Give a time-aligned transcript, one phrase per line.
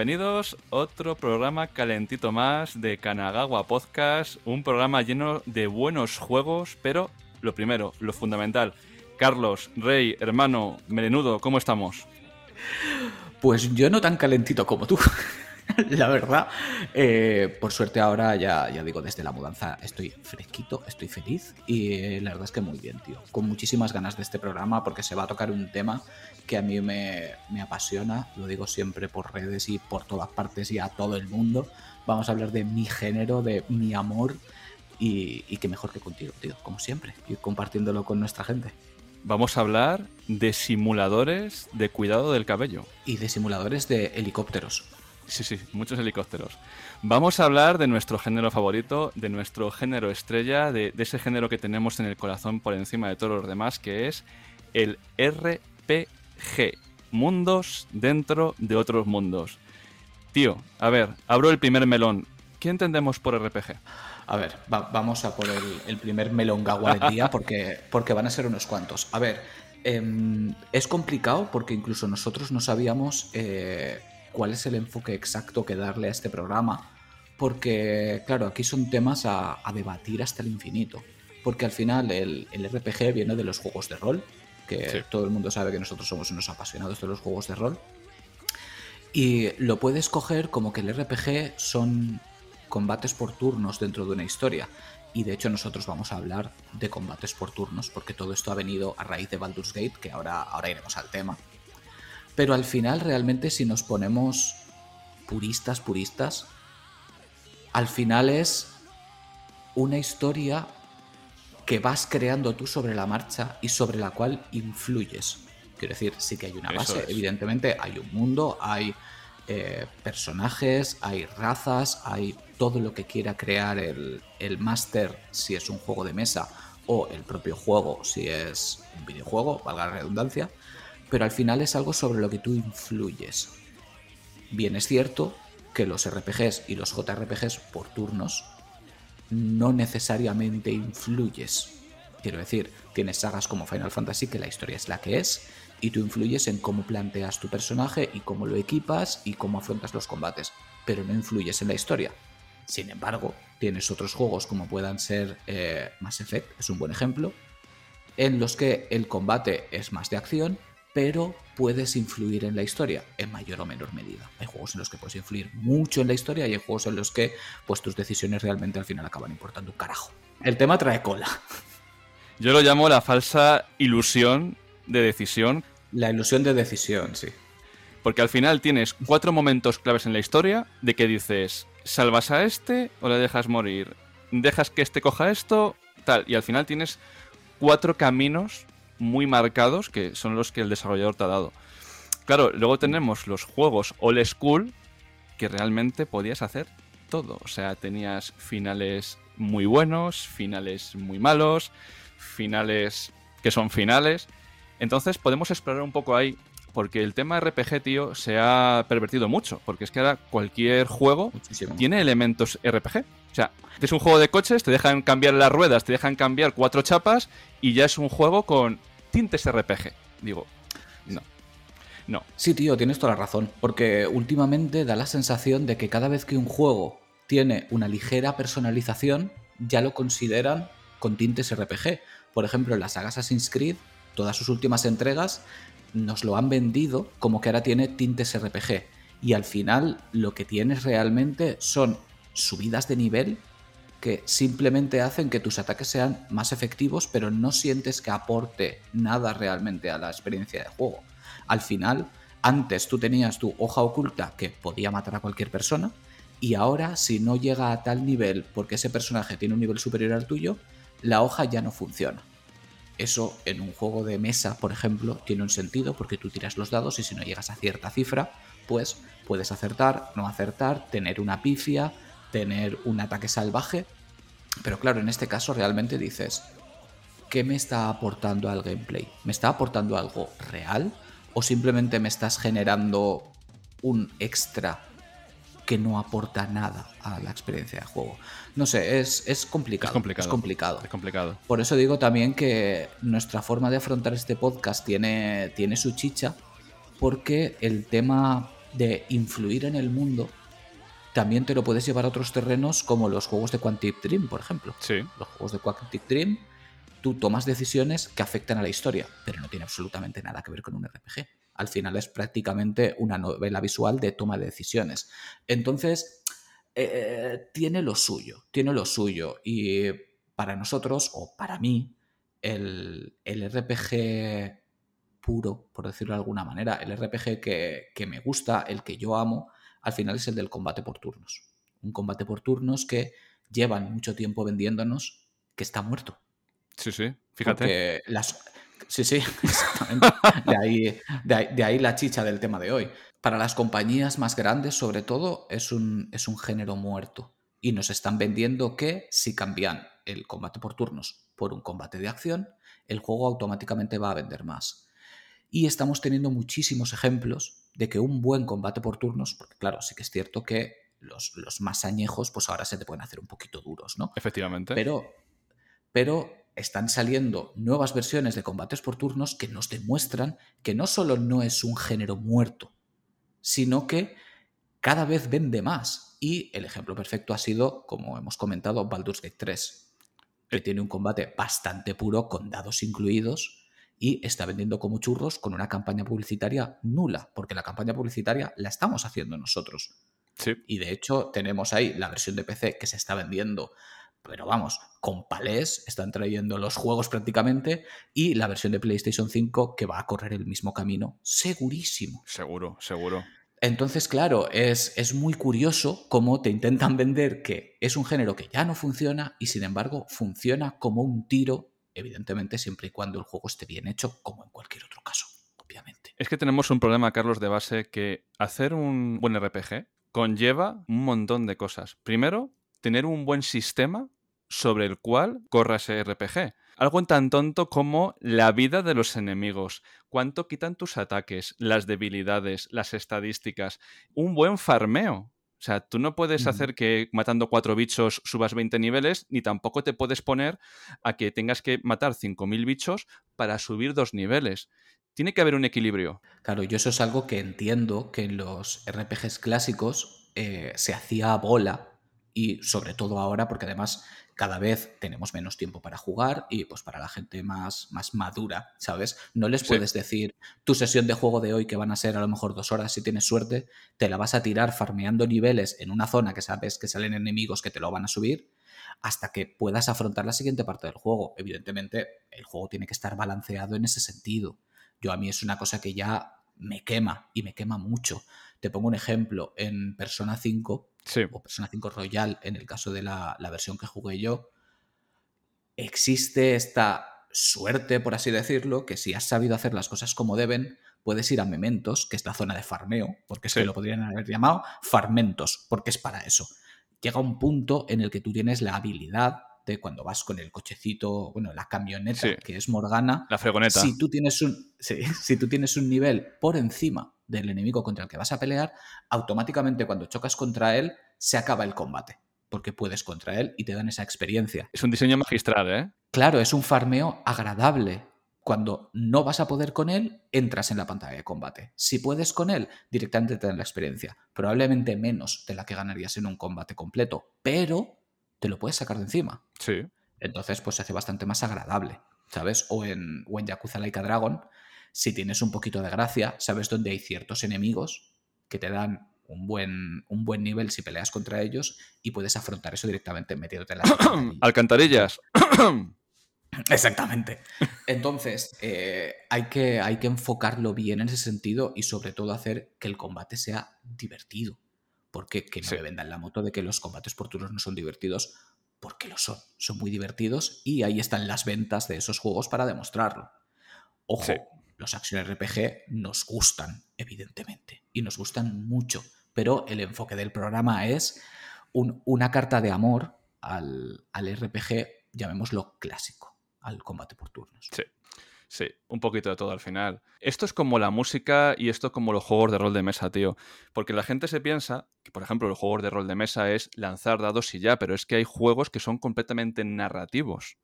[0.00, 7.10] bienvenidos otro programa calentito más de Kanagawa Podcast, un programa lleno de buenos juegos, pero
[7.42, 8.72] lo primero, lo fundamental.
[9.18, 12.06] Carlos, Rey, hermano, Melenudo, ¿cómo estamos?
[13.42, 14.98] Pues yo no tan calentito como tú.
[15.90, 16.48] la verdad.
[16.94, 21.92] Eh, por suerte ahora ya, ya digo, desde la mudanza estoy fresquito, estoy feliz y
[21.92, 23.22] eh, la verdad es que muy bien, tío.
[23.30, 26.02] Con muchísimas ganas de este programa porque se va a tocar un tema
[26.46, 30.78] que a mí me, apasiona, lo digo siempre por redes y por todas partes y
[30.78, 31.66] a todo el mundo.
[32.06, 34.34] Vamos a hablar de mi género, de mi amor
[34.98, 38.72] y, y que mejor que contigo, tío, como siempre, y compartiéndolo con nuestra gente.
[39.22, 42.86] Vamos a hablar de simuladores de cuidado del cabello.
[43.04, 44.84] Y de simuladores de helicópteros.
[45.30, 46.58] Sí, sí, muchos helicópteros.
[47.02, 51.56] Vamos a hablar de nuestro género favorito, de nuestro género estrella, de, ese género que
[51.56, 54.24] tenemos en el corazón por encima de todos los demás, que es
[54.74, 56.74] el RPG.
[57.12, 59.58] Mundos dentro de otros mundos.
[60.32, 62.26] Tío, a ver, abro el primer melón.
[62.58, 63.76] ¿Qué entendemos por RPG?
[64.26, 65.46] A ver, vamos a por
[65.86, 69.08] el, primer melón gawa del día porque, porque van a ser unos cuantos.
[69.12, 69.40] A ver,
[69.84, 74.00] em, es complicado porque incluso nosotros no sabíamos eh,
[74.32, 76.90] cuál es el enfoque exacto que darle a este programa.
[77.36, 81.02] Porque, claro, aquí son temas a, debatir hasta el infinito.
[81.42, 84.22] Porque al final el, RPG viene de los juegos de rol,
[84.68, 87.78] que todo el mundo sabe que nosotros somos unos apasionados de los juegos de rol.
[89.12, 92.20] Y lo puedes coger como que el RPG son
[92.68, 94.68] combates por turnos dentro de una historia.
[95.12, 98.54] Y de hecho nosotros vamos a hablar de combates por turnos, porque todo esto ha
[98.54, 101.36] venido a raíz de Baldur's Gate, que ahora, ahora iremos al tema.
[102.40, 104.54] Pero al final realmente si nos ponemos
[105.28, 106.46] puristas, puristas,
[107.74, 108.68] al final es
[109.74, 110.66] una historia
[111.66, 115.40] que vas creando tú sobre la marcha y sobre la cual influyes.
[115.76, 118.94] Quiero decir, sí que hay una base, evidentemente hay un mundo, hay
[119.46, 125.68] eh, personajes, hay razas, hay todo lo que quiera crear el, el máster si es
[125.68, 126.48] un juego de mesa
[126.86, 130.48] o el propio juego si es un videojuego, valga la redundancia
[131.10, 133.50] pero al final es algo sobre lo que tú influyes.
[134.50, 135.36] Bien es cierto
[135.74, 138.44] que los RPGs y los JRPGs por turnos
[139.30, 141.80] no necesariamente influyes.
[142.22, 145.42] Quiero decir, tienes sagas como Final Fantasy que la historia es la que es
[145.80, 149.94] y tú influyes en cómo planteas tu personaje y cómo lo equipas y cómo afrontas
[149.94, 150.52] los combates,
[150.84, 152.12] pero no influyes en la historia.
[152.66, 157.32] Sin embargo, tienes otros juegos como puedan ser eh, Mass Effect, es un buen ejemplo,
[158.16, 160.58] en los que el combate es más de acción
[160.92, 164.30] pero puedes influir en la historia en mayor o menor medida.
[164.38, 166.96] Hay juegos en los que puedes influir mucho en la historia y hay juegos en
[166.96, 167.34] los que
[167.66, 170.10] pues, tus decisiones realmente al final acaban importando un carajo.
[170.42, 171.28] El tema trae cola.
[172.38, 174.56] Yo lo llamo la falsa ilusión
[174.86, 175.64] de decisión.
[175.92, 177.28] La ilusión de decisión, sí.
[178.02, 182.44] Porque al final tienes cuatro momentos claves en la historia de que dices, salvas a
[182.44, 183.94] este o le dejas morir,
[184.30, 186.24] dejas que este coja esto, tal.
[186.26, 186.98] Y al final tienes
[187.58, 188.64] cuatro caminos
[189.00, 191.52] muy marcados que son los que el desarrollador te ha dado.
[192.26, 194.72] Claro, luego tenemos los juegos old school
[195.36, 196.68] que realmente podías hacer
[197.08, 197.38] todo.
[197.42, 201.72] O sea, tenías finales muy buenos, finales muy malos,
[202.16, 203.12] finales
[203.42, 204.28] que son finales.
[204.78, 206.36] Entonces podemos explorar un poco ahí,
[206.72, 209.60] porque el tema RPG, tío, se ha pervertido mucho.
[209.64, 211.32] Porque es que ahora cualquier juego
[211.76, 212.98] tiene elementos RPG.
[212.98, 213.50] O sea,
[213.80, 217.28] es un juego de coches, te dejan cambiar las ruedas, te dejan cambiar cuatro chapas
[217.60, 218.78] y ya es un juego con
[219.10, 219.92] tintes RPG.
[220.22, 220.46] Digo,
[221.06, 221.22] no.
[222.06, 222.22] No.
[222.36, 223.50] Sí, tío, tienes toda la razón.
[223.60, 228.36] Porque últimamente da la sensación de que cada vez que un juego tiene una ligera
[228.36, 230.68] personalización, ya lo consideran
[230.98, 232.00] con tintes RPG.
[232.34, 233.76] Por ejemplo, en las saga Assassin's Creed,
[234.14, 235.42] todas sus últimas entregas
[235.92, 238.84] nos lo han vendido como que ahora tiene tintes RPG.
[239.22, 241.98] Y al final lo que tienes realmente son
[242.32, 243.38] subidas de nivel
[244.00, 249.34] que simplemente hacen que tus ataques sean más efectivos, pero no sientes que aporte nada
[249.34, 251.02] realmente a la experiencia de juego.
[251.46, 252.10] Al final,
[252.42, 255.90] antes tú tenías tu hoja oculta que podía matar a cualquier persona,
[256.40, 260.12] y ahora si no llega a tal nivel porque ese personaje tiene un nivel superior
[260.12, 260.56] al tuyo,
[261.02, 262.22] la hoja ya no funciona.
[262.96, 266.70] Eso en un juego de mesa, por ejemplo, tiene un sentido porque tú tiras los
[266.70, 268.32] dados y si no llegas a cierta cifra,
[268.66, 268.96] pues
[269.26, 271.92] puedes acertar, no acertar, tener una pifia,
[272.30, 273.86] tener un ataque salvaje.
[274.62, 276.42] Pero claro, en este caso realmente dices,
[277.30, 279.08] ¿qué me está aportando al gameplay?
[279.24, 280.92] ¿Me está aportando algo real?
[281.32, 283.22] ¿O simplemente me estás generando
[283.82, 284.80] un extra
[285.64, 288.18] que no aporta nada a la experiencia de juego?
[288.56, 289.92] No sé, es, complicado, es
[290.26, 290.80] complicado.
[290.82, 291.38] Es complicado.
[291.46, 296.34] Por eso digo también que nuestra forma de afrontar este podcast tiene, tiene su chicha,
[296.98, 300.28] porque el tema de influir en el mundo,
[301.12, 304.40] también te lo puedes llevar a otros terrenos como los juegos de Quantic Dream, por
[304.40, 304.74] ejemplo.
[304.80, 305.00] Sí.
[305.18, 306.38] Los juegos de Quantic Dream,
[307.00, 310.62] tú tomas decisiones que afectan a la historia, pero no tiene absolutamente nada que ver
[310.62, 311.26] con un RPG.
[311.54, 315.10] Al final es prácticamente una novela visual de toma de decisiones.
[315.46, 316.22] Entonces,
[316.74, 319.40] eh, tiene lo suyo, tiene lo suyo.
[319.44, 319.90] Y
[320.34, 321.96] para nosotros, o para mí,
[322.40, 324.60] el, el RPG
[325.20, 329.16] puro, por decirlo de alguna manera, el RPG que, que me gusta, el que yo
[329.16, 329.50] amo,
[329.82, 331.42] al final es el del combate por turnos.
[331.82, 333.12] Un combate por turnos que
[333.50, 336.18] llevan mucho tiempo vendiéndonos que está muerto.
[336.76, 338.02] Sí, sí, fíjate.
[338.06, 338.44] las...
[338.88, 340.08] Sí, sí, exactamente.
[340.46, 342.90] De ahí, de, ahí, la chicha del tema de hoy.
[343.20, 347.34] Para las compañías más grandes, sobre todo, es un, es un género muerto.
[347.60, 352.08] Y nos están vendiendo que si cambian el combate por turnos por un combate de
[352.08, 352.48] acción,
[352.86, 354.88] el juego automáticamente va a vender más.
[355.50, 359.94] Y estamos teniendo muchísimos ejemplos de que un buen combate por turnos, porque claro, sí
[359.94, 363.26] que es cierto que los, los más añejos, pues ahora se te pueden hacer un
[363.26, 364.12] poquito duros, ¿no?
[364.14, 364.74] Efectivamente.
[364.74, 365.12] Pero,
[365.92, 371.16] pero están saliendo nuevas versiones de combates por turnos que nos demuestran que no solo
[371.16, 372.72] no es un género muerto,
[373.40, 374.16] sino que
[374.80, 376.16] cada vez vende más.
[376.20, 379.94] Y el ejemplo perfecto ha sido, como hemos comentado, Baldur's Gate 3,
[380.48, 380.60] que eh.
[380.60, 383.59] tiene un combate bastante puro con dados incluidos
[384.00, 388.68] y está vendiendo como churros con una campaña publicitaria nula, porque la campaña publicitaria la
[388.70, 389.94] estamos haciendo nosotros.
[390.36, 390.54] Sí.
[390.66, 393.70] Y de hecho tenemos ahí la versión de PC que se está vendiendo
[394.22, 399.76] pero vamos, con palés están trayendo los juegos prácticamente y la versión de PlayStation 5
[399.76, 402.22] que va a correr el mismo camino, segurísimo.
[402.26, 403.24] Seguro, seguro.
[403.62, 408.48] Entonces, claro, es, es, muy curioso cómo te intentan vender que es un género que
[408.52, 413.24] ya no funciona y sin embargo funciona como un tiro, evidentemente siempre y cuando el
[413.24, 415.26] juego esté bien hecho, como en cualquier otro caso,
[415.56, 416.14] obviamente.
[416.16, 421.04] Es que tenemos un problema, Carlos, de base, que hacer un buen RPG conlleva un
[421.04, 421.96] montón de cosas.
[422.02, 424.08] Primero, tener un buen sistema
[424.48, 426.54] sobre el cual corra ese RPG.
[426.76, 432.68] Algo tan tonto como la vida de los enemigos, cuánto quitan tus ataques, las debilidades,
[432.70, 433.78] las estadísticas,
[434.14, 435.30] un buen farmeo.
[435.60, 439.84] O sea, tú no puedes hacer que matando cuatro bichos subas 20 niveles, ni tampoco
[439.84, 440.58] te puedes poner
[441.02, 444.70] a que tengas que matar 5.000 bichos para subir dos niveles.
[445.12, 446.22] Tiene que haber un equilibrio.
[446.42, 451.36] Claro, yo eso es algo que entiendo que en los RPGs clásicos eh, se hacía
[451.36, 451.90] bola
[452.32, 454.06] y sobre todo ahora porque además
[454.40, 458.72] cada vez tenemos menos tiempo para jugar y pues para la gente más, más madura,
[458.78, 459.18] ¿sabes?
[459.34, 460.34] No les puedes decir
[460.64, 462.90] tu sesión de juego de hoy que van a ser a lo mejor dos horas
[462.90, 466.78] si tienes suerte, te la vas a tirar farmeando niveles en una zona que sabes
[466.78, 468.50] que salen enemigos que te lo van a subir
[469.02, 471.34] hasta que puedas afrontar la siguiente parte del juego.
[471.36, 474.56] Evidentemente el juego tiene que estar balanceado en ese sentido.
[475.02, 478.22] Yo a mí es una cosa que ya me quema y me quema mucho.
[478.60, 480.90] Te pongo un ejemplo, en Persona 5
[481.32, 484.50] o Persona 5 Royal, en el caso de la, versión que jugué yo,
[485.76, 490.78] existe esta suerte, por así decirlo, que si has sabido hacer las cosas como deben,
[491.02, 494.26] puedes ir a Mementos, que es la zona de farmeo, porque que lo podrían haber
[494.26, 496.46] llamado Farmentos, porque es para eso.
[497.00, 500.50] Llega un punto en el que tú tienes la habilidad de cuando vas con el
[500.50, 503.26] cochecito, bueno, la camioneta, que es Morgana.
[503.30, 503.80] La fregoneta.
[503.80, 508.10] Si tú, tienes un, si tú tienes un nivel por encima del enemigo contra el
[508.10, 508.72] que vas a pelear,
[509.08, 513.74] automáticamente cuando chocas contra él se acaba el combate, porque puedes contra él y te
[513.74, 514.68] dan esa experiencia.
[514.72, 515.92] Es un diseño magistral, ¿eh?
[516.10, 518.08] Claro, es un farmeo agradable.
[518.42, 521.72] Cuando no vas a poder con él, entras en la pantalla de combate.
[521.76, 524.16] Si puedes con él, directamente te dan la experiencia.
[524.32, 527.99] Probablemente menos de la que ganarías en un combate completo, pero
[528.40, 529.44] te lo puedes sacar de encima.
[529.58, 529.86] Sí.
[530.18, 532.66] Entonces, pues se hace bastante más agradable, ¿sabes?
[532.68, 534.40] O en, o en Yakuza Laika Dragon,
[534.92, 538.14] si tienes un poquito de gracia, sabes dónde hay ciertos enemigos
[538.48, 542.74] que te dan un buen, un buen nivel si peleas contra ellos y puedes afrontar
[542.74, 543.90] eso directamente metiéndote en las
[544.40, 545.20] alcantarillas.
[546.68, 547.38] Exactamente.
[547.86, 552.74] Entonces, eh, hay, que, hay que enfocarlo bien en ese sentido y sobre todo hacer
[552.80, 554.58] que el combate sea divertido.
[555.10, 557.74] Porque que no me vendan la moto de que los combates por turnos no son
[557.74, 558.34] divertidos,
[558.78, 559.38] porque lo son.
[559.58, 563.30] Son muy divertidos y ahí están las ventas de esos juegos para demostrarlo.
[564.06, 564.32] Ojo,
[564.76, 570.86] los action RPG nos gustan, evidentemente, y nos gustan mucho, pero el enfoque del programa
[570.86, 571.22] es
[571.72, 577.68] una carta de amor al, al RPG, llamémoslo clásico, al combate por turnos.
[577.70, 577.82] Sí.
[578.50, 580.02] Sí, un poquito de todo al final.
[580.20, 583.08] Esto es como la música y esto es como los juegos de rol de mesa,
[583.12, 583.36] tío.
[583.72, 586.68] Porque la gente se piensa que, por ejemplo, los juegos de rol de mesa es
[586.74, 590.58] lanzar dados y ya, pero es que hay juegos que son completamente narrativos.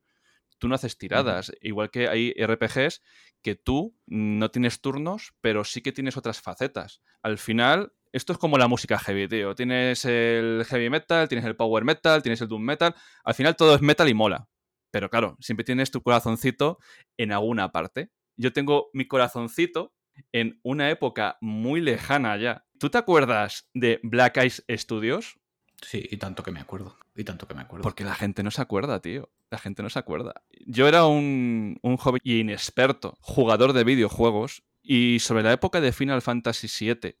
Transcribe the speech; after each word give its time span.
Tú 0.57 0.67
no 0.67 0.75
haces 0.75 0.97
tiradas, 0.97 1.53
igual 1.61 1.89
que 1.89 2.09
hay 2.09 2.33
RPGs 2.35 3.01
que 3.41 3.55
tú 3.55 3.95
no 4.05 4.51
tienes 4.51 4.81
turnos, 4.81 5.33
pero 5.39 5.63
sí 5.63 5.81
que 5.81 5.93
tienes 5.93 6.17
otras 6.17 6.41
facetas. 6.41 7.01
Al 7.21 7.37
final, 7.37 7.93
esto 8.11 8.33
es 8.33 8.37
como 8.37 8.57
la 8.57 8.67
música 8.67 8.99
heavy, 8.99 9.29
tío. 9.29 9.55
Tienes 9.55 10.03
el 10.03 10.65
heavy 10.67 10.89
metal, 10.89 11.29
tienes 11.29 11.45
el 11.45 11.55
power 11.55 11.85
metal, 11.85 12.21
tienes 12.21 12.41
el 12.41 12.49
doom 12.49 12.63
metal. 12.63 12.93
Al 13.23 13.33
final 13.33 13.55
todo 13.55 13.75
es 13.75 13.81
metal 13.81 14.09
y 14.09 14.13
mola. 14.13 14.49
Pero 14.97 15.11
claro, 15.11 15.37
siempre 15.39 15.63
tienes 15.63 15.91
tu 15.91 16.01
corazoncito 16.01 16.79
en 17.17 17.31
alguna 17.31 17.71
parte. 17.71 18.09
Yo 18.35 18.51
tengo 18.51 18.89
mi 18.93 19.07
corazoncito 19.07 19.93
en 20.31 20.59
una 20.63 20.89
época 20.89 21.37
muy 21.39 21.81
lejana 21.81 22.35
ya. 22.37 22.65
¿Tú 22.79 22.89
te 22.89 22.97
acuerdas 22.97 23.69
de 23.75 23.99
Black 24.01 24.37
Eyes 24.37 24.65
Studios? 24.67 25.37
Sí, 25.83 26.03
y 26.09 26.17
tanto 26.17 26.41
que 26.41 26.49
me 26.49 26.59
acuerdo. 26.59 26.97
Y 27.15 27.25
tanto 27.25 27.47
que 27.47 27.53
me 27.53 27.61
acuerdo. 27.61 27.83
Porque 27.83 28.03
la 28.03 28.15
gente 28.15 28.41
no 28.41 28.49
se 28.49 28.59
acuerda, 28.59 29.03
tío. 29.03 29.29
La 29.51 29.59
gente 29.59 29.83
no 29.83 29.91
se 29.91 29.99
acuerda. 29.99 30.33
Yo 30.65 30.87
era 30.87 31.05
un, 31.05 31.77
un 31.83 31.97
joven 31.97 32.21
inexperto 32.23 33.19
jugador 33.21 33.73
de 33.73 33.83
videojuegos 33.83 34.63
y 34.81 35.19
sobre 35.19 35.43
la 35.43 35.53
época 35.53 35.79
de 35.79 35.93
Final 35.93 36.23
Fantasy 36.23 36.67
VII, 36.85 37.19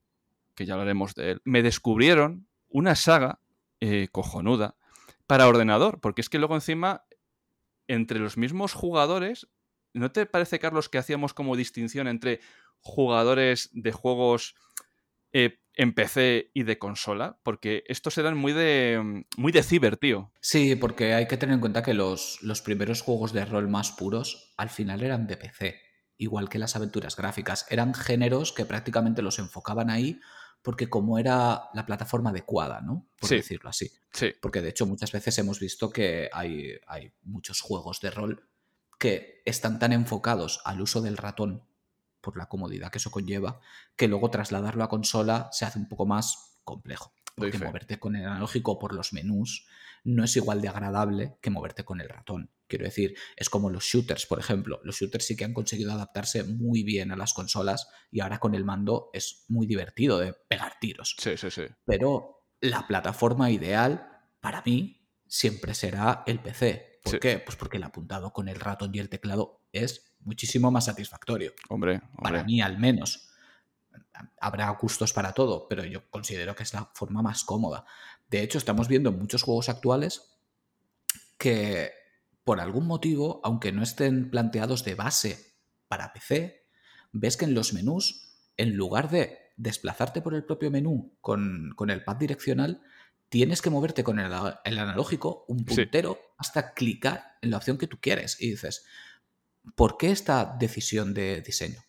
que 0.55 0.65
ya 0.65 0.73
hablaremos 0.73 1.13
de 1.13 1.29
él, 1.29 1.41
me 1.45 1.61
descubrieron 1.61 2.47
una 2.69 2.95
saga 2.95 3.39
eh, 3.81 4.07
cojonuda 4.11 4.77
para 5.27 5.47
ordenador, 5.47 5.99
porque 5.99 6.21
es 6.21 6.29
que 6.29 6.39
luego 6.39 6.55
encima, 6.55 7.05
entre 7.87 8.19
los 8.19 8.37
mismos 8.37 8.73
jugadores, 8.73 9.47
¿no 9.93 10.11
te 10.11 10.25
parece, 10.25 10.59
Carlos, 10.59 10.89
que 10.89 10.97
hacíamos 10.97 11.33
como 11.33 11.55
distinción 11.55 12.07
entre 12.07 12.39
jugadores 12.79 13.69
de 13.73 13.91
juegos 13.91 14.55
eh, 15.33 15.59
en 15.73 15.93
PC 15.93 16.51
y 16.53 16.63
de 16.63 16.77
consola? 16.77 17.39
Porque 17.43 17.83
estos 17.87 18.17
eran 18.17 18.37
muy 18.37 18.53
de, 18.53 19.25
muy 19.37 19.51
de 19.51 19.63
ciber, 19.63 19.97
tío. 19.97 20.31
Sí, 20.41 20.75
porque 20.75 21.13
hay 21.13 21.27
que 21.27 21.37
tener 21.37 21.55
en 21.55 21.61
cuenta 21.61 21.83
que 21.83 21.93
los, 21.93 22.41
los 22.41 22.61
primeros 22.61 23.01
juegos 23.01 23.33
de 23.33 23.45
rol 23.45 23.67
más 23.67 23.91
puros 23.91 24.53
al 24.57 24.69
final 24.69 25.01
eran 25.01 25.27
de 25.27 25.37
PC, 25.37 25.81
igual 26.17 26.49
que 26.49 26.59
las 26.59 26.75
aventuras 26.75 27.15
gráficas. 27.15 27.65
Eran 27.69 27.93
géneros 27.93 28.53
que 28.53 28.65
prácticamente 28.65 29.21
los 29.21 29.39
enfocaban 29.39 29.89
ahí 29.89 30.19
porque 30.67 30.89
como 30.89 31.17
era 31.17 31.69
la 31.73 31.85
plataforma 31.85 32.31
adecuada, 32.31 32.81
¿no? 32.81 33.07
Por 33.17 33.29
decirlo 33.29 33.69
así. 33.69 33.89
Sí. 34.11 34.33
Porque 34.41 34.61
de 34.61 34.67
hecho 34.67 34.85
muchas 34.85 35.13
veces 35.13 35.37
hemos 35.37 35.61
visto 35.61 35.89
que 35.89 36.29
hay, 36.33 36.73
hay 36.87 37.13
muchos 37.23 37.61
juegos 37.61 38.01
de 38.01 38.11
rol 38.11 38.49
que 38.99 39.41
están 39.45 39.79
tan 39.79 39.93
enfocados 39.93 40.59
al 40.65 40.81
uso 40.81 40.99
del 40.99 41.15
ratón 41.15 41.63
por 42.19 42.35
la 42.35 42.49
comodidad 42.49 42.91
que 42.91 42.97
eso 42.97 43.11
conlleva, 43.11 43.61
que 43.95 44.09
luego 44.09 44.29
trasladarlo 44.29 44.83
a 44.83 44.89
consola 44.89 45.47
se 45.53 45.63
hace 45.63 45.79
un 45.79 45.87
poco 45.87 46.05
más 46.05 46.59
complejo. 46.65 47.13
Porque 47.33 47.59
moverte 47.59 47.97
con 47.97 48.17
el 48.17 48.25
analógico 48.25 48.77
por 48.77 48.93
los 48.93 49.13
menús 49.13 49.69
no 50.03 50.25
es 50.25 50.35
igual 50.35 50.61
de 50.61 50.67
agradable 50.67 51.37
que 51.39 51.49
moverte 51.49 51.85
con 51.85 52.01
el 52.01 52.09
ratón. 52.09 52.51
Quiero 52.67 52.85
decir, 52.85 53.15
es 53.35 53.49
como 53.49 53.69
los 53.69 53.83
shooters, 53.83 54.25
por 54.25 54.39
ejemplo. 54.39 54.79
Los 54.83 54.97
shooters 54.97 55.25
sí 55.25 55.35
que 55.35 55.45
han 55.45 55.53
conseguido 55.53 55.91
adaptarse 55.93 56.43
muy 56.43 56.83
bien 56.83 57.11
a 57.11 57.15
las 57.15 57.33
consolas 57.33 57.87
y 58.11 58.19
ahora 58.19 58.39
con 58.39 58.55
el 58.55 58.65
mando 58.65 59.09
es 59.13 59.45
muy 59.47 59.67
divertido 59.67 60.19
de 60.19 60.33
pegar 60.33 60.73
tiros. 60.79 61.15
Sí, 61.17 61.37
sí, 61.37 61.49
sí. 61.49 61.63
Pero 61.85 62.43
la 62.59 62.87
plataforma 62.87 63.49
ideal 63.51 64.09
para 64.41 64.61
mí 64.65 65.07
siempre 65.27 65.73
será 65.73 66.23
el 66.25 66.39
PC. 66.39 66.99
¿Por 67.03 67.19
qué? 67.19 67.39
Pues 67.39 67.55
porque 67.55 67.77
el 67.77 67.83
apuntado 67.83 68.33
con 68.33 68.49
el 68.49 68.59
ratón 68.59 68.93
y 68.93 68.99
el 68.99 69.09
teclado 69.09 69.61
es 69.71 70.15
muchísimo 70.19 70.71
más 70.71 70.85
satisfactorio. 70.85 71.53
Hombre, 71.69 72.01
hombre. 72.17 72.21
Para 72.21 72.43
mí 72.43 72.61
al 72.61 72.77
menos. 72.77 73.29
Habrá 74.41 74.69
gustos 74.71 75.13
para 75.13 75.33
todo, 75.33 75.67
pero 75.67 75.85
yo 75.85 76.09
considero 76.09 76.55
que 76.55 76.63
es 76.63 76.73
la 76.73 76.91
forma 76.93 77.21
más 77.21 77.43
cómoda. 77.43 77.85
De 78.29 78.41
hecho, 78.41 78.57
estamos 78.57 78.87
viendo 78.87 79.09
en 79.09 79.19
muchos 79.19 79.43
juegos 79.43 79.69
actuales 79.69 80.37
que 81.37 81.91
por 82.47 82.61
algún 82.61 82.87
motivo, 82.87 83.41
aunque 83.43 83.73
no 83.73 83.83
estén 83.83 84.31
planteados 84.31 84.85
de 84.85 84.95
base 84.95 85.57
para 85.89 86.13
PC, 86.13 86.65
ves 87.11 87.35
que 87.35 87.43
en 87.43 87.53
los 87.53 87.73
menús, 87.73 88.39
en 88.55 88.77
lugar 88.77 89.09
de 89.09 89.37
desplazarte 89.57 90.21
por 90.21 90.33
el 90.33 90.45
propio 90.45 90.71
menú 90.71 91.17
con, 91.19 91.75
el 91.89 92.03
pad 92.05 92.15
direccional, 92.15 92.81
tienes 93.27 93.61
que 93.61 93.69
moverte 93.69 94.05
con 94.05 94.17
el, 94.17 94.31
analógico, 94.31 95.43
un 95.49 95.65
puntero, 95.65 96.19
hasta 96.37 96.73
clicar 96.73 97.35
en 97.41 97.51
la 97.51 97.57
opción 97.57 97.77
que 97.77 97.87
tú 97.87 97.97
quieres. 97.99 98.41
Y 98.41 98.51
dices, 98.51 98.85
¿por 99.75 99.97
qué 99.97 100.11
esta 100.11 100.55
decisión 100.57 101.13
de 101.13 101.41
diseño? 101.41 101.81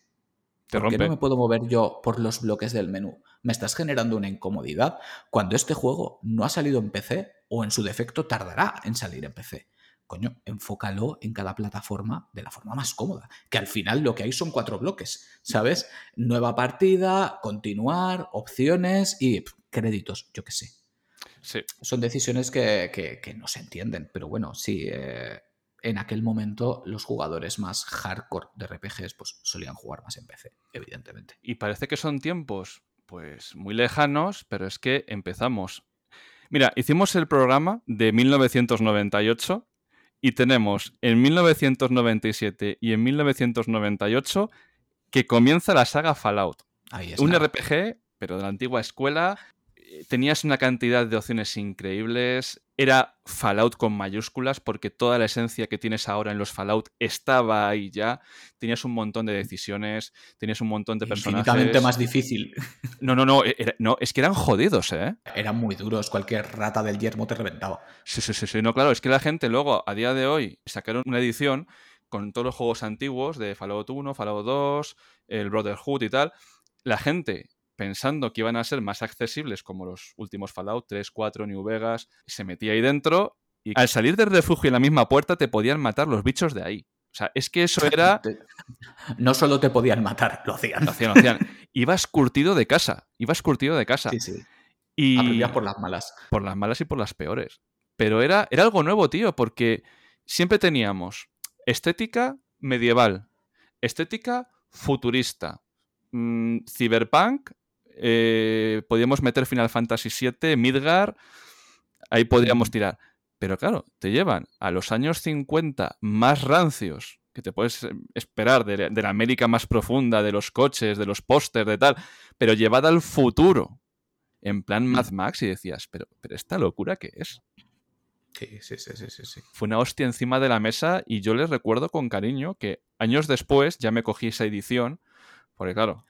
¿Por 0.69 0.89
qué 0.89 0.97
no 0.97 1.07
me 1.07 1.15
puedo 1.15 1.37
mover 1.37 1.69
yo 1.69 2.01
por 2.03 2.19
los 2.19 2.41
bloques 2.41 2.73
del 2.73 2.89
menú? 2.89 3.23
Me 3.43 3.53
estás 3.53 3.75
generando 3.75 4.17
una 4.17 4.27
incomodidad 4.27 4.99
cuando 5.29 5.55
este 5.55 5.73
juego 5.73 6.19
no 6.21 6.43
ha 6.43 6.49
salido 6.49 6.79
en 6.79 6.91
PC 6.91 7.31
o 7.47 7.63
en 7.63 7.71
su 7.71 7.81
defecto 7.81 8.25
tardará 8.25 8.81
en 8.83 8.95
salir 8.95 9.23
en 9.23 9.31
PC. 9.31 9.69
Coño, 10.09 10.41
enfócalo 10.43 11.19
en 11.21 11.33
cada 11.33 11.53
plataforma 11.53 12.31
de 12.33 12.41
la 12.41 12.49
forma 12.49 12.73
más 12.73 12.95
cómoda. 12.95 13.29
Que 13.47 13.59
al 13.59 13.67
final 13.67 14.01
lo 14.01 14.15
que 14.15 14.23
hay 14.23 14.31
son 14.31 14.49
cuatro 14.49 14.79
bloques, 14.79 15.29
¿sabes? 15.43 15.87
Nueva 16.15 16.55
partida, 16.55 17.37
continuar, 17.43 18.27
opciones 18.31 19.17
y 19.19 19.45
créditos, 19.69 20.31
yo 20.33 20.43
qué 20.43 20.51
sé. 20.51 20.71
Sí. 21.43 21.59
Son 21.83 22.01
decisiones 22.01 22.49
que, 22.49 23.21
no 23.37 23.47
se 23.47 23.59
entienden, 23.59 24.09
pero 24.11 24.27
bueno, 24.27 24.55
sí. 24.55 24.87
Eh, 24.91 25.39
en 25.83 25.99
aquel 25.99 26.23
momento 26.23 26.81
los 26.87 27.05
jugadores 27.05 27.59
más 27.59 27.85
hardcore 27.85 28.47
de 28.55 28.65
RPGs 28.65 29.13
pues 29.13 29.39
solían 29.43 29.75
jugar 29.75 30.01
más 30.01 30.17
en 30.17 30.25
PC, 30.25 30.53
evidentemente. 30.73 31.35
Y 31.43 31.55
parece 31.55 31.87
que 31.87 31.97
son 31.97 32.19
tiempos 32.19 32.81
pues 33.05 33.55
muy 33.55 33.75
lejanos, 33.75 34.43
pero 34.49 34.65
es 34.65 34.79
que 34.79 35.05
empezamos. 35.07 35.83
Mira, 36.49 36.73
hicimos 36.75 37.15
el 37.15 37.27
programa 37.27 37.83
de 37.85 38.11
1998 38.11 39.68
y 40.21 40.33
tenemos 40.33 40.93
en 41.01 41.21
1997 41.21 42.77
y 42.81 42.93
en 42.93 43.03
1998 43.03 44.49
que 45.11 45.25
comienza 45.25 45.73
la 45.73 45.85
saga 45.85 46.15
Fallout. 46.15 46.63
Un 47.19 47.33
RPG, 47.33 47.97
pero 48.17 48.37
de 48.37 48.43
la 48.43 48.49
antigua 48.49 48.81
escuela, 48.81 49.37
tenías 50.07 50.43
una 50.43 50.57
cantidad 50.57 51.05
de 51.05 51.17
opciones 51.17 51.55
increíbles. 51.57 52.61
Era 52.77 53.19
Fallout 53.25 53.75
con 53.75 53.91
mayúsculas 53.91 54.59
porque 54.59 54.89
toda 54.89 55.17
la 55.17 55.25
esencia 55.25 55.67
que 55.67 55.77
tienes 55.77 56.07
ahora 56.07 56.31
en 56.31 56.37
los 56.37 56.51
Fallout 56.51 56.89
estaba 56.99 57.67
ahí 57.67 57.91
ya. 57.91 58.21
Tenías 58.57 58.85
un 58.85 58.93
montón 58.93 59.25
de 59.25 59.33
decisiones, 59.33 60.13
tenías 60.37 60.61
un 60.61 60.69
montón 60.69 60.97
de 60.97 61.07
personajes. 61.07 61.45
Infinitamente 61.47 61.81
más 61.81 61.97
difícil. 61.97 62.53
No, 63.01 63.15
no, 63.15 63.25
no, 63.25 63.43
no, 63.77 63.97
es 64.01 64.11
que 64.11 64.19
eran 64.19 64.33
jodidos, 64.33 64.91
¿eh? 64.91 65.15
Eran 65.33 65.55
muy 65.55 65.75
duros, 65.75 66.09
cualquier 66.09 66.45
rata 66.45 66.83
del 66.83 66.99
yermo 66.99 67.25
te 67.27 67.33
reventaba. 67.33 67.79
Sí, 68.03 68.19
sí, 68.19 68.33
sí, 68.33 68.45
sí, 68.45 68.61
no, 68.61 68.73
claro, 68.73 68.91
es 68.91 68.99
que 68.99 69.07
la 69.07 69.21
gente 69.21 69.47
luego, 69.47 69.85
a 69.87 69.95
día 69.95 70.13
de 70.13 70.27
hoy, 70.27 70.59
sacaron 70.65 71.03
una 71.05 71.19
edición 71.19 71.65
con 72.09 72.33
todos 72.33 72.43
los 72.43 72.55
juegos 72.55 72.83
antiguos 72.83 73.37
de 73.37 73.55
Fallout 73.55 73.89
1, 73.89 74.13
Fallout 74.13 74.45
2, 74.45 74.95
el 75.29 75.49
Brotherhood 75.49 76.03
y 76.03 76.09
tal. 76.09 76.33
La 76.83 76.97
gente 76.97 77.49
pensando 77.79 78.33
que 78.33 78.41
iban 78.41 78.57
a 78.57 78.63
ser 78.65 78.81
más 78.81 79.01
accesibles 79.01 79.63
como 79.63 79.85
los 79.85 80.13
últimos 80.17 80.51
Fallout 80.51 80.85
3, 80.89 81.11
4, 81.11 81.47
New 81.47 81.63
Vegas, 81.63 82.09
se 82.27 82.43
metía 82.43 82.73
ahí 82.73 82.81
dentro 82.81 83.37
y 83.63 83.71
al 83.73 83.87
salir 83.87 84.17
del 84.17 84.29
refugio 84.29 84.67
en 84.67 84.73
la 84.73 84.81
misma 84.81 85.07
puerta 85.07 85.37
te 85.37 85.47
podían 85.47 85.79
matar 85.79 86.09
los 86.09 86.21
bichos 86.21 86.53
de 86.53 86.61
ahí. 86.61 86.87
O 87.05 87.15
sea, 87.15 87.31
es 87.33 87.49
que 87.49 87.63
eso 87.63 87.85
era... 87.91 88.21
No 89.17 89.33
solo 89.33 89.61
te 89.61 89.69
podían 89.69 90.03
matar, 90.03 90.43
lo 90.45 90.55
hacían. 90.55 90.83
Lo 90.83 90.91
hacían, 90.91 91.13
lo 91.13 91.19
hacían. 91.19 91.39
Ibas 91.71 92.05
curtido 92.05 92.53
de 92.53 92.67
casa, 92.67 93.07
ibas 93.17 93.41
curtido 93.41 93.77
de 93.77 93.85
casa. 93.85 94.09
Sí, 94.09 94.19
sí. 94.19 94.43
Y... 94.97 95.17
Aprendías 95.17 95.51
por 95.51 95.63
las 95.63 95.79
malas. 95.79 96.13
Por 96.29 96.43
las 96.43 96.57
malas 96.57 96.81
y 96.81 96.85
por 96.85 96.97
las 96.97 97.13
peores. 97.13 97.61
Pero 97.95 98.21
era, 98.21 98.49
era 98.51 98.63
algo 98.63 98.83
nuevo, 98.83 99.09
tío, 99.09 99.37
porque 99.37 99.83
siempre 100.25 100.59
teníamos 100.59 101.29
estética 101.65 102.37
medieval, 102.59 103.29
estética 103.79 104.49
futurista, 104.69 105.61
mm, 106.11 106.65
cyberpunk 106.69 107.51
eh, 108.01 108.81
podíamos 108.87 109.21
meter 109.21 109.45
Final 109.45 109.69
Fantasy 109.69 110.09
VII, 110.09 110.55
Midgar, 110.57 111.15
ahí 112.09 112.25
podríamos 112.25 112.71
tirar. 112.71 112.97
Pero 113.39 113.57
claro, 113.57 113.85
te 113.99 114.11
llevan 114.11 114.47
a 114.59 114.71
los 114.71 114.91
años 114.91 115.21
50 115.21 115.97
más 116.01 116.43
rancios 116.43 117.19
que 117.33 117.41
te 117.41 117.53
puedes 117.53 117.83
eh, 117.83 117.91
esperar 118.13 118.65
de, 118.65 118.89
la 118.89 119.09
América 119.09 119.47
más 119.47 119.65
profunda, 119.65 120.23
de 120.23 120.31
los 120.31 120.51
coches, 120.51 120.97
de 120.97 121.05
los 121.05 121.21
pósters, 121.21 121.65
de 121.65 121.77
tal, 121.77 121.95
pero 122.37 122.53
llevada 122.53 122.89
al 122.89 123.01
futuro, 123.01 123.79
en 124.41 124.63
plan 124.63 124.85
mm. 124.87 124.91
Mad 124.91 125.11
Max, 125.11 125.41
y 125.41 125.47
decías, 125.47 125.87
pero, 125.89 126.07
pero 126.21 126.35
esta 126.35 126.57
locura 126.57 126.97
qué 126.97 127.11
es. 127.13 127.41
Sí, 128.33 128.59
sí, 128.61 128.77
sí, 128.77 128.91
sí, 128.95 129.25
sí. 129.25 129.41
Fue 129.53 129.67
una 129.67 129.79
hostia 129.79 130.05
encima 130.05 130.39
de 130.39 130.49
la 130.49 130.59
mesa 130.59 131.03
y 131.05 131.21
yo 131.21 131.33
les 131.33 131.49
recuerdo 131.49 131.89
con 131.89 132.09
cariño 132.09 132.55
que 132.55 132.81
años 132.97 133.27
después 133.27 133.77
ya 133.77 133.91
me 133.91 134.03
cogí 134.03 134.27
esa 134.27 134.45
edición, 134.45 134.99
porque 135.55 135.73
claro, 135.73 136.05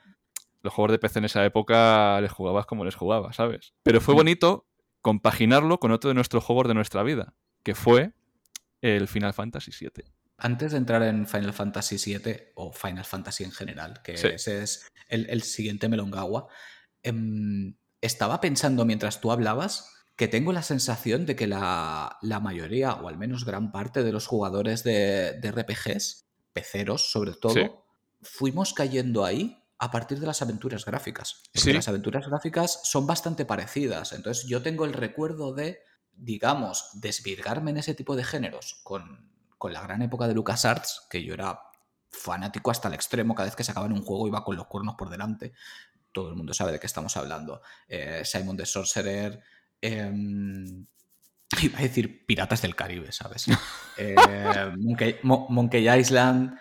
los 0.62 0.74
juegos 0.74 0.92
de 0.92 1.00
PC 1.00 1.20
en 1.20 1.26
esa 1.26 1.46
época 1.46 2.20
les 2.22 2.32
jugabas 2.32 2.66
como 2.66 2.86
les 2.86 2.96
jugabas, 2.96 3.36
¿sabes? 3.36 3.74
Pero 3.84 4.02
fue 4.02 4.14
bonito 4.14 4.68
compaginarlo 5.02 5.80
con 5.80 5.92
otro 5.92 6.10
de 6.10 6.14
nuestros 6.14 6.44
juegos 6.44 6.68
de 6.68 6.74
nuestra 6.74 7.04
vida, 7.04 7.34
que 7.64 7.76
fue 7.76 8.14
el 8.82 9.08
Final 9.08 9.34
Fantasy 9.34 9.72
VII. 9.72 10.06
Antes 10.38 10.72
de 10.72 10.78
entrar 10.78 11.04
en 11.04 11.28
Final 11.28 11.54
Fantasy 11.54 11.98
VII, 11.98 12.54
o 12.56 12.72
Final 12.72 13.06
Fantasy 13.06 13.44
en 13.44 13.52
general, 13.52 14.02
que 14.04 14.14
ese 14.14 14.62
es 14.62 14.88
el, 15.10 15.42
siguiente 15.44 15.90
Melongawa, 15.90 16.48
em, 17.04 17.76
estaba 18.02 18.40
pensando 18.40 18.86
mientras 18.86 19.20
tú 19.20 19.32
hablabas 19.32 19.92
que 20.16 20.28
tengo 20.28 20.52
la 20.52 20.64
sensación 20.64 21.26
de 21.26 21.36
que 21.36 21.48
la, 21.48 22.18
mayoría, 22.42 22.94
o 22.94 23.08
al 23.08 23.18
menos 23.18 23.46
gran 23.46 23.72
parte 23.72 24.04
de 24.04 24.12
los 24.12 24.28
jugadores 24.28 24.84
de, 24.84 25.40
RPGs, 25.42 26.26
peceros 26.52 27.12
sobre 27.12 27.34
todo, 27.34 27.86
fuimos 28.22 28.74
cayendo 28.74 29.24
ahí 29.24 29.59
a 29.80 29.92
partir 29.92 30.20
de 30.20 30.28
las 30.28 30.42
aventuras 30.42 30.86
gráficas. 30.86 31.44
Porque 31.54 31.60
Sí. 31.60 31.74
las 31.74 31.88
aventuras 31.88 32.28
gráficas 32.28 32.82
son 32.84 33.08
bastante 33.08 33.46
parecidas. 33.46 34.12
Entonces 34.14 34.46
yo 34.46 34.62
tengo 34.62 34.86
el 34.86 34.94
recuerdo 34.94 35.54
de, 35.54 35.80
digamos, 36.14 36.90
desvirgarme 36.96 37.72
en 37.72 37.78
ese 37.78 37.94
tipo 37.96 38.16
de 38.16 38.24
géneros 38.26 38.82
con, 38.84 39.32
con 39.58 39.72
la 39.74 39.82
gran 39.82 40.02
época 40.02 40.28
de 40.28 40.34
LucasArts, 40.34 41.08
que 41.10 41.24
yo 41.24 41.34
era 41.34 41.60
fanático 42.12 42.72
hasta 42.72 42.88
el 42.90 42.94
extremo, 42.96 43.36
cada 43.36 43.46
vez 43.48 43.56
que 43.56 43.64
sacaban 43.64 43.94
un 43.94 44.04
juego 44.04 44.28
iba 44.28 44.44
con 44.44 44.56
los 44.58 44.68
cuernos 44.68 44.96
por 44.96 45.10
delante. 45.10 45.54
Todo 46.12 46.30
el 46.30 46.36
mundo 46.36 46.54
sabe 46.54 46.72
de 46.74 46.80
qué 46.80 46.88
estamos 46.88 47.16
hablando. 47.18 47.62
Eh, 47.88 48.24
Simon 48.26 48.58
the 48.58 48.66
Sorcerer. 48.66 49.42
em, 49.82 50.86
iba 51.64 51.80
a 51.80 51.82
decir 51.82 52.26
Piratas 52.26 52.62
del 52.62 52.76
Caribe, 52.76 53.12
¿sabes? 53.14 53.46
Eh, 53.98 54.16
Monkey, 54.78 55.18
Mo- 55.24 55.48
Monkey 55.50 55.88
Island, 55.90 56.58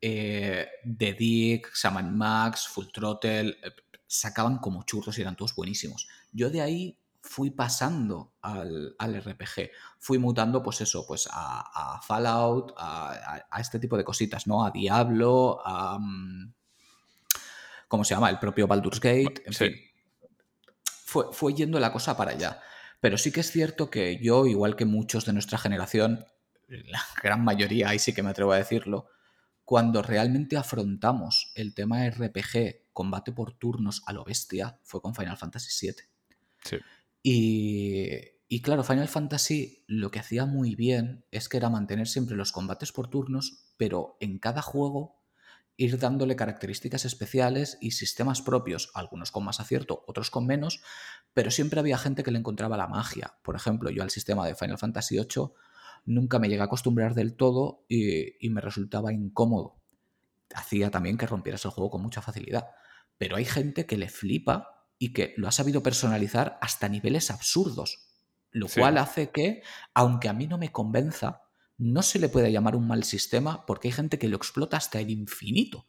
eh, 0.00 0.68
The 0.98 1.12
Dick, 1.14 1.70
Sam 1.74 2.16
Max, 2.16 2.68
Full 2.68 2.86
Throttle, 2.92 3.50
eh, 3.62 3.72
sacaban 4.06 4.58
como 4.58 4.84
churros 4.84 5.18
y 5.18 5.22
eran 5.22 5.36
todos 5.36 5.54
buenísimos. 5.54 6.08
Yo 6.32 6.50
de 6.50 6.60
ahí 6.62 6.98
fui 7.20 7.50
pasando 7.50 8.32
al, 8.40 8.94
al 8.98 9.14
RPG, 9.22 9.70
fui 9.98 10.18
mutando 10.18 10.62
pues 10.62 10.80
eso, 10.80 11.04
pues 11.06 11.28
a, 11.30 11.96
a 11.96 12.00
Fallout, 12.00 12.72
a, 12.78 13.12
a- 13.12 13.46
a 13.50 13.60
este 13.60 13.78
tipo 13.78 13.96
de 13.96 14.04
cositas, 14.04 14.46
¿no? 14.46 14.64
A 14.64 14.70
Diablo, 14.70 15.60
a... 15.64 15.98
mm, 15.98 16.52
¿Cómo 17.88 18.04
se 18.04 18.14
llama? 18.14 18.30
El 18.30 18.38
propio 18.38 18.66
Baldur's 18.66 19.00
Gate, 19.00 19.42
en 19.46 19.52
Sí. 19.52 19.64
fin. 19.64 19.74
Fue, 21.04 21.26
fue 21.32 21.54
yendo 21.54 21.80
la 21.80 21.90
cosa 21.92 22.16
para 22.16 22.32
allá. 22.32 22.60
Pero 23.00 23.16
sí 23.16 23.32
que 23.32 23.40
es 23.40 23.50
cierto 23.50 23.88
que 23.90 24.18
yo, 24.22 24.44
igual 24.46 24.76
que 24.76 24.84
muchos 24.84 25.24
de 25.24 25.32
nuestra 25.32 25.56
generación, 25.56 26.26
la 26.68 27.00
gran 27.22 27.42
mayoría, 27.44 27.88
ahí 27.88 27.98
sí 27.98 28.12
que 28.12 28.22
me 28.22 28.30
atrevo 28.30 28.52
a 28.52 28.58
decirlo, 28.58 29.08
cuando 29.68 30.00
realmente 30.00 30.56
afrontamos 30.56 31.52
el 31.54 31.74
tema 31.74 32.08
RPG, 32.08 32.86
combate 32.94 33.32
por 33.32 33.52
turnos 33.52 34.02
a 34.06 34.14
lo 34.14 34.24
bestia, 34.24 34.80
fue 34.82 35.02
con 35.02 35.14
Final 35.14 35.36
Fantasy 35.36 35.88
VII. 35.88 35.94
Sí. 36.64 36.76
Y, 37.22 38.08
y 38.48 38.62
claro, 38.62 38.82
Final 38.82 39.08
Fantasy 39.08 39.84
lo 39.86 40.10
que 40.10 40.20
hacía 40.20 40.46
muy 40.46 40.74
bien 40.74 41.26
es 41.30 41.50
que 41.50 41.58
era 41.58 41.68
mantener 41.68 42.08
siempre 42.08 42.34
los 42.34 42.50
combates 42.50 42.92
por 42.92 43.10
turnos, 43.10 43.66
pero 43.76 44.16
en 44.20 44.38
cada 44.38 44.62
juego 44.62 45.20
ir 45.76 45.98
dándole 45.98 46.34
características 46.34 47.04
especiales 47.04 47.76
y 47.82 47.90
sistemas 47.90 48.40
propios, 48.40 48.90
algunos 48.94 49.30
con 49.30 49.44
más 49.44 49.60
acierto, 49.60 50.02
otros 50.06 50.30
con 50.30 50.46
menos, 50.46 50.80
pero 51.34 51.50
siempre 51.50 51.78
había 51.78 51.98
gente 51.98 52.22
que 52.22 52.30
le 52.30 52.38
encontraba 52.38 52.78
la 52.78 52.86
magia. 52.86 53.34
Por 53.42 53.54
ejemplo, 53.54 53.90
yo 53.90 54.02
al 54.02 54.08
sistema 54.08 54.46
de 54.46 54.54
Final 54.54 54.78
Fantasy 54.78 55.16
VIII 55.16 55.50
nunca 56.04 56.38
me 56.38 56.48
llegué 56.48 56.60
a 56.62 56.64
acostumbrar 56.64 57.14
del 57.14 57.36
todo 57.36 57.84
y, 57.88 58.44
y 58.44 58.50
me 58.50 58.60
resultaba 58.60 59.12
incómodo. 59.12 59.82
Hacía 60.54 60.90
también 60.90 61.18
que 61.18 61.26
rompieras 61.26 61.64
el 61.64 61.70
juego 61.72 61.90
con 61.90 62.02
mucha 62.02 62.22
facilidad. 62.22 62.68
Pero 63.18 63.36
hay 63.36 63.44
gente 63.44 63.86
que 63.86 63.98
le 63.98 64.08
flipa 64.08 64.86
y 64.98 65.12
que 65.12 65.34
lo 65.36 65.48
ha 65.48 65.52
sabido 65.52 65.82
personalizar 65.82 66.58
hasta 66.60 66.88
niveles 66.88 67.30
absurdos. 67.30 68.14
Lo 68.50 68.68
Sí. 68.68 68.80
cual 68.80 68.98
hace 68.98 69.30
que, 69.30 69.62
aunque 69.94 70.28
a 70.28 70.32
mí 70.32 70.46
no 70.46 70.58
me 70.58 70.72
convenza, 70.72 71.42
no 71.76 72.02
se 72.02 72.18
le 72.18 72.28
puede 72.28 72.50
llamar 72.50 72.74
un 72.76 72.86
mal 72.88 73.04
sistema 73.04 73.64
porque 73.66 73.88
hay 73.88 73.92
gente 73.92 74.18
que 74.18 74.28
lo 74.28 74.36
explota 74.36 74.76
hasta 74.76 74.98
el 75.00 75.10
infinito. 75.10 75.86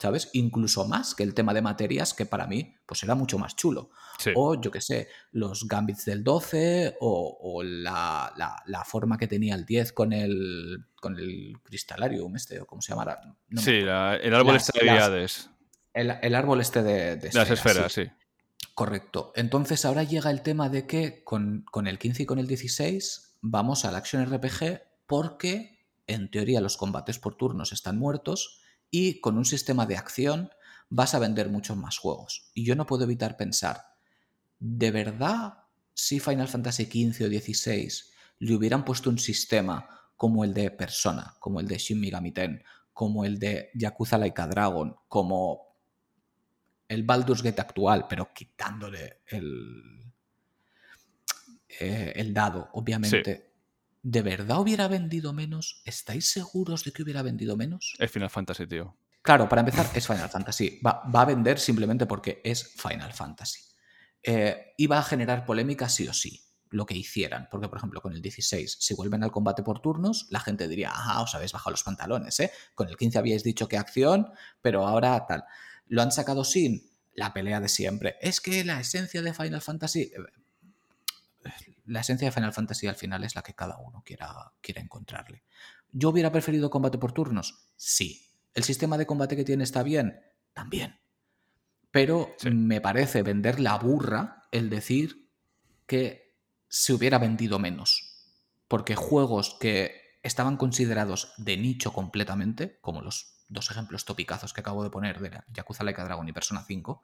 ¿Sabes? 0.00 0.30
Incluso 0.32 0.86
más 0.88 1.14
que 1.14 1.22
el 1.22 1.34
tema 1.34 1.52
de 1.52 1.60
materias, 1.60 2.14
que 2.14 2.24
para 2.24 2.46
mí 2.46 2.74
pues 2.86 3.02
era 3.02 3.14
mucho 3.14 3.38
más 3.38 3.54
chulo. 3.54 3.90
Sí. 4.18 4.30
O, 4.34 4.58
yo 4.60 4.70
qué 4.70 4.80
sé, 4.80 5.08
los 5.32 5.68
gambits 5.68 6.06
del 6.06 6.24
12 6.24 6.96
o, 7.00 7.38
o 7.38 7.62
la, 7.62 8.32
la- 8.36 8.62
la 8.66 8.84
forma 8.84 9.18
que 9.18 9.26
tenía 9.28 9.54
el 9.54 9.66
10 9.66 9.92
con 9.92 10.12
el, 10.14 10.86
con 11.00 11.18
el 11.18 11.58
Crystalarium, 11.62 12.34
este, 12.34 12.60
o 12.60 12.66
cómo 12.66 12.80
se 12.80 12.92
llama. 12.92 13.18
No 13.48 13.60
me 13.60 13.62
Sí, 13.62 13.80
la- 13.82 14.16
el 14.16 14.34
árbol 14.34 14.54
Las- 14.54 14.68
este 14.70 14.78
de 14.84 14.90
habilidades. 14.90 15.50
El, 15.92 16.10
el 16.22 16.34
árbol 16.34 16.60
este 16.62 16.82
de, 16.82 17.16
de 17.16 17.30
Las 17.32 17.50
esferas, 17.50 17.58
esferas, 17.66 17.92
sí. 17.92 18.04
sí. 18.06 18.66
Correcto. 18.74 19.32
Entonces 19.36 19.84
ahora 19.84 20.02
llega 20.04 20.30
el 20.30 20.40
tema 20.42 20.68
de 20.70 20.86
que 20.86 21.22
con, 21.24 21.64
con 21.70 21.86
el 21.86 21.98
15 21.98 22.22
y 22.22 22.26
con 22.26 22.38
el 22.38 22.46
16 22.46 23.36
vamos 23.42 23.84
al 23.84 23.94
Action 23.96 24.24
RPG 24.24 24.80
porque 25.06 25.84
en 26.06 26.30
teoría 26.30 26.60
los 26.62 26.76
combates 26.78 27.18
por 27.18 27.34
turnos 27.36 27.72
están 27.72 27.98
muertos 27.98 28.62
y 28.90 29.20
con 29.20 29.38
un 29.38 29.44
sistema 29.44 29.86
de 29.86 29.96
acción 29.96 30.50
vas 30.88 31.14
a 31.14 31.18
vender 31.18 31.48
muchos 31.48 31.76
más 31.76 31.98
juegos. 31.98 32.50
Y 32.54 32.64
yo 32.64 32.74
no 32.74 32.86
puedo 32.86 33.04
evitar 33.04 33.36
pensar, 33.36 33.94
¿de 34.58 34.90
verdad 34.90 35.54
si 35.94 36.20
Final 36.20 36.48
Fantasy 36.48 36.84
XV 36.84 37.24
o 37.24 37.28
XVI 37.28 37.88
le 38.40 38.54
hubieran 38.54 38.84
puesto 38.84 39.10
un 39.10 39.18
sistema 39.18 39.88
como 40.16 40.44
el 40.44 40.52
de 40.52 40.70
Persona, 40.70 41.34
como 41.38 41.60
el 41.60 41.68
de 41.68 41.78
Shin 41.78 42.00
Megami 42.00 42.32
Ten, 42.32 42.62
como 42.92 43.24
el 43.24 43.38
de 43.38 43.70
Yakuza 43.74 44.18
Laika 44.18 44.46
Dragon, 44.46 44.94
como 45.08 45.70
el 46.88 47.04
Baldur's 47.04 47.42
Gate 47.42 47.60
actual, 47.60 48.06
pero 48.08 48.30
quitándole 48.34 49.20
el, 49.26 50.12
eh, 51.78 52.12
el 52.16 52.34
dado, 52.34 52.68
obviamente. 52.72 53.49
¿De 54.02 54.22
verdad 54.22 54.60
hubiera 54.60 54.88
vendido 54.88 55.32
menos? 55.32 55.82
¿Estáis 55.84 56.30
seguros 56.30 56.84
de 56.84 56.92
que 56.92 57.02
hubiera 57.02 57.22
vendido 57.22 57.56
menos? 57.56 57.94
Es 57.98 58.10
Final 58.10 58.30
Fantasy, 58.30 58.66
tío. 58.66 58.96
Claro, 59.22 59.48
para 59.48 59.60
empezar, 59.60 59.86
es 59.94 60.06
Final 60.06 60.30
Fantasy. 60.30 60.80
Va, 60.84 61.02
va 61.14 61.22
a 61.22 61.26
vender 61.26 61.58
simplemente 61.58 62.06
porque 62.06 62.40
es 62.42 62.74
Final 62.76 63.12
Fantasy. 63.12 63.60
Eh, 64.22 64.74
iba 64.78 64.98
a 64.98 65.02
generar 65.02 65.44
polémica 65.44 65.88
sí 65.88 66.08
o 66.08 66.14
sí, 66.14 66.42
lo 66.70 66.86
que 66.86 66.96
hicieran. 66.96 67.48
Porque, 67.50 67.68
por 67.68 67.76
ejemplo, 67.76 68.00
con 68.00 68.14
el 68.14 68.22
16, 68.22 68.78
si 68.80 68.94
vuelven 68.94 69.22
al 69.22 69.30
combate 69.30 69.62
por 69.62 69.80
turnos, 69.80 70.26
la 70.30 70.40
gente 70.40 70.68
diría, 70.68 70.90
ah, 70.92 71.22
os 71.22 71.34
habéis 71.34 71.52
bajado 71.52 71.72
los 71.72 71.82
pantalones, 71.82 72.40
¿eh? 72.40 72.50
Con 72.74 72.88
el 72.88 72.96
15 72.96 73.18
habíais 73.18 73.44
dicho 73.44 73.68
que 73.68 73.76
acción, 73.76 74.30
pero 74.62 74.86
ahora 74.86 75.26
tal. 75.26 75.44
Lo 75.86 76.00
han 76.00 76.12
sacado 76.12 76.44
sin 76.44 76.90
la 77.12 77.34
pelea 77.34 77.60
de 77.60 77.68
siempre. 77.68 78.16
Es 78.22 78.40
que 78.40 78.64
la 78.64 78.80
esencia 78.80 79.20
de 79.20 79.34
Final 79.34 79.60
Fantasy... 79.60 80.12
La 81.90 82.00
esencia 82.02 82.28
de 82.28 82.32
Final 82.32 82.52
Fantasy 82.52 82.86
al 82.86 82.94
final 82.94 83.24
es 83.24 83.34
la 83.34 83.42
que 83.42 83.54
cada 83.54 83.76
uno 83.78 84.04
quiera, 84.06 84.52
quiera 84.60 84.80
encontrarle. 84.80 85.42
¿Yo 85.90 86.10
hubiera 86.10 86.30
preferido 86.30 86.70
combate 86.70 86.98
por 86.98 87.10
turnos? 87.10 87.66
Sí. 87.74 88.30
¿El 88.54 88.62
sistema 88.62 88.96
de 88.96 89.06
combate 89.06 89.34
que 89.34 89.42
tiene 89.42 89.64
está 89.64 89.82
bien? 89.82 90.20
También. 90.52 91.00
Pero 91.90 92.32
Sí. 92.38 92.50
me 92.50 92.80
parece 92.80 93.24
vender 93.24 93.58
la 93.58 93.76
burra 93.76 94.44
el 94.52 94.70
decir 94.70 95.28
que 95.86 96.36
se 96.68 96.92
hubiera 96.92 97.18
vendido 97.18 97.58
menos. 97.58 98.28
Porque 98.68 98.94
juegos 98.94 99.56
que 99.58 100.16
estaban 100.22 100.56
considerados 100.56 101.32
de 101.38 101.56
nicho 101.56 101.92
completamente, 101.92 102.78
como 102.82 103.02
los 103.02 103.44
dos 103.48 103.68
ejemplos 103.72 104.04
topicazos 104.04 104.52
que 104.52 104.60
acabo 104.60 104.84
de 104.84 104.90
poner 104.90 105.18
de 105.18 105.42
Yakuza 105.52 105.82
Laika 105.82 106.04
Dragon 106.04 106.28
y 106.28 106.32
Persona 106.32 106.62
5, 106.64 107.02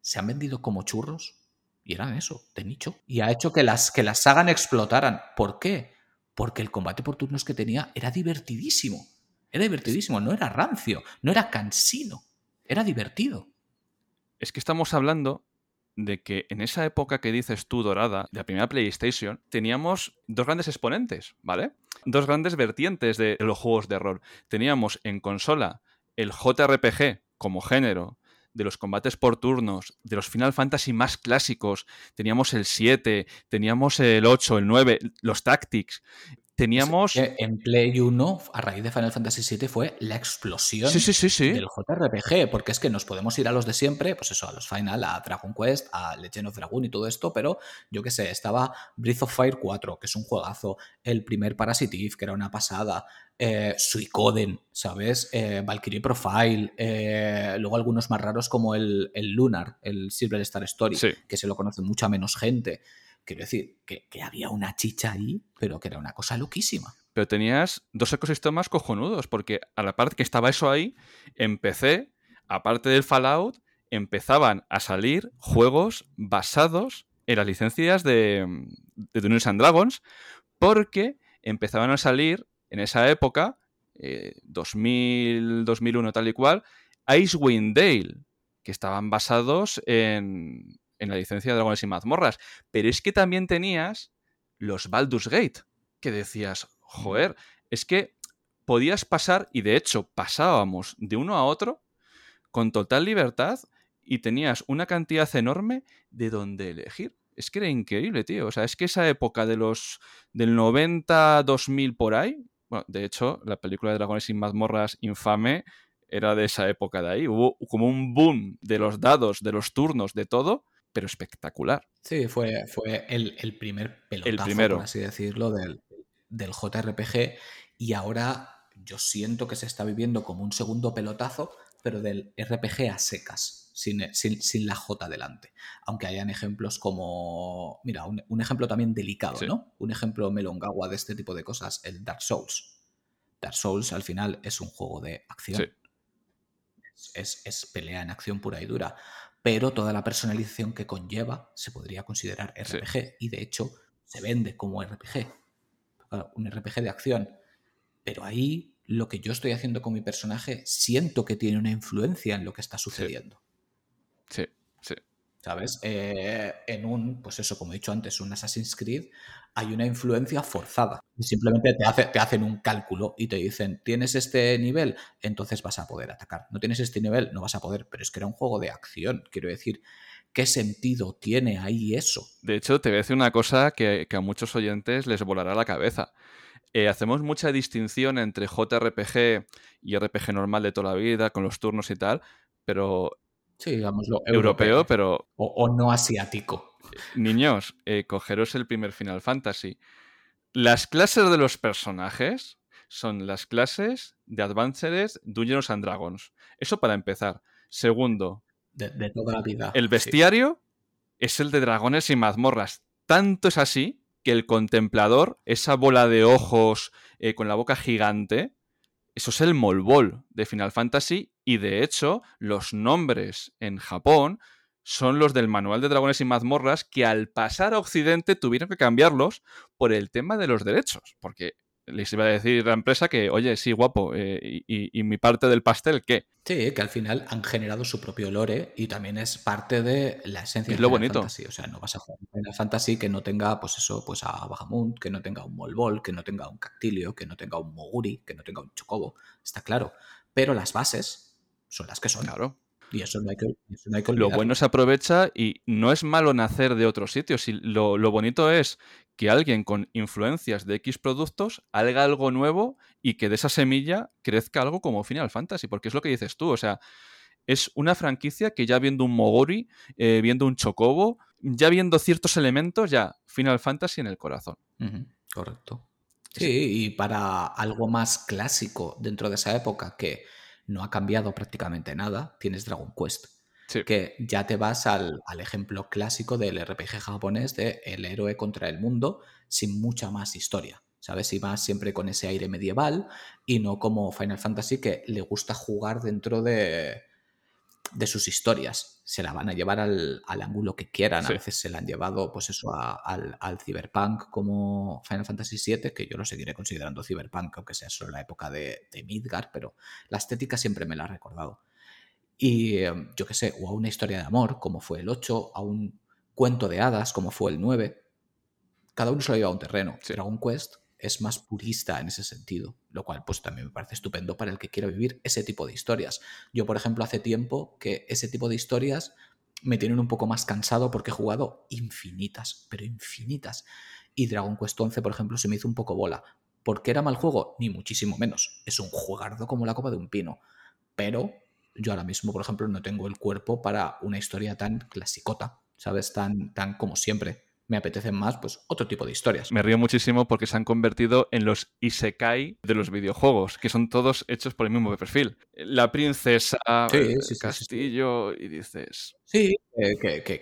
se 0.00 0.18
han 0.18 0.28
vendido 0.28 0.62
como 0.62 0.82
churros 0.82 1.41
y 1.84 1.94
eran 1.94 2.14
eso, 2.14 2.44
de 2.54 2.64
nicho. 2.64 2.96
Y 3.06 3.20
ha 3.20 3.30
hecho 3.30 3.52
que 3.52 3.62
las, 3.62 3.90
que 3.90 4.02
las 4.02 4.22
sagan 4.22 4.48
explotaran. 4.48 5.20
¿Por 5.36 5.58
qué? 5.58 5.92
Porque 6.34 6.62
el 6.62 6.70
combate 6.70 7.02
por 7.02 7.16
turnos 7.16 7.44
que 7.44 7.54
tenía 7.54 7.90
era 7.94 8.10
divertidísimo. 8.10 9.06
Era 9.50 9.64
divertidísimo, 9.64 10.20
no 10.20 10.32
era 10.32 10.48
rancio, 10.48 11.02
no 11.20 11.32
era 11.32 11.50
cansino, 11.50 12.24
era 12.64 12.84
divertido. 12.84 13.48
Es 14.38 14.50
que 14.50 14.60
estamos 14.60 14.94
hablando 14.94 15.44
de 15.94 16.22
que 16.22 16.46
en 16.48 16.62
esa 16.62 16.84
época 16.86 17.20
que 17.20 17.32
dices 17.32 17.66
tú, 17.66 17.82
dorada, 17.82 18.28
de 18.32 18.40
la 18.40 18.46
primera 18.46 18.68
PlayStation, 18.68 19.42
teníamos 19.50 20.16
dos 20.26 20.46
grandes 20.46 20.68
exponentes, 20.68 21.34
¿vale? 21.42 21.72
Dos 22.06 22.26
grandes 22.26 22.56
vertientes 22.56 23.18
de 23.18 23.36
los 23.40 23.58
juegos 23.58 23.88
de 23.88 23.98
rol. 23.98 24.22
Teníamos 24.48 25.00
en 25.04 25.20
consola 25.20 25.82
el 26.16 26.30
JRPG 26.30 27.22
como 27.36 27.60
género, 27.60 28.18
de 28.54 28.64
los 28.64 28.78
combates 28.78 29.16
por 29.16 29.36
turnos, 29.36 29.98
de 30.02 30.16
los 30.16 30.28
Final 30.28 30.52
Fantasy 30.52 30.92
más 30.92 31.16
clásicos. 31.16 31.86
Teníamos 32.14 32.54
el 32.54 32.64
7, 32.64 33.26
teníamos 33.48 34.00
el 34.00 34.26
8, 34.26 34.58
el 34.58 34.66
9, 34.66 34.98
los 35.20 35.42
Tactics. 35.42 36.02
Teníamos... 36.54 37.14
Que 37.14 37.34
En 37.38 37.58
Play 37.58 37.98
1, 37.98 38.42
a 38.52 38.60
raíz 38.60 38.82
de 38.82 38.90
Final 38.90 39.12
Fantasy 39.12 39.56
VII, 39.56 39.68
fue 39.68 39.96
la 40.00 40.16
explosión 40.16 40.90
Sí, 40.90 41.00
sí, 41.00 41.12
sí, 41.12 41.30
sí. 41.30 41.50
del 41.50 41.66
JRPG, 41.66 42.50
porque 42.50 42.72
es 42.72 42.80
que 42.80 42.90
nos 42.90 43.04
podemos 43.04 43.38
ir 43.38 43.48
a 43.48 43.52
los 43.52 43.64
de 43.64 43.72
siempre, 43.72 44.14
pues 44.14 44.30
eso, 44.32 44.48
a 44.48 44.52
los 44.52 44.68
Final, 44.68 45.02
a 45.04 45.22
Dragon 45.24 45.54
Quest, 45.54 45.88
a 45.92 46.16
Legend 46.16 46.48
of 46.48 46.56
Dragon 46.56 46.84
y 46.84 46.90
todo 46.90 47.06
esto, 47.06 47.32
pero 47.32 47.58
yo 47.90 48.02
qué 48.02 48.10
sé, 48.10 48.30
estaba 48.30 48.74
Breath 48.96 49.22
of 49.22 49.34
Fire 49.34 49.58
4, 49.58 49.98
que 49.98 50.06
es 50.06 50.16
un 50.16 50.24
juegazo, 50.24 50.76
el 51.02 51.24
primer 51.24 51.56
Parasitive, 51.56 52.16
que 52.16 52.24
era 52.24 52.34
una 52.34 52.50
pasada, 52.50 53.06
eh, 53.38 53.74
Suicoden, 53.78 54.60
¿sabes? 54.70 55.30
Eh, 55.32 55.62
Valkyrie 55.64 56.00
Profile, 56.00 56.72
eh, 56.76 57.56
luego 57.58 57.76
algunos 57.76 58.10
más 58.10 58.20
raros 58.20 58.48
como 58.48 58.74
el, 58.74 59.10
el 59.14 59.32
Lunar, 59.32 59.78
el 59.82 60.10
Silver 60.10 60.40
Star 60.42 60.64
Story, 60.64 60.96
que 61.26 61.36
se 61.36 61.46
lo 61.46 61.56
conoce 61.56 61.82
mucha 61.82 62.08
menos 62.08 62.36
gente. 62.36 62.82
Quiero 63.24 63.40
decir, 63.40 63.78
que, 63.86 64.08
había 64.22 64.50
una 64.50 64.74
chicha 64.74 65.12
ahí, 65.12 65.42
pero 65.58 65.78
que 65.78 65.88
era 65.88 65.98
una 65.98 66.12
cosa 66.12 66.36
loquísima. 66.36 66.94
Pero 67.12 67.28
tenías 67.28 67.86
dos 67.92 68.12
ecosistemas 68.12 68.68
cojonudos, 68.68 69.28
porque 69.28 69.60
a 69.76 69.82
la 69.82 69.94
parte 69.94 70.16
que 70.16 70.22
estaba 70.22 70.50
eso 70.50 70.70
ahí, 70.70 70.96
empecé, 71.36 72.12
aparte 72.48 72.88
del 72.88 73.04
Fallout, 73.04 73.58
empezaban 73.90 74.64
a 74.68 74.80
salir 74.80 75.30
juegos 75.38 76.10
basados 76.16 77.06
en 77.26 77.36
las 77.36 77.46
licencias 77.46 78.02
de, 78.02 78.46
de 78.96 79.20
Dungeons 79.20 79.46
and 79.46 79.60
Dragons, 79.60 80.02
porque 80.58 81.18
empezaban 81.42 81.90
a 81.90 81.96
salir 81.96 82.46
en 82.70 82.80
esa 82.80 83.08
época, 83.10 83.58
eh, 83.94 84.34
2000, 84.44 85.64
2001 85.64 86.12
tal 86.12 86.28
y 86.28 86.32
cual, 86.32 86.64
Icewind 87.06 87.76
Dale, 87.76 88.16
que 88.62 88.70
estaban 88.70 89.10
basados 89.10 89.82
en, 89.86 90.80
en 91.02 91.10
la 91.10 91.16
licencia 91.16 91.52
de 91.52 91.56
Dragones 91.56 91.82
y 91.82 91.86
Mazmorras. 91.86 92.38
Pero 92.70 92.88
es 92.88 93.02
que 93.02 93.12
también 93.12 93.46
tenías 93.46 94.12
los 94.58 94.88
Baldur's 94.88 95.28
Gate, 95.28 95.62
que 96.00 96.12
decías, 96.12 96.68
joder, 96.80 97.36
es 97.70 97.84
que 97.84 98.16
podías 98.64 99.04
pasar, 99.04 99.48
y 99.52 99.62
de 99.62 99.76
hecho 99.76 100.08
pasábamos 100.14 100.94
de 100.98 101.16
uno 101.16 101.36
a 101.36 101.44
otro 101.44 101.82
con 102.50 102.70
total 102.70 103.04
libertad 103.04 103.58
y 104.04 104.20
tenías 104.20 104.62
una 104.68 104.86
cantidad 104.86 105.28
enorme 105.34 105.84
de 106.10 106.30
donde 106.30 106.70
elegir. 106.70 107.16
Es 107.34 107.50
que 107.50 107.58
era 107.60 107.68
increíble, 107.68 108.24
tío. 108.24 108.46
O 108.46 108.52
sea, 108.52 108.64
es 108.64 108.76
que 108.76 108.84
esa 108.84 109.08
época 109.08 109.46
de 109.46 109.56
los 109.56 110.00
del 110.32 110.54
90 110.54 111.42
2000 111.44 111.96
por 111.96 112.14
ahí, 112.14 112.46
bueno, 112.68 112.84
de 112.88 113.04
hecho, 113.04 113.40
la 113.44 113.56
película 113.56 113.92
de 113.92 113.98
Dragones 113.98 114.28
y 114.30 114.34
mazmorras 114.34 114.96
infame 115.00 115.64
era 116.08 116.34
de 116.34 116.44
esa 116.44 116.68
época 116.68 117.02
de 117.02 117.10
ahí. 117.10 117.28
Hubo 117.28 117.56
como 117.68 117.86
un 117.86 118.14
boom 118.14 118.58
de 118.60 118.78
los 118.78 119.00
dados, 119.00 119.40
de 119.40 119.52
los 119.52 119.72
turnos, 119.72 120.12
de 120.12 120.26
todo, 120.26 120.66
pero 120.92 121.06
espectacular. 121.06 121.86
Sí, 122.02 122.28
fue, 122.28 122.66
fue 122.66 123.06
el, 123.08 123.56
primer 123.58 124.08
pelotazo, 124.08 124.30
el 124.30 124.44
primero. 124.44 124.76
por 124.76 124.84
así 124.84 124.98
decirlo, 124.98 125.50
del, 125.50 125.82
del 126.28 126.50
JRPG. 126.50 127.38
Y 127.78 127.92
ahora 127.94 128.68
yo 128.76 128.98
siento 128.98 129.46
que 129.46 129.56
se 129.56 129.66
está 129.66 129.84
viviendo 129.84 130.24
como 130.24 130.42
un 130.42 130.52
segundo 130.52 130.94
pelotazo, 130.94 131.52
pero 131.82 132.00
del 132.00 132.32
RPG 132.36 132.90
a 132.90 132.98
secas, 132.98 133.70
sin, 133.74 134.14
sin, 134.14 134.66
la 134.66 134.74
J 134.74 135.08
delante. 135.08 135.52
Aunque 135.84 136.06
hayan 136.06 136.30
ejemplos 136.30 136.78
como. 136.78 137.80
Mira, 137.84 138.04
un, 138.04 138.40
ejemplo 138.40 138.68
también 138.68 138.94
delicado, 138.94 139.44
¿no? 139.46 139.74
Un 139.78 139.90
ejemplo 139.90 140.30
melongawa 140.30 140.88
de 140.88 140.96
este 140.96 141.14
tipo 141.14 141.34
de 141.34 141.44
cosas, 141.44 141.80
el 141.84 142.04
Dark 142.04 142.22
Souls. 142.22 142.78
Dark 143.40 143.54
Souls 143.54 143.92
al 143.92 144.02
final 144.02 144.38
es 144.42 144.60
un 144.60 144.68
juego 144.68 145.00
de 145.00 145.24
acción. 145.28 145.72
Es, 147.14 147.42
es, 147.44 147.66
pelea 147.66 148.02
en 148.02 148.10
acción 148.10 148.40
pura 148.40 148.62
y 148.62 148.66
dura. 148.66 148.94
Pero 149.42 149.72
toda 149.72 149.92
la 149.92 150.04
personalización 150.04 150.72
que 150.72 150.86
conlleva 150.86 151.52
se 151.54 151.72
podría 151.72 152.04
considerar 152.04 152.54
RPG. 152.56 153.16
Y 153.18 153.28
de 153.28 153.42
hecho, 153.42 153.72
se 154.04 154.20
vende 154.20 154.56
como 154.56 154.82
RPG. 154.82 155.26
Un 156.34 156.50
RPG 156.50 156.82
de 156.82 156.88
acción. 156.88 157.28
Pero 158.04 158.24
ahí 158.24 158.76
lo 158.86 159.08
que 159.08 159.20
yo 159.20 159.32
estoy 159.32 159.52
haciendo 159.52 159.82
con 159.82 159.92
mi 159.92 160.00
personaje 160.00 160.62
siento 160.64 161.24
que 161.24 161.36
tiene 161.36 161.58
una 161.58 161.70
influencia 161.70 162.34
en 162.34 162.44
lo 162.44 162.52
que 162.52 162.60
está 162.60 162.78
sucediendo. 162.78 163.42
Sí, 164.28 164.46
sí. 164.80 164.94
¿Sabes? 165.42 165.80
Eh, 165.82 166.52
en 166.68 166.84
un, 166.84 167.20
pues 167.20 167.40
eso, 167.40 167.58
como 167.58 167.72
he 167.72 167.76
dicho 167.76 167.90
antes, 167.90 168.20
un 168.20 168.32
Assassin's 168.32 168.76
Creed, 168.76 169.06
hay 169.54 169.72
una 169.72 169.84
influencia 169.84 170.40
forzada. 170.44 171.00
Simplemente 171.18 171.74
te, 171.74 172.18
hacen 172.20 172.44
un 172.44 172.58
cálculo 172.58 173.14
y 173.18 173.26
te 173.26 173.36
dicen, 173.36 173.82
tienes 173.84 174.14
este 174.14 174.56
nivel, 174.58 174.96
entonces 175.20 175.60
vas 175.62 175.80
a 175.80 175.88
poder 175.88 176.12
atacar. 176.12 176.46
No 176.52 176.60
tienes 176.60 176.78
este 176.78 177.00
nivel, 177.00 177.30
no 177.32 177.40
vas 177.40 177.56
a 177.56 177.60
poder. 177.60 177.88
Pero 177.90 178.04
es 178.04 178.12
que 178.12 178.20
era 178.20 178.28
un 178.28 178.34
juego 178.34 178.60
de 178.60 178.70
acción, 178.70 179.24
quiero 179.32 179.48
decir. 179.48 179.82
¿Qué 180.32 180.46
sentido 180.46 181.18
tiene 181.20 181.58
ahí 181.58 181.94
eso? 181.94 182.24
De 182.40 182.54
hecho, 182.54 182.80
te 182.80 182.88
voy 182.88 182.96
a 182.96 182.98
decir 182.98 183.16
una 183.16 183.32
cosa 183.32 183.72
que, 183.72 184.06
que 184.08 184.16
a 184.16 184.20
muchos 184.20 184.54
oyentes 184.54 185.06
les 185.06 185.22
volará 185.22 185.54
la 185.54 185.66
cabeza. 185.66 186.12
Eh, 186.72 186.88
hacemos 186.88 187.20
mucha 187.20 187.52
distinción 187.52 188.16
entre 188.16 188.46
JRPG 188.46 189.44
y 189.82 189.98
RPG 189.98 190.32
normal 190.32 190.62
de 190.62 190.72
toda 190.72 190.92
la 190.92 190.96
vida, 190.96 191.30
con 191.30 191.42
los 191.42 191.58
turnos 191.58 191.90
y 191.90 191.96
tal, 191.96 192.22
pero... 192.64 193.18
Sí, 193.62 193.76
digámoslo, 193.76 194.22
europeo, 194.26 194.84
pero... 194.84 195.28
O, 195.36 195.68
no 195.68 195.92
asiático. 195.92 196.72
Niños, 197.14 197.76
eh, 197.84 198.06
cogeros 198.08 198.56
el 198.56 198.66
primer 198.66 198.90
Final 198.90 199.20
Fantasy. 199.20 199.78
Las 200.52 200.88
clases 200.88 201.30
de 201.30 201.38
los 201.38 201.58
personajes 201.58 202.58
son 202.88 203.24
las 203.24 203.46
clases 203.46 204.16
de 204.26 204.42
Advanced 204.42 205.12
Dungeons 205.22 205.70
and 205.70 205.84
Dragons. 205.84 206.32
Eso 206.58 206.80
para 206.80 206.94
empezar. 206.94 207.40
Segundo. 207.68 208.42
De, 208.72 209.10
toda 209.10 209.34
la 209.34 209.42
vida. 209.42 209.70
El 209.74 209.86
bestiario 209.86 210.60
es 211.20 211.38
el 211.38 211.52
de 211.52 211.60
dragones 211.60 212.10
y 212.10 212.16
mazmorras. 212.16 212.82
Tanto 213.06 213.46
es 213.46 213.58
así 213.58 214.02
que 214.24 214.32
el 214.32 214.44
contemplador, 214.44 215.40
esa 215.44 215.76
bola 215.76 216.08
de 216.08 216.24
ojos 216.24 216.90
eh, 217.20 217.36
con 217.36 217.46
la 217.46 217.54
boca 217.54 217.76
gigante, 217.76 218.56
eso 219.14 219.30
es 219.30 219.40
el 219.40 219.54
Molbol 219.54 220.24
de 220.30 220.46
Final 220.46 220.72
Fantasy 220.72 221.31
y 221.44 221.58
de 221.58 221.82
hecho 221.82 222.22
los 222.38 222.72
nombres 222.72 223.52
en 223.60 223.78
Japón 223.78 224.38
son 224.84 225.18
los 225.18 225.32
del 225.32 225.48
manual 225.48 225.80
de 225.80 225.88
dragones 225.88 226.20
y 226.20 226.24
mazmorras 226.24 226.84
que 226.84 227.06
al 227.06 227.28
pasar 227.28 227.74
a 227.74 227.78
Occidente 227.78 228.36
tuvieron 228.36 228.68
que 228.68 228.76
cambiarlos 228.76 229.42
por 229.76 229.92
el 229.92 230.10
tema 230.10 230.36
de 230.36 230.48
los 230.48 230.64
derechos, 230.64 231.16
porque 231.20 231.52
les 231.86 232.12
iba 232.12 232.24
a 232.24 232.28
decir 232.28 232.64
la 232.64 232.72
empresa 232.72 233.08
que, 233.08 233.30
oye, 233.30 233.56
sí, 233.56 233.72
guapo, 233.72 234.14
eh, 234.14 234.62
y, 234.66 235.02
mi 235.02 235.18
parte 235.18 235.48
del 235.48 235.62
pastel, 235.62 236.04
¿qué? 236.04 236.28
Sí, 236.44 236.72
que 236.72 236.82
al 236.82 236.88
final 236.88 237.24
han 237.28 237.42
generado 237.42 237.84
su 237.84 238.00
propio 238.00 238.30
lore 238.30 238.72
y 238.76 238.86
también 238.86 239.18
es 239.18 239.38
parte 239.38 239.82
de 239.82 240.20
la 240.24 240.42
esencia 240.42 240.74
de 240.74 240.80
lo 240.80 240.88
bonito. 240.88 241.20
Fantasy. 241.20 241.44
O 241.44 241.50
sea, 241.50 241.66
no 241.66 241.80
vas 241.80 241.96
a 241.96 241.98
jugar 241.98 242.18
Final 242.32 242.54
Fantasy 242.54 242.96
que 242.96 243.08
no 243.08 243.22
tenga, 243.22 243.58
pues 243.60 243.78
eso, 243.78 244.04
pues 244.04 244.22
a 244.24 244.46
Bahamut, 244.46 244.98
que 244.98 245.10
no 245.10 245.22
tenga 245.22 245.44
un 245.44 245.56
Molbol, 245.56 246.02
que 246.02 246.12
no 246.12 246.22
tenga 246.22 246.48
un 246.48 246.58
Cactilio, 246.58 247.14
que 247.14 247.26
no 247.26 247.36
tenga 247.36 247.58
un 247.58 247.74
Moguri, 247.74 248.22
que 248.24 248.34
no 248.34 248.42
tenga 248.42 248.62
un 248.62 248.72
Chocobo. 248.74 249.14
Está 249.42 249.62
claro. 249.62 249.92
Pero 250.32 250.54
las 250.54 250.72
bases 250.72 251.31
son 251.72 251.86
las 251.86 252.00
que 252.00 252.10
son. 252.10 252.24
Claro. 252.24 252.58
Y 252.92 253.00
eso 253.00 253.18
no 253.22 253.30
hay 253.30 253.36
que, 253.36 254.12
Lo 254.12 254.28
bueno 254.28 254.54
se 254.54 254.66
aprovecha 254.66 255.30
y 255.34 255.62
no 255.64 255.92
es 255.92 256.04
malo 256.04 256.34
nacer 256.34 256.74
de 256.74 256.84
otros 256.84 257.12
sitios. 257.12 257.48
Y 257.48 257.52
lo, 257.52 257.96
lo, 257.96 258.10
bonito 258.10 258.52
es 258.52 258.78
que 259.16 259.30
alguien 259.30 259.64
con 259.64 259.88
influencias 259.94 260.66
de 260.66 260.74
X 260.74 260.98
productos 260.98 261.62
haga 261.72 262.04
algo 262.04 262.30
nuevo 262.30 262.76
y 263.00 263.14
que 263.14 263.30
de 263.30 263.36
esa 263.36 263.48
semilla 263.48 264.10
crezca 264.20 264.60
algo 264.60 264.82
como 264.82 265.04
Final 265.04 265.30
Fantasy. 265.30 265.68
Porque 265.68 265.88
es 265.88 265.94
lo 265.94 266.02
que 266.02 266.10
dices 266.10 266.36
tú. 266.36 266.50
O 266.50 266.58
sea, 266.58 266.80
es 267.46 267.70
una 267.74 267.94
franquicia 267.94 268.50
que 268.50 268.66
ya 268.66 268.78
viendo 268.78 269.04
un 269.04 269.12
Mogori, 269.12 269.70
eh, 269.96 270.20
viendo 270.22 270.44
un 270.44 270.56
Chocobo, 270.56 271.18
ya 271.40 271.70
viendo 271.70 271.98
ciertos 271.98 272.36
elementos, 272.36 272.90
ya 272.90 273.16
Final 273.24 273.58
Fantasy 273.58 274.02
en 274.02 274.08
el 274.08 274.18
corazón. 274.18 274.56
Correcto. 275.34 275.88
Sí, 276.28 276.84
y 276.84 276.90
para 276.90 277.46
algo 277.46 277.88
más 277.88 278.18
clásico 278.26 278.98
dentro 279.00 279.30
de 279.30 279.36
esa 279.36 279.56
época 279.56 279.96
que 279.98 280.26
no 280.66 280.82
ha 280.82 280.90
cambiado 280.90 281.34
prácticamente 281.34 281.94
nada, 281.94 282.36
tienes 282.40 282.64
Dragon 282.64 282.92
Quest. 282.96 283.26
Que 283.86 284.16
ya 284.18 284.46
te 284.46 284.56
vas 284.56 284.86
al, 284.86 285.22
ejemplo 285.38 285.88
clásico 285.88 286.36
del 286.36 286.58
RPG 286.62 287.00
japonés 287.00 287.56
de 287.56 287.80
el 287.86 288.04
héroe 288.04 288.36
contra 288.36 288.68
el 288.68 288.78
mundo 288.78 289.20
sin 289.48 289.80
mucha 289.80 290.10
más 290.10 290.36
historia. 290.36 290.82
¿Sabes? 291.00 291.32
Y 291.32 291.40
más 291.40 291.64
siempre 291.64 291.92
con 291.92 292.08
ese 292.08 292.28
aire 292.28 292.48
medieval 292.48 293.08
y 293.44 293.58
no 293.58 293.78
como 293.80 294.12
Final 294.12 294.38
Fantasy 294.38 294.80
que 294.80 295.02
le 295.08 295.20
gusta 295.20 295.52
jugar 295.52 296.00
dentro 296.00 296.42
de, 296.42 297.02
de 297.94 298.06
sus 298.06 298.28
historias. 298.28 299.02
Se 299.04 299.22
la 299.22 299.32
van 299.32 299.48
a 299.48 299.52
llevar 299.52 299.80
al, 299.80 300.22
ángulo 300.26 300.76
que 300.76 300.90
quieran. 300.90 301.26
A 301.26 301.28
veces 301.28 301.56
se 301.56 301.68
la 301.68 301.78
han 301.78 301.86
llevado, 301.86 302.32
pues 302.32 302.50
eso, 302.50 302.72
al, 302.74 303.36
al, 303.40 303.58
Cyberpunk 303.58 304.30
como 304.30 305.02
Final 305.04 305.26
Fantasy 305.26 305.56
VII, 305.64 305.92
que 305.92 306.06
yo 306.06 306.16
lo 306.16 306.24
seguiré 306.24 306.54
considerando 306.54 307.02
Cyberpunk, 307.02 307.56
aunque 307.56 307.74
sea 307.74 307.90
solo 307.90 308.10
la 308.10 308.20
época 308.20 308.50
de, 308.50 308.88
de 308.90 309.02
Midgard, 309.04 309.50
pero 309.52 309.74
la 310.08 310.18
estética 310.18 310.56
siempre 310.56 310.86
me 310.86 310.96
la 310.96 311.04
ha 311.04 311.08
recordado. 311.08 311.60
Y 312.38 312.78
em, 312.78 313.08
yo 313.14 313.24
qué 313.26 313.34
sé, 313.34 313.54
o 313.60 313.68
a 313.68 313.72
una 313.72 313.88
historia 313.88 314.18
de 314.18 314.24
amor, 314.24 314.58
como 314.58 314.80
fue 314.80 315.00
el 315.00 315.08
8, 315.08 315.52
a 315.54 315.60
un 315.60 316.00
cuento 316.34 316.68
de 316.68 316.80
hadas, 316.80 317.12
como 317.12 317.30
fue 317.30 317.52
el 317.52 317.60
9. 317.60 318.02
Cada 318.94 319.12
uno 319.12 319.20
se 319.20 319.32
lo 319.32 319.36
lleva 319.36 319.48
a 319.48 319.52
un 319.52 319.58
terreno. 319.58 319.98
Dragon 320.06 320.40
Quest 320.40 320.74
es 320.98 321.20
más 321.20 321.38
purista 321.38 322.00
en 322.00 322.08
ese 322.08 322.24
sentido, 322.24 322.76
lo 322.92 323.04
cual 323.04 323.24
pues 323.24 323.42
también 323.42 323.66
me 323.66 323.72
parece 323.72 323.94
estupendo 323.94 324.36
para 324.36 324.50
el 324.50 324.58
que 324.58 324.68
quiera 324.68 324.88
vivir 324.88 325.20
ese 325.24 325.42
tipo 325.42 325.66
de 325.66 325.72
historias. 325.72 326.20
Yo, 326.52 326.66
por 326.66 326.76
ejemplo, 326.76 327.04
hace 327.04 327.18
tiempo 327.18 327.76
que 327.78 328.06
ese 328.08 328.28
tipo 328.28 328.48
de 328.48 328.54
historias 328.54 329.14
me 329.62 329.78
tienen 329.78 329.98
un 329.98 330.08
poco 330.08 330.26
más 330.26 330.44
cansado 330.44 330.90
porque 330.90 331.10
he 331.10 331.14
jugado 331.14 331.66
infinitas, 331.70 332.66
pero 332.68 332.84
infinitas. 332.84 333.64
Y 334.14 334.26
Dragon 334.26 334.56
Quest 334.56 334.80
11, 334.80 335.02
por 335.02 335.12
ejemplo, 335.12 335.38
se 335.38 335.48
me 335.48 335.56
hizo 335.56 335.68
un 335.68 335.74
poco 335.74 335.94
bola. 335.94 336.22
¿Por 336.62 336.82
qué 336.82 336.90
era 336.90 337.02
mal 337.02 337.16
juego? 337.16 337.56
Ni 337.58 337.70
muchísimo 337.70 338.18
menos. 338.18 338.62
Es 338.66 338.78
un 338.78 338.88
jugardo 338.90 339.46
como 339.46 339.66
la 339.66 339.74
copa 339.74 339.90
de 339.90 339.96
un 339.96 340.08
pino. 340.08 340.40
Pero 340.94 341.32
yo 341.74 341.92
ahora 341.92 342.04
mismo, 342.04 342.32
por 342.32 342.42
ejemplo, 342.42 342.68
no 342.68 342.82
tengo 342.82 343.06
el 343.06 343.18
cuerpo 343.18 343.62
para 343.62 343.96
una 344.02 344.18
historia 344.18 344.56
tan 344.56 344.80
clasicota, 344.90 345.60
¿sabes? 345.76 346.12
Tan, 346.12 346.52
tan 346.52 346.76
como 346.76 346.96
siempre 346.96 347.44
me 347.72 347.78
apetecen 347.78 348.14
más 348.14 348.36
pues 348.36 348.60
otro 348.68 348.86
tipo 348.86 349.06
de 349.06 349.12
historias. 349.12 349.50
Me 349.50 349.62
río 349.62 349.78
muchísimo 349.78 350.28
porque 350.28 350.46
se 350.46 350.58
han 350.58 350.64
convertido 350.64 351.28
en 351.32 351.46
los 351.46 351.72
isekai 351.80 352.58
de 352.62 352.74
los 352.74 352.90
videojuegos, 352.90 353.56
que 353.56 353.70
son 353.70 353.88
todos 353.88 354.26
hechos 354.28 354.52
por 354.52 354.66
el 354.66 354.74
mismo 354.74 354.94
perfil. 354.98 355.38
La 355.54 355.90
princesa, 355.90 356.58
el 356.92 357.18
castillo, 357.40 358.34
y 358.34 358.48
dices... 358.48 359.16
Sí, 359.24 359.56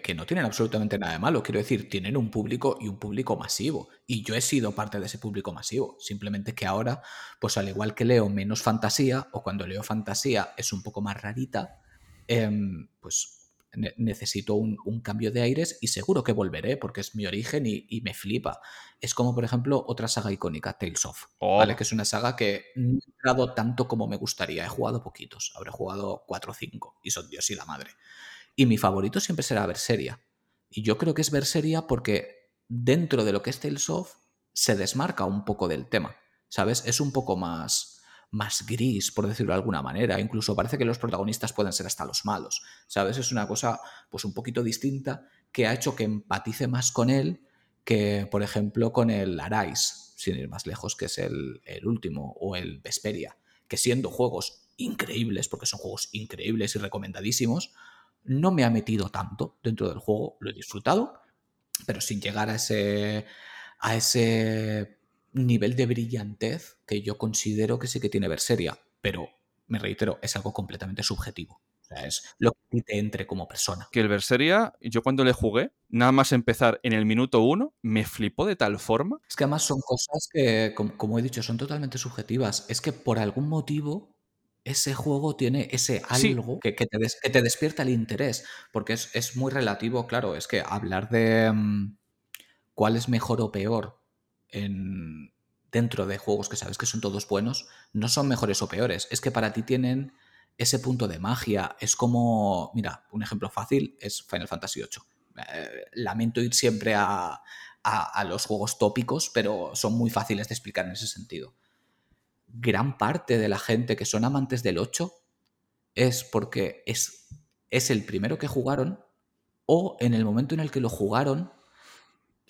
que, 0.03 0.15
no 0.17 0.27
tienen 0.27 0.45
absolutamente 0.45 0.99
nada 0.99 1.13
de 1.13 1.21
malo. 1.21 1.41
Quiero 1.41 1.61
decir, 1.61 1.89
tienen 1.89 2.17
un 2.17 2.33
público 2.33 2.77
y 2.81 2.89
un 2.89 2.99
público 2.99 3.37
masivo. 3.37 3.91
Y 4.09 4.25
yo 4.25 4.35
he 4.35 4.41
sido 4.41 4.75
parte 4.75 4.99
de 4.99 5.07
ese 5.07 5.21
público 5.21 5.53
masivo. 5.53 5.95
Simplemente 6.01 6.53
que 6.53 6.67
ahora, 6.67 7.01
pues 7.41 7.57
al 7.59 7.69
igual 7.69 7.95
que 7.95 8.05
leo 8.05 8.29
menos 8.29 8.61
fantasía, 8.61 9.29
o 9.31 9.45
cuando 9.45 9.69
leo 9.69 9.85
fantasía 9.85 10.53
es 10.57 10.73
un 10.73 10.83
poco 10.83 11.01
más 11.01 11.23
rarita, 11.23 11.79
em, 12.27 12.89
pues 12.99 13.40
necesito 13.75 14.55
un, 14.55 15.01
cambio 15.03 15.31
de 15.31 15.43
aires 15.43 15.79
y 15.81 15.89
seguro 15.89 16.25
que 16.25 16.33
volveré 16.33 16.77
porque 16.77 17.01
es 17.01 17.15
mi 17.15 17.27
origen 17.27 17.65
y, 17.67 18.01
me 18.03 18.15
flipa. 18.15 18.61
Es 19.01 19.15
como, 19.15 19.35
por 19.35 19.45
ejemplo, 19.45 19.85
otra 19.87 20.09
saga 20.09 20.33
icónica, 20.33 20.79
Tales 20.79 21.05
of, 21.05 21.27
¿vale? 21.41 21.77
Que 21.77 21.85
es 21.85 21.93
una 21.93 22.05
saga 22.05 22.37
que 22.37 22.67
no 22.75 22.99
he 22.99 23.11
entrado 23.13 23.55
tanto 23.55 23.89
como 23.89 24.07
me 24.07 24.17
gustaría. 24.17 24.65
He 24.65 24.69
jugado 24.69 25.03
poquitos, 25.03 25.53
habré 25.55 25.71
jugado 25.71 26.25
4 26.27 26.51
o 26.51 26.55
5 26.55 27.01
y 27.03 27.11
son 27.11 27.29
Dios 27.29 27.49
y 27.51 27.55
la 27.55 27.65
madre. 27.65 27.91
Y 28.57 28.67
mi 28.67 28.77
favorito 28.77 29.21
siempre 29.21 29.43
será 29.43 29.67
Berseria. 29.67 30.21
Y 30.69 30.83
yo 30.83 30.99
creo 30.99 31.15
que 31.15 31.23
es 31.23 31.31
Berseria 31.31 31.87
porque 31.87 32.53
dentro 32.69 33.25
de 33.25 33.33
lo 33.33 33.43
que 33.43 33.51
es 33.51 33.61
Tales 33.61 33.89
of 33.91 34.15
se 34.53 34.77
desmarca 34.77 35.25
un 35.25 35.45
poco 35.45 35.69
del 35.69 35.89
tema, 35.89 36.17
¿sabes? 36.49 36.85
Es 36.87 37.01
un 37.01 37.13
poco 37.13 37.37
más 37.37 37.90
más 38.31 38.65
gris, 38.67 39.11
por 39.11 39.27
decirlo 39.27 39.53
de 39.53 39.59
alguna 39.59 39.83
manera. 39.83 40.21
Incluso 40.21 40.55
parece 40.55 40.79
que 40.79 40.85
los 40.85 40.99
protagonistas 40.99 41.53
pueden 41.53 41.73
ser 41.73 41.87
hasta 41.87 42.05
los 42.05 42.25
malos. 42.25 42.63
¿Sabes? 42.87 43.19
Es 43.19 43.33
una 43.33 43.47
cosa, 43.47 43.81
pues, 44.09 44.25
un 44.25 44.35
poquito 44.35 44.63
distinta 44.63 45.27
que 45.53 45.67
ha 45.67 45.75
hecho 45.75 45.97
que 45.97 46.05
empatice 46.05 46.69
más 46.69 46.93
con 46.93 47.11
él 47.11 47.43
que, 47.85 48.29
por 48.31 48.43
ejemplo, 48.43 48.93
con 48.93 49.11
el 49.11 49.41
Arise, 49.41 49.95
sin 50.17 50.37
ir 50.37 50.49
más 50.49 50.67
lejos, 50.67 50.97
que 50.97 51.07
es 51.07 51.19
el, 51.19 51.61
el 51.65 51.87
último, 51.87 52.37
o 52.39 52.55
el 52.55 52.79
Vesperia, 52.79 53.37
que 53.67 53.77
siendo 53.77 54.11
juegos 54.11 54.69
increíbles, 54.77 55.49
porque 55.49 55.67
son 55.67 55.81
juegos 55.81 56.09
increíbles 56.13 56.77
y 56.77 56.79
recomendadísimos, 56.79 57.73
no 58.23 58.51
me 58.51 58.65
ha 58.65 58.71
metido 58.71 59.09
tanto 59.09 59.59
dentro 59.63 59.89
del 59.89 59.99
juego, 59.99 60.37
lo 60.41 60.51
he 60.51 60.55
disfrutado, 60.55 61.21
pero 61.87 62.01
sin 62.01 62.21
llegar 62.21 62.51
a 62.51 62.57
ese, 62.57 63.27
a 63.79 63.97
ese 63.97 65.00
nivel 65.33 65.77
de 65.77 65.87
brillantez 65.87 66.79
que 66.87 67.03
yo 67.03 67.19
considero 67.19 67.79
que 67.79 67.87
sí 67.87 68.01
que 68.01 68.09
tiene 68.09 68.29
Berseria, 68.29 68.79
pero 69.01 69.29
me 69.67 69.79
reitero, 69.79 70.19
es 70.21 70.37
algo 70.37 70.53
completamente 70.53 71.03
subjetivo. 71.03 71.63
O 71.81 71.85
sea, 71.85 72.07
es 72.07 72.23
lo 72.39 72.53
que 72.71 72.83
te 72.83 72.99
entre 72.99 73.27
como 73.27 73.49
persona. 73.49 73.89
Que 73.91 74.01
el 74.01 74.09
Berseria, 74.09 74.75
yo 74.81 75.03
cuando 75.03 75.25
le 75.25 75.33
jugué, 75.33 75.73
nada 75.89 76.13
más 76.13 76.33
empezar 76.33 76.81
en 76.83 76.93
el 76.93 77.07
minuto 77.07 77.41
uno, 77.41 77.75
me 77.83 78.05
flipó 78.05 78.47
de 78.47 78.57
tal 78.57 78.79
forma. 78.79 79.19
Es 79.29 79.37
que 79.37 79.45
además 79.45 79.63
son 79.63 79.81
cosas 79.81 80.29
que, 80.33 80.75
como, 80.75 81.19
he 81.19 81.23
dicho, 81.23 81.43
son 81.43 81.57
totalmente 81.57 81.99
subjetivas. 81.99 82.67
Es 82.69 82.81
que 82.81 82.93
por 82.93 83.19
algún 83.19 83.49
motivo 83.49 84.15
ese 84.63 84.93
juego 84.93 85.37
tiene 85.37 85.69
ese 85.73 86.03
algo 86.09 86.61
que, 86.61 86.73
te 86.73 86.87
que, 86.87 87.31
te 87.31 87.43
despierta 87.43 87.83
el 87.83 87.89
interés, 87.89 88.45
porque 88.73 88.93
es, 88.93 89.15
es, 89.15 89.35
muy 89.37 89.51
relativo, 89.51 90.07
claro, 90.07 90.37
es 90.37 90.47
que 90.47 90.61
hablar 90.61 91.09
de 91.09 91.51
mm, 91.51 91.97
cuál 92.75 92.97
es 92.97 93.09
mejor 93.09 93.41
o 93.41 93.51
peor 93.51 94.00
en, 94.53 95.33
dentro 95.71 96.07
de 96.07 96.19
juegos 96.19 96.49
que 96.49 96.57
sabes 96.57 96.79
que 96.79 96.87
son 96.87 97.01
todos 97.01 97.29
buenos, 97.29 97.69
no 97.93 98.09
son 98.09 98.29
mejores 98.29 98.63
o 98.63 98.69
peores. 98.69 99.09
Es 99.11 99.21
que 99.21 99.31
para 99.31 99.53
ti 99.53 99.63
tienen 99.63 100.13
ese 100.59 100.79
punto 100.79 101.09
de 101.09 101.19
magia. 101.19 101.77
Es 101.81 101.97
como, 101.97 102.71
mira, 102.75 103.07
un 103.13 103.23
ejemplo 103.23 103.49
fácil 103.49 103.97
es 104.01 104.23
Final 104.23 104.49
Fantasy 104.49 104.81
VIII. 104.81 105.45
Eh, 105.55 105.85
lamento 105.93 106.41
ir 106.41 106.55
siempre 106.55 106.95
a, 106.95 107.41
a, 107.83 108.25
los 108.25 108.47
juegos 108.47 108.79
tópicos, 108.79 109.31
pero 109.33 109.71
son 109.75 109.95
muy 109.95 110.11
fáciles 110.11 110.49
de 110.49 110.55
explicar 110.55 110.87
en 110.87 110.93
ese 110.93 111.07
sentido. 111.07 111.55
Gran 112.49 112.99
parte 112.99 113.39
de 113.39 113.49
la 113.49 113.59
gente 113.59 113.97
que 113.97 114.05
son 114.05 114.25
amantes 114.25 114.63
del 114.63 114.79
8 114.79 115.13
es 115.95 116.25
porque 116.25 116.83
es, 116.87 117.29
es 117.71 117.91
el 117.91 118.05
primero 118.05 118.39
que 118.39 118.49
jugaron 118.49 119.05
o 119.67 119.97
en 120.01 120.15
el 120.15 120.25
momento 120.25 120.55
en 120.55 120.61
el 120.61 120.71
que 120.71 120.81
lo 120.81 120.89
jugaron 120.89 121.53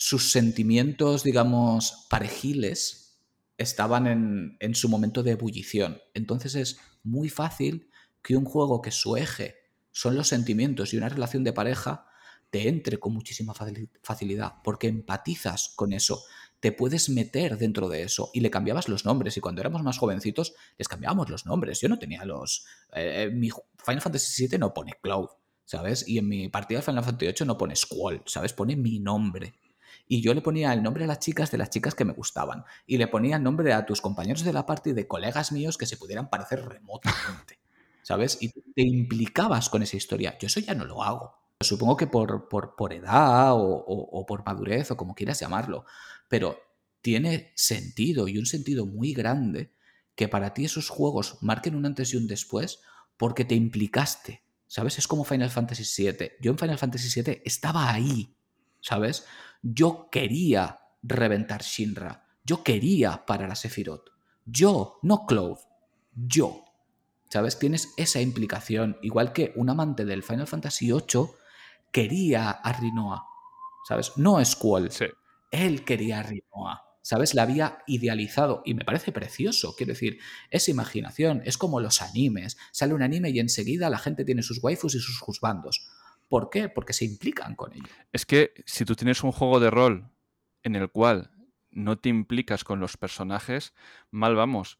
sus 0.00 0.32
sentimientos, 0.32 1.22
digamos, 1.24 2.06
parejiles 2.08 3.20
estaban 3.58 4.56
en, 4.58 4.74
su 4.74 4.88
momento 4.88 5.22
de 5.22 5.32
ebullición. 5.32 6.00
Entonces 6.14 6.54
es 6.54 6.78
muy 7.02 7.28
fácil 7.28 7.90
que 8.22 8.34
un 8.34 8.46
juego 8.46 8.80
que 8.80 8.92
su 8.92 9.18
eje 9.18 9.56
son 9.92 10.16
los 10.16 10.26
sentimientos 10.26 10.94
y 10.94 10.96
una 10.96 11.10
relación 11.10 11.44
de 11.44 11.52
pareja 11.52 12.06
te 12.48 12.66
entre 12.66 12.96
con 12.98 13.12
muchísima 13.12 13.52
facilidad, 14.02 14.54
porque 14.64 14.88
empatizas 14.88 15.74
con 15.76 15.92
eso, 15.92 16.22
te 16.60 16.72
puedes 16.72 17.10
meter 17.10 17.58
dentro 17.58 17.90
de 17.90 18.02
eso 18.02 18.30
y 18.32 18.40
le 18.40 18.50
cambiabas 18.50 18.88
los 18.88 19.04
nombres. 19.04 19.36
Y 19.36 19.42
cuando 19.42 19.60
éramos 19.60 19.82
más 19.82 19.98
jovencitos, 19.98 20.54
les 20.78 20.88
cambiábamos 20.88 21.28
los 21.28 21.44
nombres. 21.44 21.78
Yo 21.78 21.90
no 21.90 21.98
tenía 21.98 22.24
los. 22.24 22.64
Eh, 22.94 23.30
mi 23.30 23.50
Final 23.50 24.00
Fantasy 24.00 24.46
VII 24.46 24.58
no 24.58 24.72
pone 24.72 24.94
Cloud, 25.02 25.28
¿sabes? 25.66 26.08
Y 26.08 26.16
en 26.16 26.26
mi 26.26 26.48
partida 26.48 26.78
de 26.78 26.86
Final 26.86 27.04
Fantasy 27.04 27.26
VIII 27.26 27.46
no 27.46 27.58
pone 27.58 27.76
Squall, 27.76 28.22
¿sabes? 28.24 28.54
Pone 28.54 28.76
mi 28.76 28.98
nombre 28.98 29.54
y 30.12 30.22
yo 30.22 30.34
le 30.34 30.42
ponía 30.42 30.72
el 30.72 30.82
nombre 30.82 31.04
a 31.04 31.06
las 31.06 31.20
chicas 31.20 31.52
de 31.52 31.58
las 31.58 31.70
chicas 31.70 31.94
que 31.94 32.04
me 32.04 32.12
gustaban 32.12 32.64
y 32.84 32.98
le 32.98 33.06
ponía 33.06 33.36
el 33.36 33.44
nombre 33.44 33.72
a 33.72 33.86
tus 33.86 34.00
compañeros 34.00 34.42
de 34.42 34.52
la 34.52 34.66
parte 34.66 34.90
y 34.90 34.92
de 34.92 35.06
colegas 35.06 35.52
míos 35.52 35.78
que 35.78 35.86
se 35.86 35.96
pudieran 35.96 36.28
parecer 36.28 36.68
remotamente, 36.68 37.60
¿sabes? 38.02 38.36
Y 38.40 38.48
te 38.48 38.82
implicabas 38.82 39.70
con 39.70 39.84
esa 39.84 39.96
historia. 39.96 40.36
Yo 40.40 40.48
eso 40.48 40.58
ya 40.58 40.74
no 40.74 40.84
lo 40.84 41.04
hago. 41.04 41.38
Supongo 41.60 41.96
que 41.96 42.08
por, 42.08 42.48
por, 42.48 42.92
edad 42.92 43.52
o, 43.52 44.26
por 44.26 44.44
madurez 44.44 44.90
o 44.90 44.96
como 44.96 45.14
quieras 45.14 45.38
llamarlo, 45.38 45.84
pero 46.26 46.58
tiene 47.02 47.52
sentido 47.54 48.26
y 48.26 48.36
un 48.36 48.46
sentido 48.46 48.86
muy 48.86 49.12
grande 49.12 49.72
que 50.16 50.26
para 50.26 50.54
ti 50.54 50.64
esos 50.64 50.88
juegos 50.88 51.38
marquen 51.40 51.76
un 51.76 51.86
antes 51.86 52.12
y 52.14 52.16
un 52.16 52.26
después 52.26 52.80
porque 53.16 53.44
te 53.44 53.54
implicaste, 53.54 54.42
¿sabes? 54.66 54.98
Es 54.98 55.06
como 55.06 55.22
Final 55.22 55.50
Fantasy 55.50 55.84
VII. 56.02 56.32
Yo 56.40 56.50
en 56.50 56.58
Final 56.58 56.78
Fantasy 56.78 57.22
VII 57.22 57.42
estaba 57.44 57.92
ahí, 57.92 58.34
¿sabes? 58.80 59.26
Yo 59.62 60.08
quería 60.10 60.80
reventar 61.02 61.62
Shinra. 61.62 62.26
Yo 62.44 62.62
quería 62.62 63.24
parar 63.26 63.50
a 63.50 63.54
Sephiroth. 63.54 64.10
Yo, 64.44 64.98
no 65.02 65.26
Cloud. 65.26 65.58
Yo. 66.14 66.64
¿Sabes? 67.28 67.58
Tienes 67.58 67.94
esa 67.96 68.20
implicación. 68.20 68.98
Igual 69.02 69.32
que 69.32 69.52
un 69.54 69.70
amante 69.70 70.04
del 70.04 70.22
Final 70.22 70.48
Fantasy 70.48 70.86
VIII 70.86 71.28
quería 71.92 72.50
a 72.50 72.72
Rinoa. 72.72 73.24
¿Sabes? 73.86 74.12
No 74.16 74.44
Squall. 74.44 74.90
Sí. 74.90 75.06
Él 75.50 75.84
quería 75.84 76.20
a 76.20 76.22
Rinoa. 76.24 76.86
¿Sabes? 77.02 77.34
La 77.34 77.42
había 77.42 77.78
idealizado 77.86 78.62
y 78.64 78.74
me 78.74 78.84
parece 78.84 79.12
precioso. 79.12 79.74
Quiero 79.76 79.92
decir, 79.92 80.18
es 80.50 80.68
imaginación, 80.68 81.42
es 81.44 81.56
como 81.56 81.80
los 81.80 82.02
animes. 82.02 82.58
Sale 82.72 82.94
un 82.94 83.02
anime 83.02 83.30
y 83.30 83.38
enseguida 83.38 83.88
la 83.90 83.98
gente 83.98 84.24
tiene 84.24 84.42
sus 84.42 84.62
waifus 84.62 84.94
y 84.94 85.00
sus 85.00 85.18
juzbandos. 85.18 85.88
¿Por 86.30 86.48
qué? 86.48 86.68
Porque 86.68 86.92
se 86.92 87.04
implican 87.04 87.56
con 87.56 87.72
ello. 87.72 87.92
Es 88.12 88.24
que 88.24 88.54
si 88.64 88.84
tú 88.84 88.94
tienes 88.94 89.24
un 89.24 89.32
juego 89.32 89.58
de 89.58 89.68
rol 89.68 90.08
en 90.62 90.76
el 90.76 90.88
cual 90.88 91.32
no 91.72 91.98
te 91.98 92.08
implicas 92.08 92.62
con 92.62 92.78
los 92.78 92.96
personajes, 92.96 93.74
mal 94.12 94.36
vamos. 94.36 94.78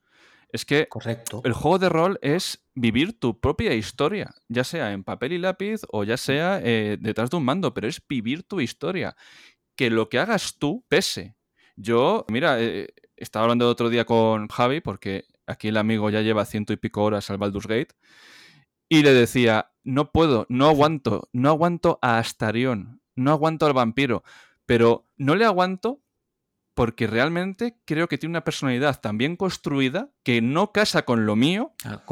Es 0.53 0.65
que 0.65 0.87
Correcto. 0.89 1.43
el 1.45 1.53
juego 1.53 1.81
de 1.81 1.89
rol 1.89 2.19
es 2.23 2.65
vivir 2.75 3.19
tu 3.19 3.41
propia 3.41 3.75
historia, 3.75 4.33
ya 4.49 4.63
sea 4.63 4.93
en 4.93 5.03
papel 5.03 5.33
y 5.33 5.39
lápiz 5.39 5.81
o 5.89 6.05
ya 6.05 6.17
sea 6.17 6.61
eh, 6.63 6.97
detrás 7.01 7.31
de 7.31 7.37
un 7.39 7.45
mando, 7.45 7.75
pero 7.75 7.89
es 7.89 8.01
vivir 8.09 8.45
tu 8.45 8.61
historia. 8.61 9.17
Que 9.75 9.91
lo 9.91 10.09
que 10.09 10.21
hagas 10.21 10.57
tú 10.57 10.85
pese. 10.89 11.35
Yo, 11.75 12.27
mira, 12.29 12.61
eh, 12.61 12.95
estaba 13.17 13.45
hablando 13.47 13.65
el 13.65 13.73
otro 13.73 13.91
día 13.91 14.05
con 14.05 14.47
Javi, 14.47 14.81
porque 14.81 15.25
aquí 15.49 15.67
el 15.67 15.79
amigo 15.79 16.11
ya 16.11 16.21
lleva 16.21 16.45
ciento 16.45 16.73
y 16.73 16.77
pico 16.77 17.03
horas 17.03 17.29
al 17.29 17.39
Baldur's 17.39 17.67
Gate, 17.67 17.95
y 18.91 19.03
le 19.05 19.15
decía, 19.15 19.71
no 19.85 20.11
puedo, 20.11 20.47
no 20.51 20.67
aguanto, 20.67 21.31
no 21.33 21.49
aguanto 21.49 21.99
a 22.03 22.19
Astarion, 22.19 23.01
no 23.15 23.31
aguanto 23.31 23.65
al 23.65 23.73
vampiro, 23.73 24.25
pero 24.67 25.07
no 25.17 25.37
le 25.37 25.45
aguanto 25.45 26.03
porque 26.75 27.07
realmente 27.07 27.79
creo 27.85 28.09
que 28.09 28.19
tiene 28.19 28.33
una 28.33 28.45
personalidad 28.45 29.01
tan 29.01 29.17
bien 29.17 29.37
construida 29.37 30.11
que 30.25 30.43
no 30.43 30.73
casa 30.73 31.05
con 31.05 31.25
lo 31.25 31.37
mío 31.37 31.73
ah, 31.85 32.03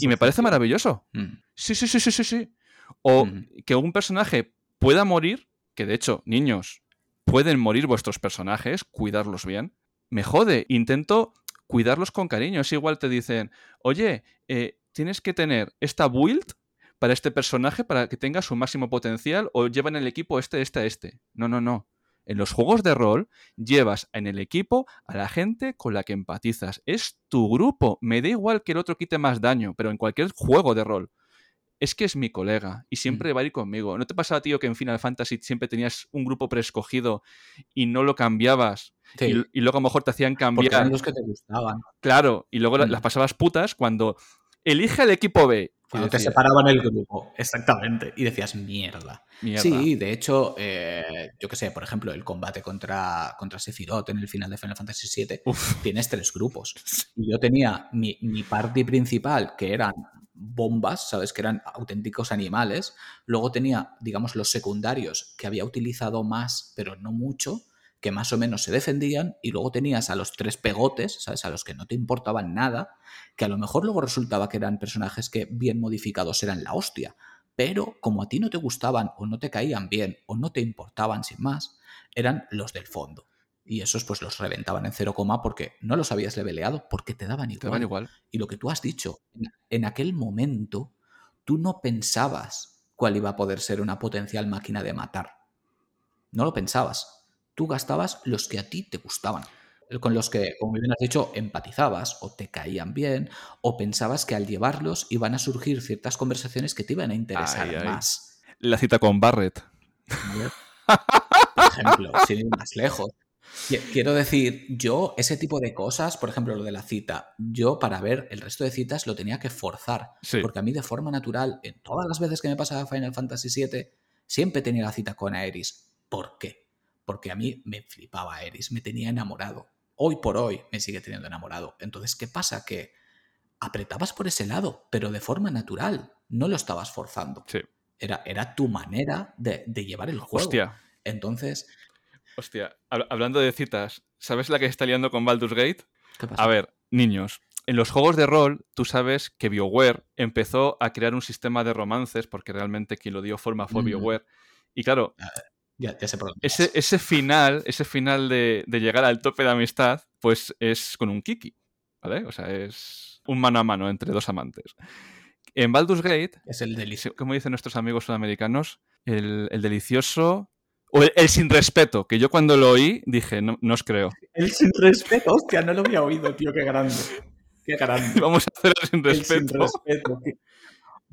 y 0.00 0.08
me 0.08 0.16
parece 0.16 0.42
maravilloso. 0.42 1.06
Mm. 1.12 1.38
Sí, 1.54 1.74
sí, 1.74 1.88
sí, 1.88 1.98
sí, 1.98 2.12
sí, 2.12 2.24
sí. 2.24 2.54
O 3.02 3.24
mm. 3.24 3.46
que 3.64 3.74
un 3.74 3.92
personaje 3.92 4.54
pueda 4.78 5.04
morir, 5.04 5.48
que 5.74 5.86
de 5.86 5.94
hecho, 5.94 6.22
niños, 6.26 6.82
pueden 7.24 7.58
morir 7.58 7.86
vuestros 7.86 8.18
personajes, 8.18 8.84
cuidarlos 8.84 9.46
bien. 9.46 9.74
Me 10.10 10.22
jode, 10.22 10.66
intento 10.68 11.32
cuidarlos 11.66 12.10
con 12.10 12.28
cariño. 12.28 12.60
Es 12.60 12.72
igual 12.72 12.98
te 12.98 13.08
dicen, 13.08 13.50
oye, 13.80 14.22
eh, 14.48 14.80
tienes 14.94 15.20
que 15.20 15.34
tener 15.34 15.74
esta 15.80 16.08
build 16.08 16.54
para 16.98 17.12
este 17.12 17.30
personaje 17.30 17.84
para 17.84 18.08
que 18.08 18.16
tenga 18.16 18.40
su 18.40 18.56
máximo 18.56 18.88
potencial 18.88 19.50
o 19.52 19.66
llevan 19.66 19.96
el 19.96 20.06
equipo 20.06 20.38
este, 20.38 20.62
este, 20.62 20.86
este. 20.86 21.20
No, 21.34 21.48
no, 21.48 21.60
no. 21.60 21.86
En 22.26 22.38
los 22.38 22.52
juegos 22.52 22.82
de 22.82 22.94
rol 22.94 23.28
llevas 23.56 24.08
en 24.12 24.26
el 24.26 24.38
equipo 24.38 24.86
a 25.06 25.16
la 25.16 25.28
gente 25.28 25.74
con 25.76 25.92
la 25.92 26.04
que 26.04 26.14
empatizas. 26.14 26.82
Es 26.86 27.18
tu 27.28 27.50
grupo. 27.50 27.98
Me 28.00 28.22
da 28.22 28.28
igual 28.28 28.62
que 28.62 28.72
el 28.72 28.78
otro 28.78 28.96
quite 28.96 29.18
más 29.18 29.42
daño, 29.42 29.74
pero 29.76 29.90
en 29.90 29.98
cualquier 29.98 30.30
juego 30.34 30.74
de 30.74 30.84
rol. 30.84 31.10
Es 31.80 31.94
que 31.94 32.04
es 32.04 32.16
mi 32.16 32.30
colega 32.30 32.86
y 32.88 32.96
siempre 32.96 33.34
mm. 33.34 33.36
va 33.36 33.40
a 33.42 33.44
ir 33.44 33.52
conmigo. 33.52 33.98
¿No 33.98 34.06
te 34.06 34.14
pasa, 34.14 34.40
tío, 34.40 34.58
que 34.58 34.68
en 34.68 34.76
Final 34.76 34.98
Fantasy 34.98 35.38
siempre 35.42 35.68
tenías 35.68 36.08
un 36.12 36.24
grupo 36.24 36.48
preescogido 36.48 37.22
y 37.74 37.84
no 37.86 38.04
lo 38.04 38.14
cambiabas? 38.14 38.94
Y, 39.20 39.60
luego 39.60 39.78
a 39.78 39.80
lo 39.80 39.88
mejor 39.88 40.02
te 40.02 40.12
hacían 40.12 40.34
cambiar. 40.34 40.72
Porque 40.72 40.90
los 40.90 41.02
que 41.02 41.12
te 41.12 41.20
gustaban. 41.20 41.80
Claro, 42.00 42.48
y 42.50 42.60
luego 42.60 42.78
mm. 42.78 42.88
las 42.88 43.02
pasabas 43.02 43.34
putas 43.34 43.74
cuando 43.74 44.16
elige 44.64 45.02
el 45.02 45.10
equipo 45.10 45.46
B. 45.46 45.72
Cuando 45.90 46.08
te 46.08 46.18
separaban 46.18 46.66
el 46.66 46.80
grupo, 46.80 47.32
exactamente. 47.36 48.12
Y 48.16 48.24
decías, 48.24 48.56
mierda. 48.56 49.24
Sí, 49.56 49.94
de 49.94 50.10
hecho, 50.10 50.56
eh, 50.58 51.30
yo 51.38 51.48
qué 51.48 51.54
sé, 51.54 51.70
por 51.70 51.84
ejemplo, 51.84 52.12
el 52.12 52.24
combate 52.24 52.62
contra, 52.62 53.36
contra 53.38 53.60
Sephiroth 53.60 54.08
en 54.08 54.18
el 54.18 54.26
final 54.26 54.50
de 54.50 54.58
Final 54.58 54.76
Fantasy 54.76 55.24
VII, 55.24 55.40
tienes 55.82 56.08
tres 56.08 56.32
grupos. 56.32 56.74
Y 57.16 57.30
yo 57.30 57.38
tenía 57.38 57.88
mi, 57.92 58.18
mi 58.22 58.42
party 58.42 58.82
principal, 58.82 59.54
que 59.56 59.72
eran 59.72 59.92
bombas, 60.32 61.10
¿sabes? 61.10 61.32
Que 61.32 61.42
eran 61.42 61.62
auténticos 61.64 62.32
animales. 62.32 62.94
Luego 63.26 63.52
tenía, 63.52 63.94
digamos, 64.00 64.34
los 64.34 64.50
secundarios 64.50 65.34
que 65.38 65.46
había 65.46 65.64
utilizado 65.64 66.24
más, 66.24 66.72
pero 66.74 66.96
no 66.96 67.12
mucho, 67.12 67.62
que 68.04 68.12
más 68.12 68.34
o 68.34 68.36
menos 68.36 68.62
se 68.62 68.70
defendían. 68.70 69.38
Y 69.40 69.50
luego 69.50 69.72
tenías 69.72 70.10
a 70.10 70.14
los 70.14 70.32
tres 70.32 70.58
pegotes, 70.58 71.22
¿sabes? 71.22 71.46
A 71.46 71.48
los 71.48 71.64
que 71.64 71.72
no 71.72 71.86
te 71.86 71.94
importaban 71.94 72.52
nada, 72.52 72.90
que 73.34 73.46
a 73.46 73.48
lo 73.48 73.56
mejor 73.56 73.82
luego 73.82 74.02
resultaba 74.02 74.50
que 74.50 74.58
eran 74.58 74.78
personajes 74.78 75.30
que 75.30 75.48
bien 75.50 75.80
modificados 75.80 76.42
eran 76.42 76.62
la 76.64 76.74
hostia. 76.74 77.16
Pero 77.56 77.96
como 78.02 78.22
a 78.22 78.28
ti 78.28 78.40
no 78.40 78.50
te 78.50 78.58
gustaban 78.58 79.12
o 79.16 79.24
no 79.24 79.38
te 79.38 79.48
caían 79.48 79.88
bien 79.88 80.18
o 80.26 80.36
no 80.36 80.52
te 80.52 80.60
importaban 80.60 81.24
sin 81.24 81.40
más, 81.40 81.78
eran 82.14 82.44
los 82.50 82.74
del 82.74 82.86
fondo. 82.86 83.26
Y 83.64 83.80
esos 83.80 84.04
pues 84.04 84.20
los 84.20 84.36
reventaban 84.36 84.84
en 84.84 84.92
cero 84.92 85.14
coma 85.14 85.40
porque 85.40 85.72
no 85.80 85.96
los 85.96 86.12
habías 86.12 86.36
leveleado, 86.36 86.86
porque 86.90 87.14
te 87.14 87.26
daban 87.26 87.52
igual. 87.52 87.60
Te 87.60 87.66
daban 87.68 87.82
igual. 87.82 88.10
Y 88.30 88.36
lo 88.36 88.46
que 88.46 88.58
tú 88.58 88.68
has 88.68 88.82
dicho, 88.82 89.20
en 89.70 89.86
aquel 89.86 90.12
momento 90.12 90.92
tú 91.44 91.56
no 91.56 91.80
pensabas 91.80 92.84
cuál 92.96 93.16
iba 93.16 93.30
a 93.30 93.36
poder 93.36 93.60
ser 93.60 93.80
una 93.80 93.98
potencial 93.98 94.46
máquina 94.46 94.82
de 94.82 94.92
matar. 94.92 95.30
No 96.32 96.44
lo 96.44 96.52
pensabas. 96.52 97.23
Tú 97.54 97.66
gastabas 97.66 98.20
los 98.24 98.48
que 98.48 98.58
a 98.58 98.68
ti 98.68 98.82
te 98.82 98.98
gustaban, 98.98 99.44
con 100.00 100.12
los 100.14 100.28
que, 100.30 100.54
como 100.58 100.72
bien 100.72 100.90
has 100.90 100.98
dicho, 100.98 101.30
empatizabas 101.34 102.18
o 102.20 102.32
te 102.34 102.48
caían 102.48 102.94
bien 102.94 103.30
o 103.60 103.76
pensabas 103.76 104.24
que 104.26 104.34
al 104.34 104.46
llevarlos 104.46 105.06
iban 105.10 105.34
a 105.34 105.38
surgir 105.38 105.82
ciertas 105.82 106.16
conversaciones 106.16 106.74
que 106.74 106.84
te 106.84 106.94
iban 106.94 107.10
a 107.10 107.14
interesar 107.14 107.68
Ay, 107.68 107.76
ay. 107.76 107.84
más. 107.86 108.40
La 108.58 108.78
cita 108.78 108.98
con 108.98 109.20
Barrett. 109.20 109.62
Por 110.86 111.64
ejemplo, 111.64 112.12
sin 112.26 112.38
ir 112.40 112.48
más 112.56 112.74
lejos. 112.76 113.10
Qui- 113.68 113.80
Quiero 113.92 114.14
decir, 114.14 114.66
yo 114.70 115.14
ese 115.16 115.36
tipo 115.36 115.60
de 115.60 115.74
cosas, 115.74 116.16
por 116.16 116.28
ejemplo, 116.28 116.54
lo 116.56 116.64
de 116.64 116.72
la 116.72 116.82
cita, 116.82 117.34
yo 117.38 117.78
para 117.78 118.00
ver 118.00 118.26
el 118.30 118.40
resto 118.40 118.64
de 118.64 118.70
citas 118.70 119.06
lo 119.06 119.14
tenía 119.14 119.38
que 119.38 119.50
forzar, 119.50 120.12
Sí. 120.22 120.38
porque 120.40 120.58
a 120.58 120.62
mí 120.62 120.72
de 120.72 120.82
forma 120.82 121.10
natural, 121.10 121.60
en 121.62 121.80
todas 121.82 122.06
las 122.08 122.18
veces 122.20 122.40
que 122.40 122.48
me 122.48 122.56
pasaba 122.56 122.86
Final 122.86 123.14
Fantasy 123.14 123.48
VII, 123.66 123.88
siempre 124.26 124.62
tenía 124.62 124.84
la 124.84 124.92
cita 124.92 125.14
con 125.14 125.34
Aeris. 125.34 125.92
¿Por 126.08 126.36
qué? 126.38 126.63
Porque 127.04 127.30
a 127.30 127.34
mí 127.36 127.62
me 127.64 127.82
flipaba 127.82 128.36
Aeris, 128.36 128.72
me 128.72 128.80
tenía 128.80 129.08
enamorado. 129.10 129.68
Hoy 129.96 130.16
por 130.22 130.36
hoy 130.36 130.62
me 130.72 130.80
sigue 130.80 131.00
teniendo 131.00 131.26
enamorado. 131.26 131.76
Entonces, 131.80 132.16
¿qué 132.16 132.26
pasa? 132.26 132.64
Que 132.64 132.92
apretabas 133.60 134.12
por 134.12 134.26
ese 134.26 134.46
lado, 134.46 134.88
pero 134.90 135.10
de 135.10 135.20
forma 135.20 135.50
natural, 135.50 136.12
no 136.28 136.48
lo 136.48 136.56
estabas 136.56 136.90
forzando. 136.92 137.44
Sí. 137.46 137.60
Era, 137.98 138.22
era 138.26 138.54
tu 138.54 138.68
manera 138.68 139.34
de, 139.38 139.64
de 139.66 139.84
llevar 139.84 140.10
el 140.10 140.18
juego. 140.20 140.44
Hostia. 140.44 140.80
Entonces, 141.04 141.66
Hostia. 142.36 142.76
Hab- 142.90 143.06
Hablando 143.10 143.38
de 143.38 143.52
citas, 143.52 144.02
¿sabes 144.18 144.48
la 144.48 144.58
que 144.58 144.66
está 144.66 144.86
liando 144.86 145.10
con 145.10 145.24
Baldur's 145.24 145.54
Gate? 145.54 145.84
¿qué 146.18 146.26
pasa? 146.26 146.42
A 146.42 146.46
ver, 146.48 146.74
niños. 146.90 147.40
En 147.66 147.76
los 147.76 147.90
juegos 147.90 148.16
de 148.16 148.26
rol, 148.26 148.66
tú 148.74 148.84
sabes 148.84 149.30
que 149.30 149.48
BioWare 149.48 150.04
empezó 150.16 150.76
a 150.80 150.92
crear 150.92 151.14
un 151.14 151.22
sistema 151.22 151.62
de 151.64 151.72
romances, 151.72 152.26
porque 152.26 152.52
realmente 152.52 152.96
quien 152.98 153.14
lo 153.14 153.22
dio 153.22 153.38
forma 153.38 153.68
fue 153.68 153.82
Mm. 153.82 153.86
BioWare. 153.86 154.24
Y 154.74 154.82
claro, 154.82 155.14
Ya, 155.76 155.98
ya 155.98 156.06
sé 156.06 156.16
por 156.18 156.28
dónde 156.28 156.46
ese, 156.46 156.70
ese 156.74 156.98
final, 156.98 157.62
ese 157.66 157.84
final 157.84 158.28
de, 158.28 158.64
de 158.66 158.80
llegar 158.80 159.04
al 159.04 159.20
tope 159.20 159.42
de 159.42 159.50
amistad, 159.50 160.02
pues 160.20 160.54
es 160.60 160.96
con 160.96 161.08
un 161.08 161.20
Kiki, 161.20 161.56
¿vale? 162.00 162.24
O 162.26 162.32
sea, 162.32 162.50
es 162.50 163.20
un 163.26 163.40
mano 163.40 163.58
a 163.58 163.64
mano 163.64 163.90
entre 163.90 164.12
dos 164.12 164.28
amantes. 164.28 164.76
En 165.54 165.72
Baldur's 165.72 166.02
Gate, 166.02 166.32
Es 166.46 166.62
el 166.62 166.74
delicioso. 166.74 167.16
como 167.16 167.34
dicen 167.34 167.50
nuestros 167.50 167.76
amigos 167.76 168.04
sudamericanos, 168.04 168.80
el, 169.04 169.48
el 169.50 169.62
delicioso... 169.62 170.50
O 170.96 171.02
el, 171.02 171.12
el 171.16 171.28
sin 171.28 171.50
respeto, 171.50 172.06
que 172.06 172.20
yo 172.20 172.30
cuando 172.30 172.56
lo 172.56 172.70
oí 172.70 173.02
dije, 173.06 173.42
no, 173.42 173.58
no 173.60 173.74
os 173.74 173.82
creo. 173.82 174.10
El 174.34 174.52
sin 174.52 174.70
respeto, 174.80 175.32
hostia, 175.32 175.60
no 175.62 175.74
lo 175.74 175.80
había 175.80 176.02
oído, 176.02 176.32
tío, 176.36 176.52
qué 176.52 176.64
grande. 176.64 176.94
Qué 177.64 177.76
grande. 177.76 178.20
Vamos 178.20 178.44
a 178.46 178.50
hacer 178.56 178.72
el 178.80 178.88
sin 178.88 179.04
El 179.04 179.24
sin 179.24 179.48
respeto. 179.48 180.12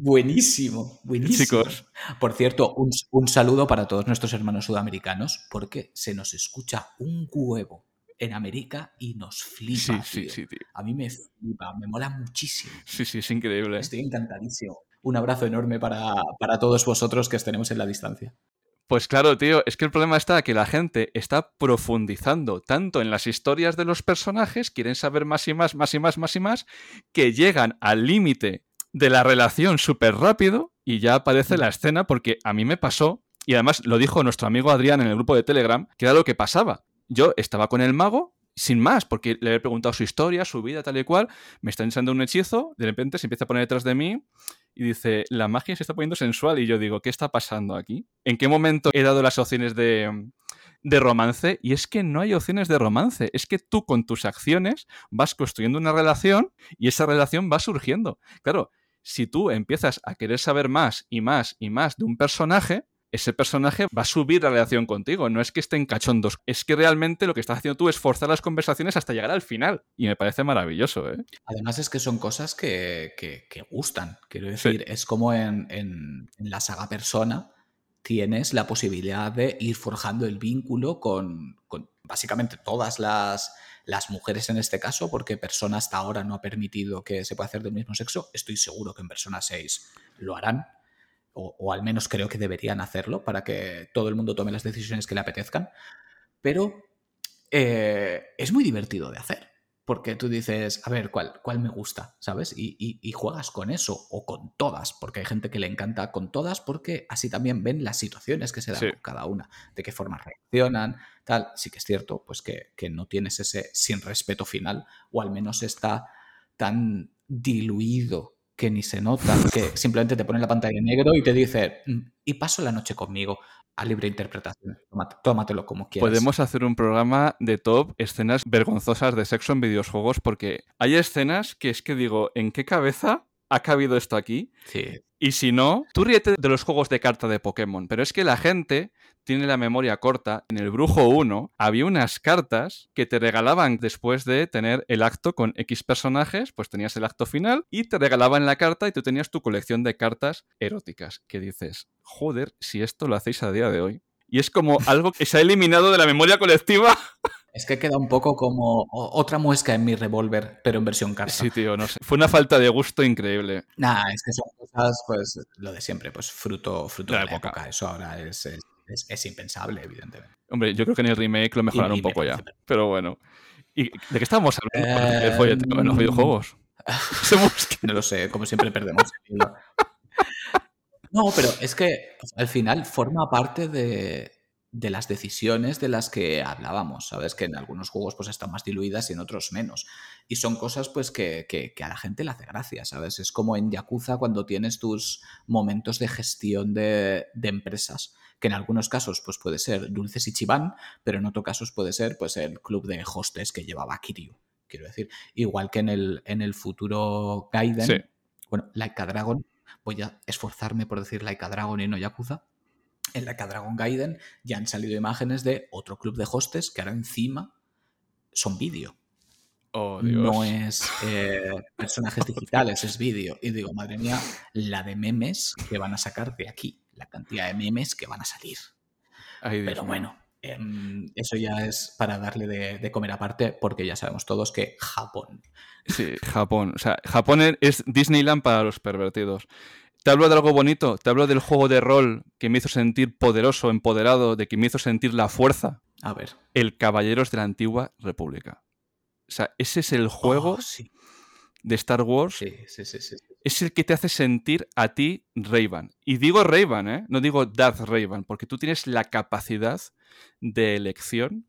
Buenísimo, 0.03 0.99
buenísimo. 1.03 1.61
Chicos. 1.61 1.85
Por 2.19 2.33
cierto, 2.33 2.73
un, 2.73 2.89
un 3.11 3.27
saludo 3.27 3.67
para 3.67 3.87
todos 3.87 4.07
nuestros 4.07 4.33
hermanos 4.33 4.65
sudamericanos, 4.65 5.45
porque 5.51 5.91
se 5.93 6.15
nos 6.15 6.33
escucha 6.33 6.87
un 6.97 7.27
huevo 7.31 7.85
en 8.17 8.33
América 8.33 8.93
y 8.97 9.13
nos 9.13 9.37
Sí, 9.37 9.55
flipa. 9.77 10.03
sí, 10.03 10.21
tío. 10.21 10.29
sí, 10.31 10.47
tío. 10.47 10.59
A 10.73 10.81
mí 10.81 10.95
me 10.95 11.07
flipa, 11.07 11.75
me 11.79 11.85
mola 11.85 12.09
muchísimo. 12.09 12.73
Sí, 12.83 13.05
sí, 13.05 13.19
es 13.19 13.29
increíble. 13.29 13.77
Estoy 13.79 13.99
encantadísimo. 13.99 14.79
Un 15.03 15.17
abrazo 15.17 15.45
enorme 15.45 15.79
para, 15.79 16.15
para 16.39 16.57
todos 16.57 16.83
vosotros 16.83 17.29
que 17.29 17.35
os 17.35 17.43
tenemos 17.43 17.69
en 17.69 17.77
la 17.77 17.85
distancia. 17.85 18.35
Pues 18.87 19.07
claro, 19.07 19.37
tío, 19.37 19.63
es 19.67 19.77
que 19.77 19.85
el 19.85 19.91
problema 19.91 20.17
está 20.17 20.41
que 20.41 20.55
la 20.55 20.65
gente 20.65 21.11
está 21.13 21.53
profundizando 21.59 22.59
tanto 22.59 23.01
en 23.01 23.11
las 23.11 23.27
historias 23.27 23.77
de 23.77 23.85
los 23.85 24.01
personajes, 24.03 24.71
quieren 24.71 24.95
saber 24.95 25.25
más 25.25 25.47
y 25.47 25.53
más, 25.53 25.75
más 25.75 25.93
y 25.93 25.99
más, 25.99 26.17
más 26.17 26.35
y 26.35 26.39
más, 26.39 26.65
que 27.13 27.33
llegan 27.33 27.77
al 27.81 28.05
límite 28.05 28.65
de 28.93 29.09
la 29.09 29.23
relación 29.23 29.77
súper 29.77 30.15
rápido 30.15 30.73
y 30.83 30.99
ya 30.99 31.15
aparece 31.15 31.57
la 31.57 31.67
escena 31.67 32.05
porque 32.05 32.39
a 32.43 32.53
mí 32.53 32.65
me 32.65 32.77
pasó, 32.77 33.23
y 33.45 33.53
además 33.53 33.85
lo 33.85 33.97
dijo 33.97 34.23
nuestro 34.23 34.47
amigo 34.47 34.71
Adrián 34.71 35.01
en 35.01 35.07
el 35.07 35.15
grupo 35.15 35.35
de 35.35 35.43
Telegram, 35.43 35.87
que 35.97 36.05
era 36.05 36.13
lo 36.13 36.23
que 36.23 36.35
pasaba. 36.35 36.83
Yo 37.07 37.33
estaba 37.37 37.67
con 37.67 37.81
el 37.81 37.93
mago 37.93 38.35
sin 38.55 38.79
más, 38.79 39.05
porque 39.05 39.37
le 39.39 39.49
había 39.49 39.61
preguntado 39.61 39.93
su 39.93 40.03
historia, 40.03 40.45
su 40.45 40.61
vida, 40.61 40.83
tal 40.83 40.97
y 40.97 41.03
cual, 41.03 41.27
me 41.61 41.71
está 41.71 41.83
ensayando 41.83 42.11
un 42.11 42.21
hechizo, 42.21 42.73
de 42.77 42.85
repente 42.85 43.17
se 43.17 43.27
empieza 43.27 43.45
a 43.45 43.47
poner 43.47 43.63
detrás 43.63 43.83
de 43.83 43.95
mí 43.95 44.23
y 44.75 44.83
dice, 44.83 45.25
la 45.29 45.47
magia 45.47 45.75
se 45.75 45.83
está 45.83 45.93
poniendo 45.93 46.15
sensual. 46.15 46.59
Y 46.59 46.65
yo 46.65 46.77
digo, 46.77 47.01
¿qué 47.01 47.09
está 47.09 47.29
pasando 47.29 47.75
aquí? 47.75 48.07
¿En 48.23 48.37
qué 48.37 48.47
momento 48.47 48.89
he 48.93 49.03
dado 49.03 49.21
las 49.21 49.37
opciones 49.37 49.75
de, 49.75 50.29
de 50.83 50.99
romance? 50.99 51.59
Y 51.61 51.73
es 51.73 51.87
que 51.87 52.03
no 52.03 52.21
hay 52.21 52.33
opciones 52.33 52.67
de 52.67 52.77
romance. 52.77 53.29
Es 53.33 53.45
que 53.45 53.59
tú 53.59 53.85
con 53.85 54.05
tus 54.05 54.25
acciones 54.25 54.87
vas 55.09 55.35
construyendo 55.35 55.77
una 55.77 55.91
relación 55.91 56.53
y 56.77 56.87
esa 56.87 57.05
relación 57.05 57.49
va 57.51 57.59
surgiendo. 57.59 58.19
Claro, 58.43 58.71
si 59.03 59.27
tú 59.27 59.49
empiezas 59.51 59.99
a 60.03 60.15
querer 60.15 60.39
saber 60.39 60.69
más 60.69 61.05
y 61.09 61.21
más 61.21 61.55
y 61.59 61.69
más 61.69 61.95
de 61.97 62.05
un 62.05 62.17
personaje, 62.17 62.83
ese 63.13 63.33
personaje 63.33 63.87
va 63.95 64.03
a 64.03 64.05
subir 64.05 64.41
la 64.41 64.49
relación 64.51 64.85
contigo. 64.85 65.29
No 65.29 65.41
es 65.41 65.51
que 65.51 65.59
estén 65.59 65.85
cachondos, 65.85 66.37
es 66.45 66.63
que 66.63 66.77
realmente 66.77 67.27
lo 67.27 67.33
que 67.33 67.41
estás 67.41 67.57
haciendo 67.57 67.75
tú 67.75 67.89
es 67.89 67.99
forzar 67.99 68.29
las 68.29 68.41
conversaciones 68.41 68.95
hasta 68.95 69.11
llegar 69.11 69.31
al 69.31 69.41
final. 69.41 69.83
Y 69.97 70.07
me 70.07 70.15
parece 70.15 70.45
maravilloso, 70.45 71.11
¿eh? 71.11 71.17
Además 71.45 71.77
es 71.77 71.89
que 71.89 71.99
son 71.99 72.19
cosas 72.19 72.55
que, 72.55 73.11
que- 73.17 73.47
que 73.49 73.63
gustan. 73.69 74.17
Quiero 74.29 74.47
Sí. 74.47 74.51
decir, 74.69 74.85
es 74.87 75.05
como 75.05 75.33
en, 75.33 75.67
en- 75.69 76.29
en 76.37 76.49
la 76.49 76.61
saga 76.61 76.87
Persona 76.87 77.51
tienes 78.01 78.53
la 78.53 78.65
posibilidad 78.65 79.31
de 79.31 79.57
ir 79.59 79.75
forjando 79.75 80.25
el 80.25 80.37
vínculo 80.39 80.99
con, 81.01 81.57
con 81.67 81.89
básicamente 82.03 82.57
todas 82.63 82.97
las, 82.99 83.53
las 83.85 84.09
mujeres 84.09 84.49
en 84.49 84.57
este 84.57 84.79
caso, 84.79 85.09
porque 85.09 85.37
Persona 85.37 85.77
hasta 85.77 85.97
ahora 85.97 86.23
no 86.23 86.35
ha 86.35 86.41
permitido 86.41 87.03
que 87.03 87.25
se 87.25 87.35
pueda 87.35 87.47
hacer 87.47 87.63
del 87.63 87.73
mismo 87.73 87.95
sexo. 87.95 88.29
Estoy 88.33 88.57
seguro 88.57 88.93
que 88.93 89.01
en 89.01 89.07
Persona 89.07 89.41
6 89.41 89.91
lo 90.19 90.35
harán. 90.35 90.65
O, 91.33 91.71
al 91.71 91.81
menos 91.81 92.09
creo 92.09 92.27
que 92.27 92.37
deberían 92.37 92.81
hacerlo 92.81 93.23
para 93.23 93.45
que 93.45 93.89
todo 93.93 94.09
el 94.09 94.15
mundo 94.15 94.35
tome 94.35 94.51
las 94.51 94.63
decisiones 94.63 95.07
que 95.07 95.15
le 95.15 95.21
apetezcan. 95.21 95.69
Pero 96.41 96.83
eh, 97.49 98.21
es 98.37 98.51
muy 98.51 98.63
divertido 98.63 99.11
de 99.11 99.17
hacer. 99.17 99.50
Porque 99.83 100.15
tú 100.15 100.29
dices, 100.29 100.81
a 100.85 100.89
ver, 100.91 101.09
¿cuál, 101.11 101.41
cuál 101.43 101.59
me 101.59 101.69
gusta? 101.69 102.15
¿Sabes? 102.19 102.53
Y, 102.57 102.75
y- 102.79 102.99
y 103.01 103.11
juegas 103.13 103.49
con 103.51 103.71
eso 103.71 104.07
o 104.11 104.25
con 104.25 104.53
todas, 104.55 104.93
porque 104.93 105.21
hay 105.21 105.25
gente 105.25 105.49
que 105.49 105.59
le 105.59 105.67
encanta 105.67 106.11
con 106.11 106.31
todas, 106.31 106.61
porque 106.61 107.07
así 107.09 107.29
también 107.29 107.63
ven 107.63 107.83
las 107.83 107.97
situaciones 107.97 108.51
que 108.51 108.61
se 108.61 108.71
dan 108.71 108.79
Sí. 108.79 108.89
con 108.91 109.01
cada 109.01 109.25
una, 109.25 109.49
de 109.75 109.83
qué 109.83 109.91
forma 109.91 110.17
reaccionan, 110.19 110.97
tal. 111.23 111.47
Sí 111.55 111.69
que 111.71 111.79
es 111.79 111.83
cierto, 111.83 112.23
pues 112.25 112.41
que, 112.41 112.73
que 112.75 112.89
no 112.89 113.07
tienes 113.07 113.39
ese 113.39 113.69
sin 113.73 114.01
respeto 114.01 114.45
final, 114.45 114.85
o 115.11 115.21
al 115.21 115.31
menos 115.31 115.63
está 115.63 116.05
tan 116.57 117.11
diluido 117.27 118.37
que 118.55 118.69
ni 118.69 118.83
se 118.83 119.01
nota, 119.01 119.35
que 119.51 119.75
simplemente 119.75 120.15
te 120.15 120.25
pone 120.25 120.39
la 120.39 120.47
pantalla 120.47 120.77
en 120.77 120.85
negro 120.85 121.15
y 121.15 121.23
te 121.23 121.33
dice, 121.33 121.81
"Mm, 121.87 121.99
y 122.25 122.33
paso 122.35 122.61
la 122.61 122.71
noche 122.71 122.93
conmigo, 122.93 123.39
a 123.77 123.85
libre 123.85 124.07
interpretación, 124.07 124.77
Tómate- 124.89 125.17
tómatelo 125.23 125.65
como 125.65 125.89
quieras. 125.89 126.09
Podemos 126.09 126.39
hacer 126.39 126.63
un 126.63 126.75
programa 126.75 127.35
de 127.39 127.57
top 127.57 127.93
escenas 127.97 128.43
vergonzosas 128.45 129.15
de 129.15 129.25
sexo 129.25 129.53
en 129.53 129.61
videojuegos 129.61 130.19
porque 130.19 130.63
hay 130.79 130.95
escenas 130.95 131.55
que 131.55 131.69
es 131.69 131.81
que 131.81 131.95
digo, 131.95 132.31
¿en 132.35 132.51
qué 132.51 132.65
cabeza 132.65 133.25
ha 133.51 133.59
cabido 133.59 133.97
esto 133.97 134.15
aquí? 134.15 134.51
Sí, 134.65 135.01
Y 135.19 135.33
si 135.33 135.51
no, 135.51 135.85
tú 135.93 136.05
ríete 136.05 136.35
de 136.37 136.49
los 136.49 136.63
juegos 136.63 136.87
de 136.89 137.01
carta 137.01 137.27
de 137.27 137.39
Pokémon, 137.39 137.87
pero 137.87 138.01
es 138.01 138.13
que 138.13 138.23
la 138.23 138.37
gente 138.37 138.91
tiene 139.23 139.45
la 139.45 139.57
memoria 139.57 139.97
corta. 139.97 140.45
En 140.49 140.57
el 140.57 140.71
Brujo 140.71 141.09
1 141.09 141.53
había 141.57 141.85
unas 141.85 142.19
cartas 142.19 142.89
que 142.93 143.05
te 143.05 143.19
regalaban 143.19 143.77
después 143.77 144.23
de 144.23 144.47
tener 144.47 144.85
el 144.87 145.03
acto 145.03 145.35
con 145.35 145.53
X 145.57 145.83
personajes, 145.83 146.53
pues 146.53 146.69
tenías 146.69 146.95
el 146.95 147.03
acto 147.03 147.25
final 147.25 147.65
y 147.69 147.83
te 147.83 147.99
regalaban 147.99 148.45
la 148.45 148.55
carta 148.55 148.87
y 148.87 148.93
tú 148.93 149.01
tenías 149.01 149.29
tu 149.29 149.41
colección 149.41 149.83
de 149.83 149.97
cartas 149.97 150.45
eróticas. 150.59 151.21
Que 151.27 151.41
dices, 151.41 151.89
joder, 152.01 152.55
si 152.61 152.81
esto 152.81 153.07
lo 153.07 153.15
hacéis 153.15 153.43
a 153.43 153.51
día 153.51 153.69
de 153.69 153.81
hoy. 153.81 154.01
Y 154.27 154.39
es 154.39 154.49
como 154.49 154.77
algo 154.87 155.11
que 155.11 155.25
se 155.25 155.37
ha 155.37 155.41
eliminado 155.41 155.91
de 155.91 155.97
la 155.97 156.05
memoria 156.05 156.39
colectiva. 156.39 156.97
Es 157.53 157.65
que 157.65 157.77
queda 157.77 157.97
un 157.97 158.07
poco 158.07 158.35
como 158.35 158.87
otra 158.91 159.37
muesca 159.37 159.73
en 159.75 159.83
mi 159.83 159.95
revólver, 159.95 160.61
pero 160.63 160.79
en 160.79 160.85
versión 160.85 161.13
carta. 161.13 161.33
Sí, 161.33 161.49
tío, 161.49 161.75
no 161.75 161.85
sé. 161.87 161.97
Fue 162.01 162.15
una 162.17 162.29
falta 162.29 162.57
de 162.57 162.69
gusto 162.69 163.03
increíble. 163.03 163.65
Nah, 163.77 164.09
es 164.13 164.23
que 164.23 164.31
son 164.31 164.45
cosas, 164.57 165.03
pues, 165.05 165.37
lo 165.57 165.73
de 165.73 165.81
siempre, 165.81 166.11
pues 166.11 166.31
fruto, 166.31 166.87
fruto 166.87 167.11
De 167.13 167.19
de 167.19 167.25
la 167.25 167.31
época. 167.31 167.49
época. 167.49 167.67
Eso 167.69 167.87
ahora 167.87 168.19
es, 168.21 168.45
es, 168.45 168.59
es- 168.87 169.05
es 169.09 169.25
impensable, 169.25 169.81
evidentemente. 169.83 170.33
Hombre, 170.49 170.73
yo 170.73 170.85
creo 170.85 170.95
que 170.95 171.01
en 171.01 171.07
el 171.07 171.15
remake 171.17 171.55
lo 171.55 171.63
mejoraron 171.63 171.93
un 171.97 172.01
poco 172.01 172.23
ya. 172.23 172.37
Pero 172.65 172.87
bueno. 172.87 173.17
¿Y 173.75 173.83
de 173.85 174.17
qué 174.17 174.23
estábamos 174.23 174.57
hablando? 174.61 175.01
Eh, 175.01 175.19
De 175.25 175.31
folleteo 175.33 175.79
en 175.81 175.87
los 175.87 175.97
videojuegos. 175.97 176.55
no 177.83 177.93
lo 177.93 178.01
sé, 178.01 178.29
como 178.29 178.45
siempre 178.45 178.71
perdemos 178.71 179.03
el 179.27 179.35
hilo. 179.35 179.53
No, 181.13 181.25
pero 181.35 181.49
es 181.59 181.75
que 181.75 182.15
al 182.37 182.47
final 182.47 182.85
forma 182.85 183.29
parte 183.29 183.67
de, 183.67 184.31
de 184.71 184.89
las 184.89 185.09
decisiones 185.09 185.79
de 185.81 185.89
las 185.89 186.09
que 186.09 186.41
hablábamos, 186.41 187.09
¿sabes? 187.09 187.35
Que 187.35 187.45
en 187.45 187.57
algunos 187.57 187.89
juegos 187.89 188.15
pues 188.15 188.29
están 188.29 188.51
más 188.51 188.63
diluidas 188.63 189.09
y 189.09 189.13
en 189.13 189.19
otros 189.19 189.51
menos. 189.51 189.85
Y 190.29 190.37
son 190.37 190.55
cosas 190.55 190.87
pues 190.87 191.11
que, 191.11 191.45
que, 191.47 191.83
a 191.83 191.89
la 191.89 191.97
gente 191.97 192.23
le 192.23 192.31
hace 192.31 192.45
gracia, 192.45 192.85
¿sabes? 192.85 193.19
Es 193.19 193.33
como 193.33 193.57
en 193.57 193.69
Yakuza 193.69 194.17
cuando 194.17 194.45
tienes 194.45 194.79
tus 194.79 195.21
momentos 195.45 195.99
de 195.99 196.07
gestión 196.07 196.73
de, 196.73 197.27
de 197.33 197.49
empresas, 197.49 198.15
que 198.39 198.47
en 198.47 198.53
algunos 198.53 198.87
casos 198.87 199.21
pues 199.25 199.37
puede 199.37 199.59
ser 199.59 199.91
Dulces 199.91 200.27
y 200.27 200.33
Chiván, 200.33 200.73
pero 201.03 201.17
en 201.17 201.25
otros 201.25 201.43
casos 201.43 201.73
puede 201.73 201.91
ser 201.91 202.17
pues 202.17 202.37
el 202.37 202.61
club 202.61 202.87
de 202.87 203.03
hostes 203.13 203.51
que 203.51 203.65
llevaba 203.65 203.99
Kiryu, 204.01 204.37
quiero 204.67 204.85
decir. 204.85 205.09
Igual 205.35 205.69
que 205.69 205.79
en 205.79 205.89
el, 205.89 206.23
en 206.25 206.41
el 206.41 206.53
futuro 206.53 207.49
Gaiden, 207.51 208.09
bueno, 208.49 208.69
Laika 208.73 209.05
Dragon, 209.05 209.45
voy 209.83 210.01
a 210.01 210.21
esforzarme 210.25 210.85
por 210.85 210.99
decir 210.99 211.23
Laika 211.23 211.49
Dragon 211.49 211.81
y 211.81 211.89
no 211.89 211.97
Yakuza, 211.97 212.45
en 213.13 213.25
la 213.25 213.35
que 213.35 213.45
Dragon 213.45 213.75
Gaiden 213.75 214.19
ya 214.43 214.57
han 214.57 214.67
salido 214.67 214.95
imágenes 214.95 215.43
de 215.43 215.67
otro 215.71 215.97
club 215.97 216.15
de 216.15 216.27
hostes 216.31 216.71
que 216.71 216.81
ahora 216.81 216.93
encima 216.93 217.53
son 218.33 218.57
vídeo. 218.57 218.95
Oh, 219.73 220.01
no 220.01 220.43
es 220.43 220.89
eh, 221.05 221.49
personajes 221.77 222.25
digitales, 222.25 222.83
es 222.83 222.97
vídeo. 222.97 223.37
Y 223.41 223.51
digo, 223.51 223.73
madre 223.73 223.97
mía, 223.97 224.19
la 224.53 224.83
de 224.83 224.95
memes 224.95 225.53
que 225.69 225.77
van 225.77 225.93
a 225.93 225.97
sacar 225.97 226.35
de 226.35 226.49
aquí, 226.49 226.81
la 226.93 227.05
cantidad 227.05 227.47
de 227.47 227.53
memes 227.53 227.95
que 227.95 228.07
van 228.07 228.21
a 228.21 228.25
salir. 228.25 228.57
Pero 229.41 229.85
bueno, 229.85 230.15
em, 230.41 231.07
eso 231.15 231.35
ya 231.37 231.65
es 231.65 231.95
para 231.97 232.19
darle 232.19 232.47
de, 232.47 232.77
de, 232.79 232.91
comer 232.91 233.11
aparte, 233.11 233.57
porque 233.59 233.85
ya 233.85 233.95
sabemos 233.95 234.25
todos 234.25 234.51
que 234.51 234.75
Japón. 234.79 235.41
Sí, 235.87 236.15
Japón. 236.23 236.73
O 236.75 236.77
sea, 236.77 236.97
Japón 237.05 237.57
es 237.59 237.83
Disneyland 237.87 238.43
para 238.43 238.63
los 238.63 238.79
pervertidos. 238.79 239.47
Te 240.03 240.09
hablo 240.09 240.27
de 240.29 240.35
algo 240.35 240.51
bonito, 240.51 240.97
te 240.97 241.09
hablo 241.11 241.27
del 241.27 241.39
juego 241.39 241.67
de 241.67 241.79
rol 241.79 242.23
que 242.39 242.49
me 242.49 242.57
hizo 242.57 242.69
sentir 242.69 243.17
poderoso, 243.17 243.69
empoderado, 243.69 244.35
de 244.35 244.47
que 244.47 244.57
me 244.57 244.65
hizo 244.65 244.79
sentir 244.79 245.13
la 245.13 245.29
fuerza. 245.29 245.83
A 246.01 246.13
ver. 246.13 246.31
El 246.55 246.77
Caballeros 246.77 247.29
de 247.29 247.37
la 247.37 247.43
Antigua 247.43 247.93
República. 247.99 248.63
O 249.27 249.31
sea, 249.31 249.53
ese 249.59 249.81
es 249.81 249.93
el 249.93 250.07
juego 250.07 250.57
oh, 250.59 250.83
de 251.61 251.75
Star 251.75 252.01
Wars. 252.01 252.35
Sí, 252.35 252.51
sí, 252.67 252.83
sí, 252.83 252.99
sí, 252.99 253.15
Es 253.43 253.61
el 253.61 253.73
que 253.73 253.83
te 253.83 253.93
hace 253.93 254.09
sentir 254.09 254.67
a 254.75 254.95
ti 254.95 255.27
Rayban. 255.35 255.91
Y 256.03 256.17
digo 256.17 256.43
Rayban, 256.43 256.87
¿eh? 256.87 257.05
No 257.07 257.21
digo 257.21 257.45
Darth 257.45 257.81
Rayban, 257.81 258.23
porque 258.23 258.47
tú 258.47 258.57
tienes 258.57 258.87
la 258.87 259.03
capacidad 259.03 259.79
de 260.39 260.75
elección. 260.75 261.45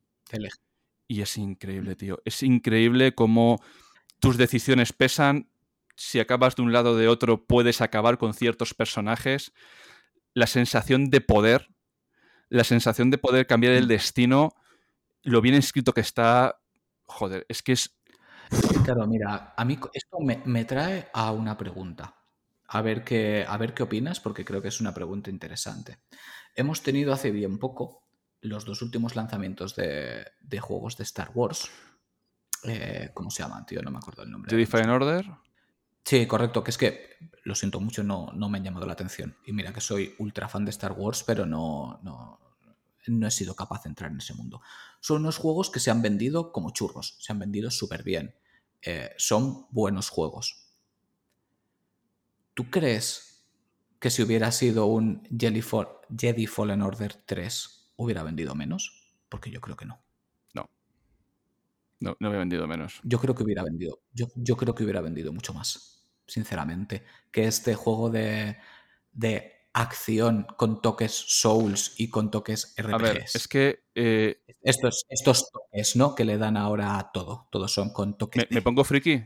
y 1.08 1.22
es 1.22 1.38
increíble, 1.38 1.96
tío. 1.96 2.20
Es 2.26 2.42
increíble 2.42 3.14
cómo 3.14 3.62
tus 4.20 4.36
decisiones 4.36 4.92
pesan, 4.92 5.50
si 6.02 6.18
acabas 6.18 6.56
de 6.56 6.62
un 6.62 6.72
lado 6.72 6.92
o 6.92 6.96
de 6.96 7.06
otro, 7.06 7.46
puedes 7.46 7.80
acabar 7.80 8.18
con 8.18 8.34
ciertos 8.34 8.74
personajes. 8.74 9.52
La 10.34 10.48
sensación 10.48 11.10
de 11.10 11.20
poder, 11.20 11.68
la 12.48 12.64
sensación 12.64 13.10
de 13.10 13.18
poder 13.18 13.46
cambiar 13.46 13.74
el 13.74 13.84
mm. 13.84 13.88
destino, 13.88 14.52
lo 15.22 15.40
bien 15.40 15.54
escrito 15.54 15.92
que 15.92 16.00
está. 16.00 16.60
Joder, 17.04 17.46
es 17.48 17.62
que 17.62 17.72
es. 17.72 17.96
Claro, 18.84 19.06
mira, 19.06 19.54
a 19.56 19.64
mí 19.64 19.78
esto 19.92 20.18
me, 20.20 20.64
trae 20.64 21.08
a 21.14 21.30
una 21.30 21.56
pregunta. 21.56 22.16
A 22.66 22.82
ver, 22.82 23.04
qué, 23.04 23.46
a 23.48 23.56
ver 23.56 23.72
qué 23.72 23.84
opinas, 23.84 24.18
porque 24.18 24.44
creo 24.44 24.60
que 24.60 24.68
es 24.68 24.80
una 24.80 24.92
pregunta 24.92 25.30
interesante. 25.30 25.98
Hemos 26.56 26.82
tenido 26.82 27.12
hace 27.12 27.30
bien 27.30 27.58
poco 27.58 28.08
los 28.40 28.64
dos 28.64 28.82
últimos 28.82 29.14
lanzamientos 29.14 29.76
de, 29.76 30.26
juegos 30.60 30.96
de 30.96 31.04
Star 31.04 31.30
Wars. 31.32 31.70
Eh, 32.64 33.10
¿Cómo 33.14 33.30
se 33.30 33.44
llaman, 33.44 33.64
tío? 33.66 33.82
No 33.82 33.92
me 33.92 33.98
acuerdo 33.98 34.24
el 34.24 34.30
nombre. 34.30 34.50
¿The 34.50 34.56
Define 34.56 34.90
Order? 34.90 35.26
Sí, 36.04 36.26
correcto, 36.26 36.64
que 36.64 36.70
es 36.70 36.78
que, 36.78 37.16
lo 37.44 37.54
siento 37.54 37.80
mucho, 37.80 38.02
no, 38.02 38.32
no 38.34 38.48
me 38.48 38.58
han 38.58 38.64
llamado 38.64 38.86
la 38.86 38.92
atención. 38.92 39.36
Y 39.46 39.52
mira 39.52 39.72
que 39.72 39.80
soy 39.80 40.14
ultra 40.18 40.48
fan 40.48 40.64
de 40.64 40.70
Star 40.70 40.92
Wars, 40.92 41.22
pero 41.24 41.46
no, 41.46 42.00
no, 42.02 42.40
no 43.06 43.26
he 43.26 43.30
sido 43.30 43.54
capaz 43.54 43.84
de 43.84 43.90
entrar 43.90 44.10
en 44.10 44.18
ese 44.18 44.34
mundo. 44.34 44.60
Son 45.00 45.22
unos 45.22 45.38
juegos 45.38 45.70
que 45.70 45.80
se 45.80 45.90
han 45.90 46.02
vendido 46.02 46.52
como 46.52 46.70
churros, 46.70 47.16
se 47.20 47.32
han 47.32 47.38
vendido 47.38 47.70
súper 47.70 48.02
bien. 48.02 48.34
Eh, 48.82 49.10
son 49.16 49.66
buenos 49.70 50.08
juegos. 50.08 50.68
¿Tú 52.54 52.70
crees 52.70 53.46
que 53.98 54.10
si 54.10 54.22
hubiera 54.22 54.52
sido 54.52 54.86
un 54.86 55.26
Jedi 55.36 55.62
Fallen 56.46 56.82
Order 56.82 57.14
3 57.24 57.92
hubiera 57.96 58.22
vendido 58.22 58.54
menos? 58.54 59.14
Porque 59.28 59.50
yo 59.50 59.60
creo 59.60 59.76
que 59.76 59.86
no. 59.86 59.94
No. 59.94 60.01
No, 62.02 62.16
no 62.20 62.28
hubiera 62.28 62.40
vendido 62.40 62.66
menos. 62.66 63.00
Yo 63.02 63.18
creo 63.18 63.34
que 63.34 63.42
hubiera 63.42 63.62
vendido. 63.62 64.02
Yo, 64.12 64.26
yo 64.34 64.56
creo 64.56 64.74
que 64.74 64.84
hubiera 64.84 65.00
vendido 65.00 65.32
mucho 65.32 65.54
más 65.54 65.92
sinceramente, 66.26 67.04
que 67.30 67.44
este 67.44 67.74
juego 67.74 68.10
de, 68.10 68.56
de 69.12 69.52
acción 69.72 70.46
con 70.56 70.80
toques 70.80 71.12
Souls 71.12 71.94
y 71.98 72.08
con 72.08 72.30
toques 72.30 72.74
RPGs. 72.78 72.94
A 72.94 72.98
ver, 72.98 73.24
es 73.34 73.48
que... 73.48 73.84
Eh, 73.94 74.42
estos, 74.62 75.04
estos 75.08 75.50
toques, 75.50 75.96
¿no? 75.96 76.14
Que 76.14 76.24
le 76.24 76.38
dan 76.38 76.56
ahora 76.56 76.98
a 76.98 77.12
todo. 77.12 77.48
Todos 77.50 77.72
son 77.72 77.92
con 77.92 78.16
toques... 78.16 78.46
¿Me, 78.50 78.62
pongo 78.62 78.84
friki? 78.84 79.24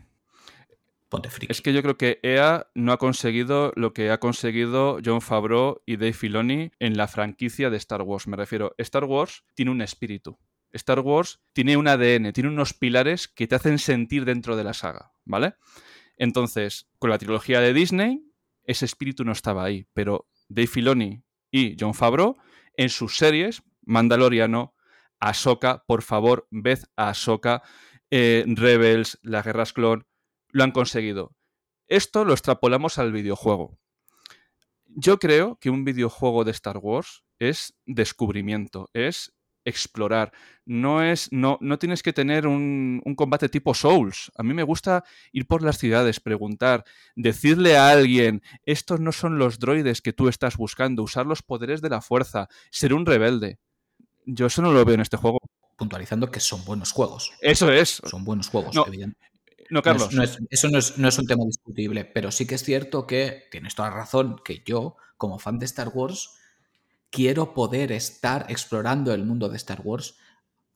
Ponte 1.08 1.30
friki. 1.30 1.52
Es 1.52 1.62
que 1.62 1.72
yo 1.72 1.82
creo 1.82 1.96
que 1.96 2.18
EA 2.22 2.66
no 2.74 2.92
ha 2.92 2.98
conseguido 2.98 3.72
lo 3.76 3.92
que 3.92 4.10
ha 4.10 4.18
conseguido 4.18 4.98
John 5.04 5.20
Favreau 5.20 5.82
y 5.86 5.96
Dave 5.96 6.12
Filoni 6.12 6.72
en 6.80 6.96
la 6.96 7.06
franquicia 7.06 7.70
de 7.70 7.76
Star 7.76 8.02
Wars. 8.02 8.26
Me 8.26 8.36
refiero, 8.36 8.74
Star 8.78 9.04
Wars 9.04 9.44
tiene 9.54 9.70
un 9.70 9.82
espíritu. 9.82 10.38
Star 10.76 11.00
Wars 11.00 11.40
tiene 11.52 11.76
un 11.76 11.88
ADN, 11.88 12.32
tiene 12.32 12.48
unos 12.48 12.74
pilares 12.74 13.28
que 13.28 13.46
te 13.46 13.54
hacen 13.54 13.78
sentir 13.78 14.24
dentro 14.24 14.56
de 14.56 14.64
la 14.64 14.74
saga, 14.74 15.12
¿vale? 15.24 15.54
Entonces, 16.16 16.88
con 16.98 17.10
la 17.10 17.18
trilogía 17.18 17.60
de 17.60 17.72
Disney, 17.72 18.22
ese 18.64 18.84
espíritu 18.84 19.24
no 19.24 19.32
estaba 19.32 19.64
ahí, 19.64 19.86
pero 19.92 20.28
Dave 20.48 20.66
Filoni 20.66 21.22
y 21.50 21.76
John 21.78 21.94
Favreau, 21.94 22.36
en 22.76 22.88
sus 22.88 23.16
series, 23.16 23.62
Mandaloriano, 23.82 24.74
Ahsoka, 25.18 25.84
por 25.86 26.02
favor, 26.02 26.46
ved 26.50 26.80
a 26.96 27.10
Ahsoka, 27.10 27.62
eh, 28.10 28.44
Rebels, 28.46 29.18
las 29.22 29.44
guerras 29.44 29.72
clon, 29.72 30.06
lo 30.48 30.64
han 30.64 30.72
conseguido. 30.72 31.34
Esto 31.88 32.24
lo 32.24 32.32
extrapolamos 32.32 32.98
al 32.98 33.12
videojuego. 33.12 33.78
Yo 34.86 35.18
creo 35.18 35.58
que 35.60 35.70
un 35.70 35.84
videojuego 35.84 36.44
de 36.44 36.50
Star 36.52 36.78
Wars 36.78 37.24
es 37.38 37.78
descubrimiento, 37.84 38.88
es 38.92 39.35
explorar. 39.66 40.32
No 40.64 41.02
es. 41.02 41.30
No, 41.32 41.58
no 41.60 41.78
tienes 41.78 42.02
que 42.02 42.12
tener 42.12 42.46
un, 42.46 43.02
combate 43.16 43.48
tipo 43.50 43.74
Souls. 43.74 44.32
A 44.36 44.42
mí 44.42 44.54
me 44.54 44.62
gusta 44.62 45.04
ir 45.32 45.46
por 45.46 45.62
las 45.62 45.76
ciudades, 45.76 46.20
preguntar, 46.20 46.84
decirle 47.14 47.76
a 47.76 47.90
alguien, 47.90 48.42
estos 48.64 49.00
no 49.00 49.12
son 49.12 49.38
los 49.38 49.58
droides 49.58 50.00
que 50.00 50.14
tú 50.14 50.28
estás 50.28 50.56
buscando, 50.56 51.02
usar 51.02 51.26
los 51.26 51.42
poderes 51.42 51.82
de 51.82 51.90
la 51.90 52.00
fuerza, 52.00 52.48
ser 52.70 52.94
un 52.94 53.04
rebelde. 53.04 53.58
Yo 54.24 54.46
eso 54.46 54.62
no 54.62 54.72
lo 54.72 54.84
veo 54.84 54.94
en 54.94 55.02
este 55.02 55.16
juego. 55.16 55.40
Puntualizando 55.76 56.30
que 56.30 56.40
son 56.40 56.64
buenos 56.64 56.92
juegos. 56.92 57.32
Eso 57.40 57.70
es. 57.70 58.00
Son 58.04 58.24
buenos 58.24 58.48
juegos, 58.48 58.74
no, 58.74 58.86
No, 59.68 59.82
Carlos. 59.82 60.08
eso 60.48 60.70
no 60.70 60.78
es, 60.78 60.96
no 60.96 61.08
es 61.08 61.18
un 61.18 61.26
tema 61.26 61.44
discutible, 61.44 62.04
pero 62.04 62.30
sí 62.30 62.46
que 62.46 62.54
es 62.54 62.64
cierto 62.64 63.06
que 63.06 63.44
tienes 63.50 63.74
toda 63.74 63.90
la 63.90 63.96
razón 63.96 64.40
que 64.44 64.62
yo, 64.64 64.96
como 65.16 65.38
fan 65.38 65.58
de 65.58 65.66
Star 65.66 65.88
Wars, 65.88 66.36
quiero 67.10 67.54
poder 67.54 67.92
estar 67.92 68.46
explorando 68.48 69.12
el 69.12 69.24
mundo 69.24 69.48
de 69.48 69.56
Star 69.56 69.80
Wars 69.82 70.16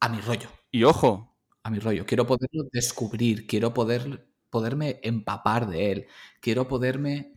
a 0.00 0.08
mi 0.08 0.20
rollo. 0.20 0.48
Y 0.70 0.84
ojo. 0.84 1.36
A 1.62 1.70
mi 1.70 1.78
rollo. 1.78 2.06
Quiero 2.06 2.26
poderlo 2.26 2.64
descubrir, 2.72 3.46
quiero 3.46 3.74
poder, 3.74 4.28
poderme 4.48 5.00
empapar 5.02 5.68
de 5.68 5.92
él, 5.92 6.06
quiero 6.40 6.68
poderme 6.68 7.34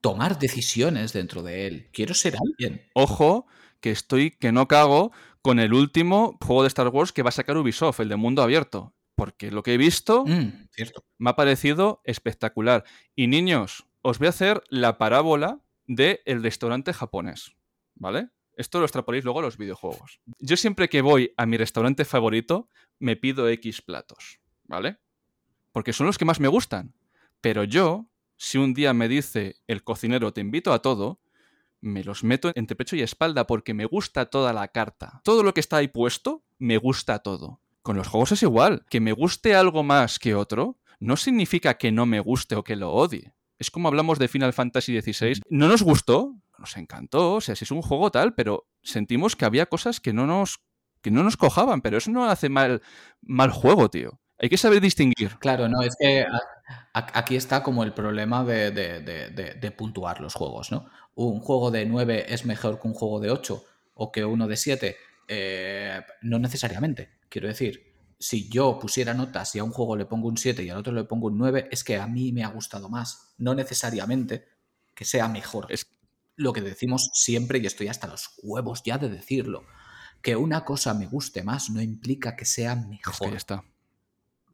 tomar 0.00 0.38
decisiones 0.38 1.12
dentro 1.12 1.42
de 1.42 1.66
él, 1.66 1.90
quiero 1.92 2.14
ser 2.14 2.36
alguien. 2.36 2.82
Ojo, 2.94 3.46
que 3.80 3.90
estoy 3.90 4.30
que 4.30 4.52
no 4.52 4.66
cago 4.68 5.12
con 5.42 5.58
el 5.58 5.74
último 5.74 6.38
juego 6.40 6.62
de 6.62 6.68
Star 6.68 6.88
Wars 6.88 7.12
que 7.12 7.22
va 7.22 7.28
a 7.28 7.32
sacar 7.32 7.56
Ubisoft, 7.56 8.00
el 8.00 8.08
de 8.08 8.16
mundo 8.16 8.42
abierto. 8.42 8.94
Porque 9.14 9.50
lo 9.50 9.62
que 9.62 9.74
he 9.74 9.76
visto 9.76 10.24
mm, 10.24 10.68
cierto. 10.70 11.04
me 11.18 11.30
ha 11.30 11.36
parecido 11.36 12.00
espectacular. 12.04 12.84
Y 13.14 13.26
niños, 13.26 13.84
os 14.00 14.18
voy 14.18 14.26
a 14.26 14.30
hacer 14.30 14.62
la 14.68 14.98
parábola 14.98 15.60
del 15.86 16.20
el 16.24 16.42
restaurante 16.42 16.92
japonés. 16.92 17.54
¿Vale? 17.94 18.28
Esto 18.56 18.78
lo 18.78 18.84
extrapoléis 18.84 19.24
luego 19.24 19.38
a 19.38 19.42
los 19.42 19.56
videojuegos. 19.56 20.20
Yo 20.38 20.56
siempre 20.56 20.88
que 20.88 21.00
voy 21.00 21.32
a 21.36 21.46
mi 21.46 21.56
restaurante 21.56 22.04
favorito, 22.04 22.68
me 22.98 23.16
pido 23.16 23.48
X 23.48 23.82
platos, 23.82 24.40
¿vale? 24.64 24.98
Porque 25.72 25.92
son 25.92 26.06
los 26.06 26.18
que 26.18 26.24
más 26.24 26.40
me 26.40 26.48
gustan. 26.48 26.94
Pero 27.40 27.64
yo, 27.64 28.06
si 28.36 28.58
un 28.58 28.74
día 28.74 28.92
me 28.92 29.08
dice 29.08 29.56
el 29.66 29.82
cocinero 29.82 30.32
te 30.32 30.42
invito 30.42 30.72
a 30.72 30.82
todo, 30.82 31.20
me 31.80 32.04
los 32.04 32.24
meto 32.24 32.52
entre 32.54 32.76
pecho 32.76 32.94
y 32.94 33.02
espalda 33.02 33.46
porque 33.46 33.74
me 33.74 33.86
gusta 33.86 34.26
toda 34.26 34.52
la 34.52 34.68
carta. 34.68 35.20
Todo 35.24 35.42
lo 35.42 35.52
que 35.52 35.60
está 35.60 35.78
ahí 35.78 35.88
puesto, 35.88 36.44
me 36.58 36.78
gusta 36.78 37.18
todo. 37.18 37.60
Con 37.82 37.96
los 37.96 38.06
juegos 38.06 38.32
es 38.32 38.42
igual. 38.42 38.84
Que 38.88 39.00
me 39.00 39.12
guste 39.12 39.54
algo 39.56 39.82
más 39.82 40.18
que 40.18 40.34
otro, 40.34 40.78
no 41.00 41.16
significa 41.16 41.74
que 41.78 41.90
no 41.90 42.06
me 42.06 42.20
guste 42.20 42.54
o 42.54 42.62
que 42.62 42.76
lo 42.76 42.92
odie. 42.92 43.34
Es 43.58 43.70
como 43.70 43.88
hablamos 43.88 44.18
de 44.18 44.28
Final 44.28 44.52
Fantasy 44.52 45.00
XVI. 45.00 45.42
No 45.48 45.68
nos 45.68 45.82
gustó, 45.82 46.36
nos 46.58 46.76
encantó, 46.76 47.34
o 47.34 47.40
sea, 47.40 47.56
si 47.56 47.64
es 47.64 47.70
un 47.70 47.82
juego 47.82 48.10
tal, 48.10 48.34
pero 48.34 48.68
sentimos 48.82 49.36
que 49.36 49.44
había 49.44 49.66
cosas 49.66 50.00
que 50.00 50.12
no 50.12 50.26
nos, 50.26 50.60
que 51.00 51.10
no 51.10 51.22
nos 51.22 51.36
cojaban, 51.36 51.80
pero 51.80 51.98
eso 51.98 52.10
no 52.10 52.28
hace 52.28 52.48
mal, 52.48 52.82
mal 53.20 53.50
juego, 53.50 53.88
tío. 53.88 54.20
Hay 54.38 54.48
que 54.48 54.58
saber 54.58 54.80
distinguir. 54.80 55.38
Claro, 55.38 55.68
no, 55.68 55.82
es 55.82 55.94
que 55.98 56.26
Aquí 56.94 57.36
está 57.36 57.62
como 57.62 57.84
el 57.84 57.94
problema 57.94 58.44
de, 58.44 59.74
puntuar 59.76 60.20
los 60.20 60.34
juegos, 60.34 60.70
¿no? 60.70 60.88
Un 61.14 61.40
juego 61.40 61.70
de 61.70 61.86
9 61.86 62.26
es 62.28 62.44
mejor 62.44 62.80
que 62.80 62.88
un 62.88 62.94
juego 62.94 63.20
de 63.20 63.30
8 63.30 63.64
o 63.94 64.12
que 64.12 64.24
uno 64.24 64.46
de 64.46 64.56
7. 64.56 64.96
Eh, 65.28 66.00
no 66.22 66.38
necesariamente. 66.38 67.10
Quiero 67.28 67.48
decir, 67.48 67.94
si 68.18 68.48
yo 68.48 68.78
pusiera 68.78 69.14
notas 69.14 69.54
y 69.54 69.58
a 69.58 69.64
un 69.64 69.70
juego 69.70 69.96
le 69.96 70.04
pongo 70.04 70.28
un 70.28 70.36
7 70.36 70.62
y 70.62 70.70
al 70.70 70.78
otro 70.78 70.92
le 70.92 71.04
pongo 71.04 71.28
un 71.28 71.38
9, 71.38 71.68
es 71.70 71.82
que 71.82 71.96
a 71.96 72.06
mí 72.06 72.32
me 72.32 72.44
ha 72.44 72.48
gustado 72.48 72.88
más. 72.88 73.34
No 73.38 73.54
necesariamente 73.54 74.46
que 74.94 75.04
sea 75.04 75.28
mejor. 75.28 75.66
Es 75.70 75.86
lo 76.36 76.52
que 76.52 76.60
decimos 76.60 77.10
siempre, 77.12 77.58
y 77.58 77.66
estoy 77.66 77.88
hasta 77.88 78.06
los 78.06 78.30
huevos 78.42 78.82
ya 78.84 78.98
de 78.98 79.08
decirlo. 79.08 79.66
Que 80.22 80.36
una 80.36 80.64
cosa 80.64 80.94
me 80.94 81.06
guste 81.06 81.42
más 81.42 81.70
no 81.70 81.80
implica 81.80 82.36
que 82.36 82.44
sea 82.44 82.76
mejor. 82.76 83.34
está. 83.34 83.64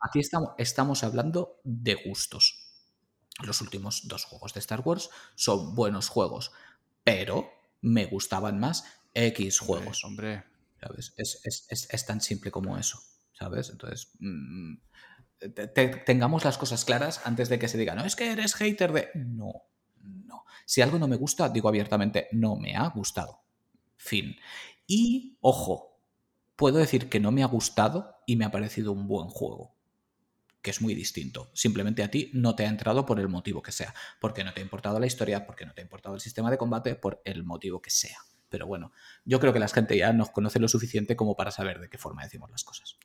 Aquí 0.01 0.21
estamos, 0.21 0.51
estamos 0.59 1.05
hablando 1.05 1.61
de 1.65 1.95
gustos. 1.95 2.65
Los 3.43 3.61
últimos 3.61 4.09
dos 4.09 4.25
juegos 4.25 4.55
de 4.55 4.61
Star 4.61 4.81
Wars 4.81 5.11
son 5.35 5.75
buenos 5.75 6.09
juegos, 6.09 6.53
pero 7.05 7.51
me 7.81 8.07
gustaban 8.07 8.59
más 8.59 8.85
X 9.15 9.61
juegos. 9.61 10.05
Hombre. 10.05 10.45
¿Sabes? 10.81 11.13
Es, 11.17 12.07
tan 12.07 12.21
simple 12.21 12.51
como 12.51 12.79
eso. 12.79 13.01
¿Sabes? 13.33 13.71
Entonces, 13.71 14.13
mm, 14.19 14.75
tengamos 16.05 16.45
las 16.45 16.59
cosas 16.59 16.85
claras 16.85 17.21
antes 17.25 17.49
de 17.49 17.59
que 17.59 17.69
se 17.69 17.79
diga, 17.79 17.95
no, 17.95 18.05
es 18.05 18.17
que 18.17 18.33
eres 18.33 18.55
hater 18.55 18.93
de. 18.93 19.11
No, 19.15 19.53
no. 20.29 20.45
Si 20.65 20.81
algo 20.83 20.99
no 20.99 21.09
me 21.09 21.17
gusta, 21.17 21.49
digo 21.49 21.69
abiertamente, 21.69 22.29
no 22.33 22.57
me 22.57 22.77
ha 22.77 22.87
gustado. 22.89 23.41
Fin. 23.97 24.37
Y, 24.87 25.37
ojo, 25.41 25.99
puedo 26.55 26.79
decir 26.79 27.09
que 27.09 27.21
no 27.21 27.33
me 27.33 27.43
ha 27.43 27.47
gustado 27.47 28.15
y 28.27 28.37
me 28.37 28.45
ha 28.45 28.51
parecido 28.51 28.93
un 28.93 29.09
buen 29.09 29.29
juego 29.29 29.75
que 30.63 30.71
es 30.71 30.83
muy 30.83 30.95
distinto. 30.95 31.51
Simplemente 31.55 32.03
a 32.03 32.11
ti 32.11 32.31
no 32.35 32.55
te 32.55 32.67
ha 32.67 32.69
entrado 32.69 33.07
por 33.07 33.21
el 33.21 33.29
motivo 33.29 33.63
que 33.63 33.73
sea, 33.73 33.95
porque 34.21 34.45
no 34.45 34.53
te 34.53 34.61
ha 34.61 34.63
importado 34.63 34.99
la 34.99 35.07
historia, 35.07 35.47
porque 35.47 35.65
no 35.65 35.73
te 35.73 35.81
ha 35.81 35.85
importado 35.85 36.15
el 36.15 36.21
sistema 36.21 36.51
de 36.51 36.59
combate, 36.59 36.95
por 36.97 37.23
el 37.25 37.45
motivo 37.45 37.81
que 37.81 37.91
sea. 37.91 38.19
Pero 38.49 38.67
bueno, 38.67 38.93
yo 39.25 39.41
creo 39.41 39.53
que 39.53 39.59
la 39.59 39.69
gente 39.69 39.97
ya 39.97 40.13
nos 40.13 40.31
conoce 40.31 40.59
lo 40.59 40.69
suficiente 40.69 41.17
como 41.17 41.37
para 41.37 41.51
saber 41.51 41.81
de 41.81 41.89
qué 41.89 41.99
forma 41.99 42.23
decimos 42.23 42.51
las 42.51 42.65
cosas. 42.65 42.97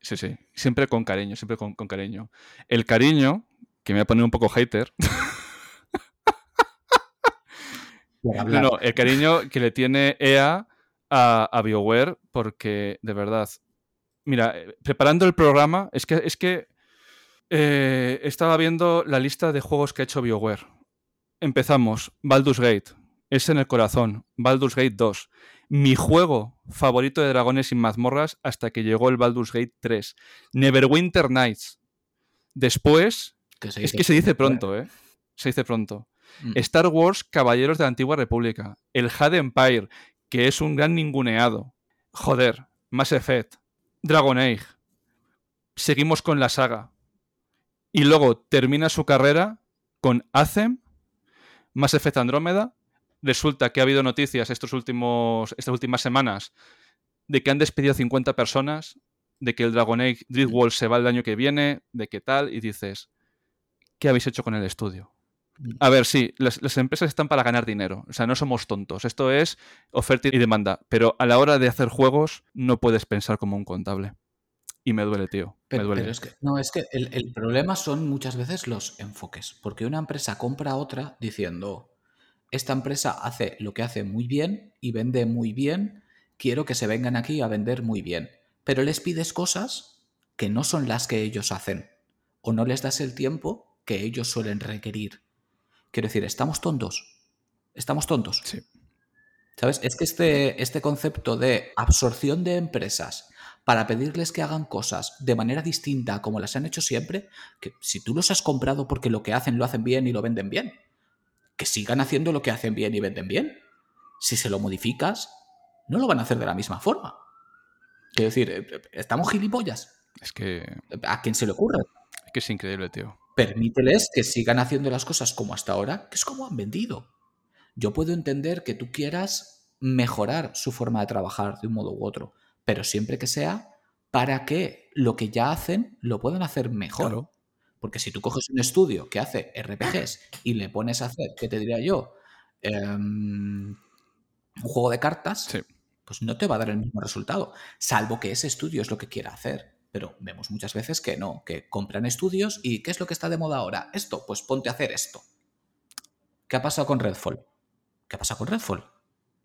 Sí, 0.00 0.16
sí, 0.16 0.36
siempre 0.54 0.86
con 0.86 1.04
cariño, 1.04 1.36
siempre 1.36 1.56
con, 1.56 1.74
cariño. 1.74 2.30
El 2.68 2.84
cariño, 2.84 3.46
que 3.84 3.92
me 3.92 4.00
va 4.00 4.02
a 4.02 4.06
poner 4.06 4.24
un 4.24 4.30
poco 4.30 4.48
hater. 4.48 4.92
no, 8.22 8.78
el 8.78 8.94
cariño 8.94 9.48
que 9.48 9.60
le 9.60 9.70
tiene 9.70 10.16
EA 10.20 10.66
a, 11.10 11.48
a 11.52 11.62
BioWare, 11.62 12.18
porque 12.30 12.98
de 13.02 13.12
verdad, 13.12 13.48
mira, 14.24 14.52
eh, 14.56 14.76
preparando 14.82 15.26
el 15.26 15.34
programa, 15.34 15.88
es 15.92 16.06
que, 16.06 16.22
es 16.24 16.36
que 16.36 16.68
eh, 17.50 18.20
estaba 18.22 18.56
viendo 18.56 19.04
la 19.06 19.18
lista 19.18 19.52
de 19.52 19.60
juegos 19.60 19.92
que 19.92 20.02
ha 20.02 20.04
hecho 20.04 20.22
BioWare. 20.22 20.66
Empezamos, 21.40 22.12
Baldur's 22.22 22.60
Gate, 22.60 22.92
es 23.28 23.48
en 23.48 23.58
el 23.58 23.66
corazón, 23.66 24.24
Baldur's 24.36 24.76
Gate 24.76 24.94
2. 24.94 25.28
Mi 25.68 25.94
juego 25.94 26.60
favorito 26.68 27.20
de 27.22 27.28
dragones 27.28 27.68
sin 27.68 27.78
mazmorras 27.78 28.38
hasta 28.42 28.70
que 28.70 28.84
llegó 28.84 29.08
el 29.08 29.16
Baldur's 29.16 29.52
Gate 29.52 29.74
3. 29.80 30.14
Neverwinter 30.52 31.30
Nights. 31.30 31.80
Después, 32.54 33.36
es 33.60 33.92
que 33.92 34.04
se 34.04 34.12
dice 34.12 34.34
pronto, 34.34 34.76
¿eh? 34.76 34.86
Se 35.34 35.48
dice 35.48 35.64
pronto. 35.64 36.08
Mm. 36.40 36.52
Star 36.56 36.86
Wars, 36.86 37.24
Caballeros 37.24 37.78
de 37.78 37.84
la 37.84 37.88
Antigua 37.88 38.16
República. 38.16 38.76
El 38.92 39.10
Had 39.16 39.34
Empire, 39.34 39.88
que 40.28 40.48
es 40.48 40.60
un 40.60 40.76
gran 40.76 40.94
ninguneado. 40.94 41.74
Joder, 42.12 42.66
Mass 42.90 43.12
Effect. 43.12 43.56
Dragon 44.02 44.38
Age. 44.38 44.64
Seguimos 45.76 46.22
con 46.22 46.40
la 46.40 46.48
saga 46.48 46.92
y 47.92 48.04
luego 48.04 48.38
termina 48.38 48.88
su 48.88 49.04
carrera 49.04 49.60
con 50.00 50.26
Acem, 50.32 50.78
Mass 51.72 51.94
Effect 51.94 52.16
Andrómeda. 52.16 52.74
Resulta 53.22 53.70
que 53.70 53.80
ha 53.80 53.84
habido 53.84 54.02
noticias 54.02 54.50
estos 54.50 54.72
últimos, 54.72 55.54
estas 55.56 55.72
últimas 55.72 56.00
semanas 56.00 56.52
de 57.28 57.42
que 57.42 57.50
han 57.50 57.58
despedido 57.58 57.94
50 57.94 58.34
personas, 58.34 58.98
de 59.38 59.54
que 59.54 59.62
el 59.62 59.72
Dragon 59.72 60.00
Age 60.00 60.24
Dreadwall 60.28 60.72
se 60.72 60.88
va 60.88 60.96
el 60.96 61.06
año 61.06 61.22
que 61.22 61.36
viene, 61.36 61.82
de 61.92 62.08
qué 62.08 62.20
tal, 62.20 62.52
y 62.52 62.60
dices, 62.60 63.10
¿qué 63.98 64.08
habéis 64.08 64.26
hecho 64.26 64.42
con 64.42 64.54
el 64.54 64.64
estudio? 64.64 65.12
A 65.80 65.88
ver, 65.88 66.06
sí, 66.06 66.34
las, 66.38 66.60
las, 66.62 66.76
empresas 66.78 67.08
están 67.08 67.28
para 67.28 67.42
ganar 67.42 67.66
dinero, 67.66 68.04
o 68.08 68.12
sea, 68.12 68.26
no 68.26 68.34
somos 68.34 68.66
tontos, 68.66 69.04
esto 69.04 69.30
es 69.30 69.58
oferta 69.90 70.28
y 70.28 70.38
demanda, 70.38 70.80
pero 70.88 71.14
a 71.18 71.26
la 71.26 71.38
hora 71.38 71.58
de 71.58 71.68
hacer 71.68 71.88
juegos 71.88 72.42
no 72.54 72.80
puedes 72.80 73.06
pensar 73.06 73.38
como 73.38 73.56
un 73.56 73.64
contable. 73.64 74.14
Y 74.84 74.92
me 74.94 75.04
duele, 75.04 75.28
tío. 75.28 75.56
Pero, 75.68 75.84
me 75.84 75.86
duele. 75.94 76.10
es 76.10 76.20
que, 76.20 76.30
no, 76.40 76.58
es 76.58 76.70
que 76.72 76.84
el, 76.90 77.32
problema 77.32 77.76
son 77.76 78.08
muchas 78.08 78.36
veces 78.36 78.66
los 78.66 78.98
enfoques. 78.98 79.58
Porque 79.62 79.86
una 79.86 79.98
empresa 79.98 80.38
compra 80.38 80.72
a 80.72 80.76
otra 80.76 81.16
diciendo, 81.20 81.96
esta 82.50 82.72
empresa 82.72 83.12
hace 83.12 83.56
lo 83.60 83.74
que 83.74 83.82
hace 83.82 84.02
muy 84.02 84.26
bien 84.26 84.74
y 84.80 84.92
vende 84.92 85.24
muy 85.24 85.52
bien, 85.52 86.04
quiero 86.36 86.64
que 86.64 86.74
se 86.74 86.88
vengan 86.88 87.16
aquí 87.16 87.40
a 87.40 87.48
vender 87.48 87.82
muy 87.82 88.02
bien. 88.02 88.30
Pero 88.64 88.82
les 88.82 89.00
pides 89.00 89.32
cosas 89.32 90.04
que 90.36 90.48
no 90.48 90.64
son 90.64 90.88
las 90.88 91.06
que 91.06 91.22
ellos 91.22 91.52
hacen. 91.52 91.88
O 92.40 92.52
no 92.52 92.64
les 92.64 92.82
das 92.82 93.00
el 93.00 93.14
tiempo 93.14 93.78
que 93.84 94.02
ellos 94.02 94.30
suelen 94.30 94.58
requerir. 94.58 95.21
Quiero 95.92 96.08
decir, 96.08 96.24
¿estamos 96.24 96.60
tontos? 96.60 97.20
¿Estamos 97.74 98.06
tontos? 98.06 98.42
Sí. 98.44 98.60
¿Sabes? 99.56 99.80
Es 99.84 99.96
que 99.96 100.04
este, 100.04 100.60
este 100.62 100.80
concepto 100.80 101.36
de 101.36 101.72
absorción 101.76 102.42
de 102.42 102.56
empresas 102.56 103.28
para 103.64 103.86
pedirles 103.86 104.32
que 104.32 104.42
hagan 104.42 104.64
cosas 104.64 105.14
de 105.20 105.36
manera 105.36 105.62
distinta 105.62 106.20
como 106.20 106.40
las 106.40 106.56
han 106.56 106.66
hecho 106.66 106.80
siempre, 106.80 107.28
que 107.60 107.74
si 107.80 108.02
tú 108.02 108.14
los 108.14 108.30
has 108.30 108.42
comprado 108.42 108.88
porque 108.88 109.10
lo 109.10 109.22
que 109.22 109.34
hacen 109.34 109.58
lo 109.58 109.64
hacen 109.64 109.84
bien 109.84 110.06
y 110.06 110.12
lo 110.12 110.22
venden 110.22 110.50
bien, 110.50 110.72
que 111.56 111.66
sigan 111.66 112.00
haciendo 112.00 112.32
lo 112.32 112.42
que 112.42 112.50
hacen 112.50 112.74
bien 112.74 112.94
y 112.94 113.00
venden 113.00 113.28
bien. 113.28 113.58
Si 114.18 114.36
se 114.36 114.50
lo 114.50 114.58
modificas, 114.58 115.28
no 115.88 115.98
lo 115.98 116.06
van 116.06 116.18
a 116.18 116.22
hacer 116.22 116.38
de 116.38 116.46
la 116.46 116.54
misma 116.54 116.80
forma. 116.80 117.16
Quiero 118.14 118.28
decir, 118.28 118.50
eh, 118.50 118.66
eh, 118.70 118.82
estamos 118.92 119.30
gilipollas. 119.30 119.92
Es 120.20 120.32
que... 120.32 120.64
¿A 121.04 121.22
quién 121.22 121.34
se 121.34 121.46
le 121.46 121.52
ocurre? 121.52 121.78
Es 122.26 122.32
que 122.32 122.38
es 122.40 122.50
increíble, 122.50 122.88
tío. 122.88 123.18
Permíteles 123.36 124.08
que 124.12 124.24
sigan 124.24 124.58
haciendo 124.58 124.90
las 124.90 125.04
cosas 125.04 125.32
como 125.32 125.54
hasta 125.54 125.72
ahora, 125.72 126.08
que 126.10 126.16
es 126.16 126.24
como 126.24 126.46
han 126.46 126.56
vendido. 126.56 127.08
Yo 127.74 127.92
puedo 127.92 128.12
entender 128.12 128.64
que 128.64 128.74
tú 128.74 128.90
quieras 128.90 129.70
mejorar 129.80 130.52
su 130.54 130.70
forma 130.72 131.00
de 131.00 131.06
trabajar 131.06 131.58
de 131.60 131.68
un 131.68 131.74
modo 131.74 131.92
u 131.92 132.06
otro, 132.06 132.34
pero 132.64 132.84
siempre 132.84 133.18
que 133.18 133.26
sea 133.26 133.68
para 134.10 134.44
que 134.44 134.90
lo 134.94 135.16
que 135.16 135.30
ya 135.30 135.50
hacen 135.50 135.98
lo 136.00 136.20
puedan 136.20 136.42
hacer 136.42 136.70
mejor. 136.70 137.30
Porque 137.80 137.98
si 137.98 138.12
tú 138.12 138.20
coges 138.20 138.48
un 138.50 138.60
estudio 138.60 139.08
que 139.08 139.18
hace 139.18 139.50
RPGs 139.56 140.20
y 140.44 140.54
le 140.54 140.68
pones 140.68 141.02
a 141.02 141.06
hacer, 141.06 141.30
¿qué 141.36 141.48
te 141.48 141.58
diría 141.58 141.80
yo? 141.80 142.14
Em, 142.60 143.70
un 143.70 144.62
juego 144.62 144.90
de 144.90 145.00
cartas, 145.00 145.48
pues 146.04 146.22
no 146.22 146.36
te 146.36 146.46
va 146.46 146.56
a 146.56 146.58
dar 146.58 146.70
el 146.70 146.76
mismo 146.76 147.00
resultado, 147.00 147.54
salvo 147.78 148.20
que 148.20 148.30
ese 148.30 148.46
estudio 148.46 148.82
es 148.82 148.90
lo 148.90 148.98
que 148.98 149.08
quiera 149.08 149.32
hacer. 149.32 149.71
Pero 149.92 150.16
vemos 150.20 150.50
muchas 150.50 150.72
veces 150.74 151.00
que 151.00 151.16
no, 151.16 151.44
que 151.44 151.68
compran 151.68 152.06
estudios 152.06 152.60
y 152.62 152.82
¿qué 152.82 152.90
es 152.90 152.98
lo 152.98 153.06
que 153.06 153.14
está 153.14 153.28
de 153.28 153.36
moda 153.36 153.58
ahora? 153.58 153.90
Esto, 153.92 154.24
pues 154.26 154.42
ponte 154.42 154.68
a 154.68 154.72
hacer 154.72 154.90
esto. 154.90 155.22
¿Qué 156.48 156.56
ha 156.56 156.62
pasado 156.62 156.86
con 156.86 156.98
Redfall? 156.98 157.44
¿Qué 158.08 158.16
ha 158.16 158.18
pasado 158.18 158.38
con 158.38 158.48
Redfall? 158.48 158.84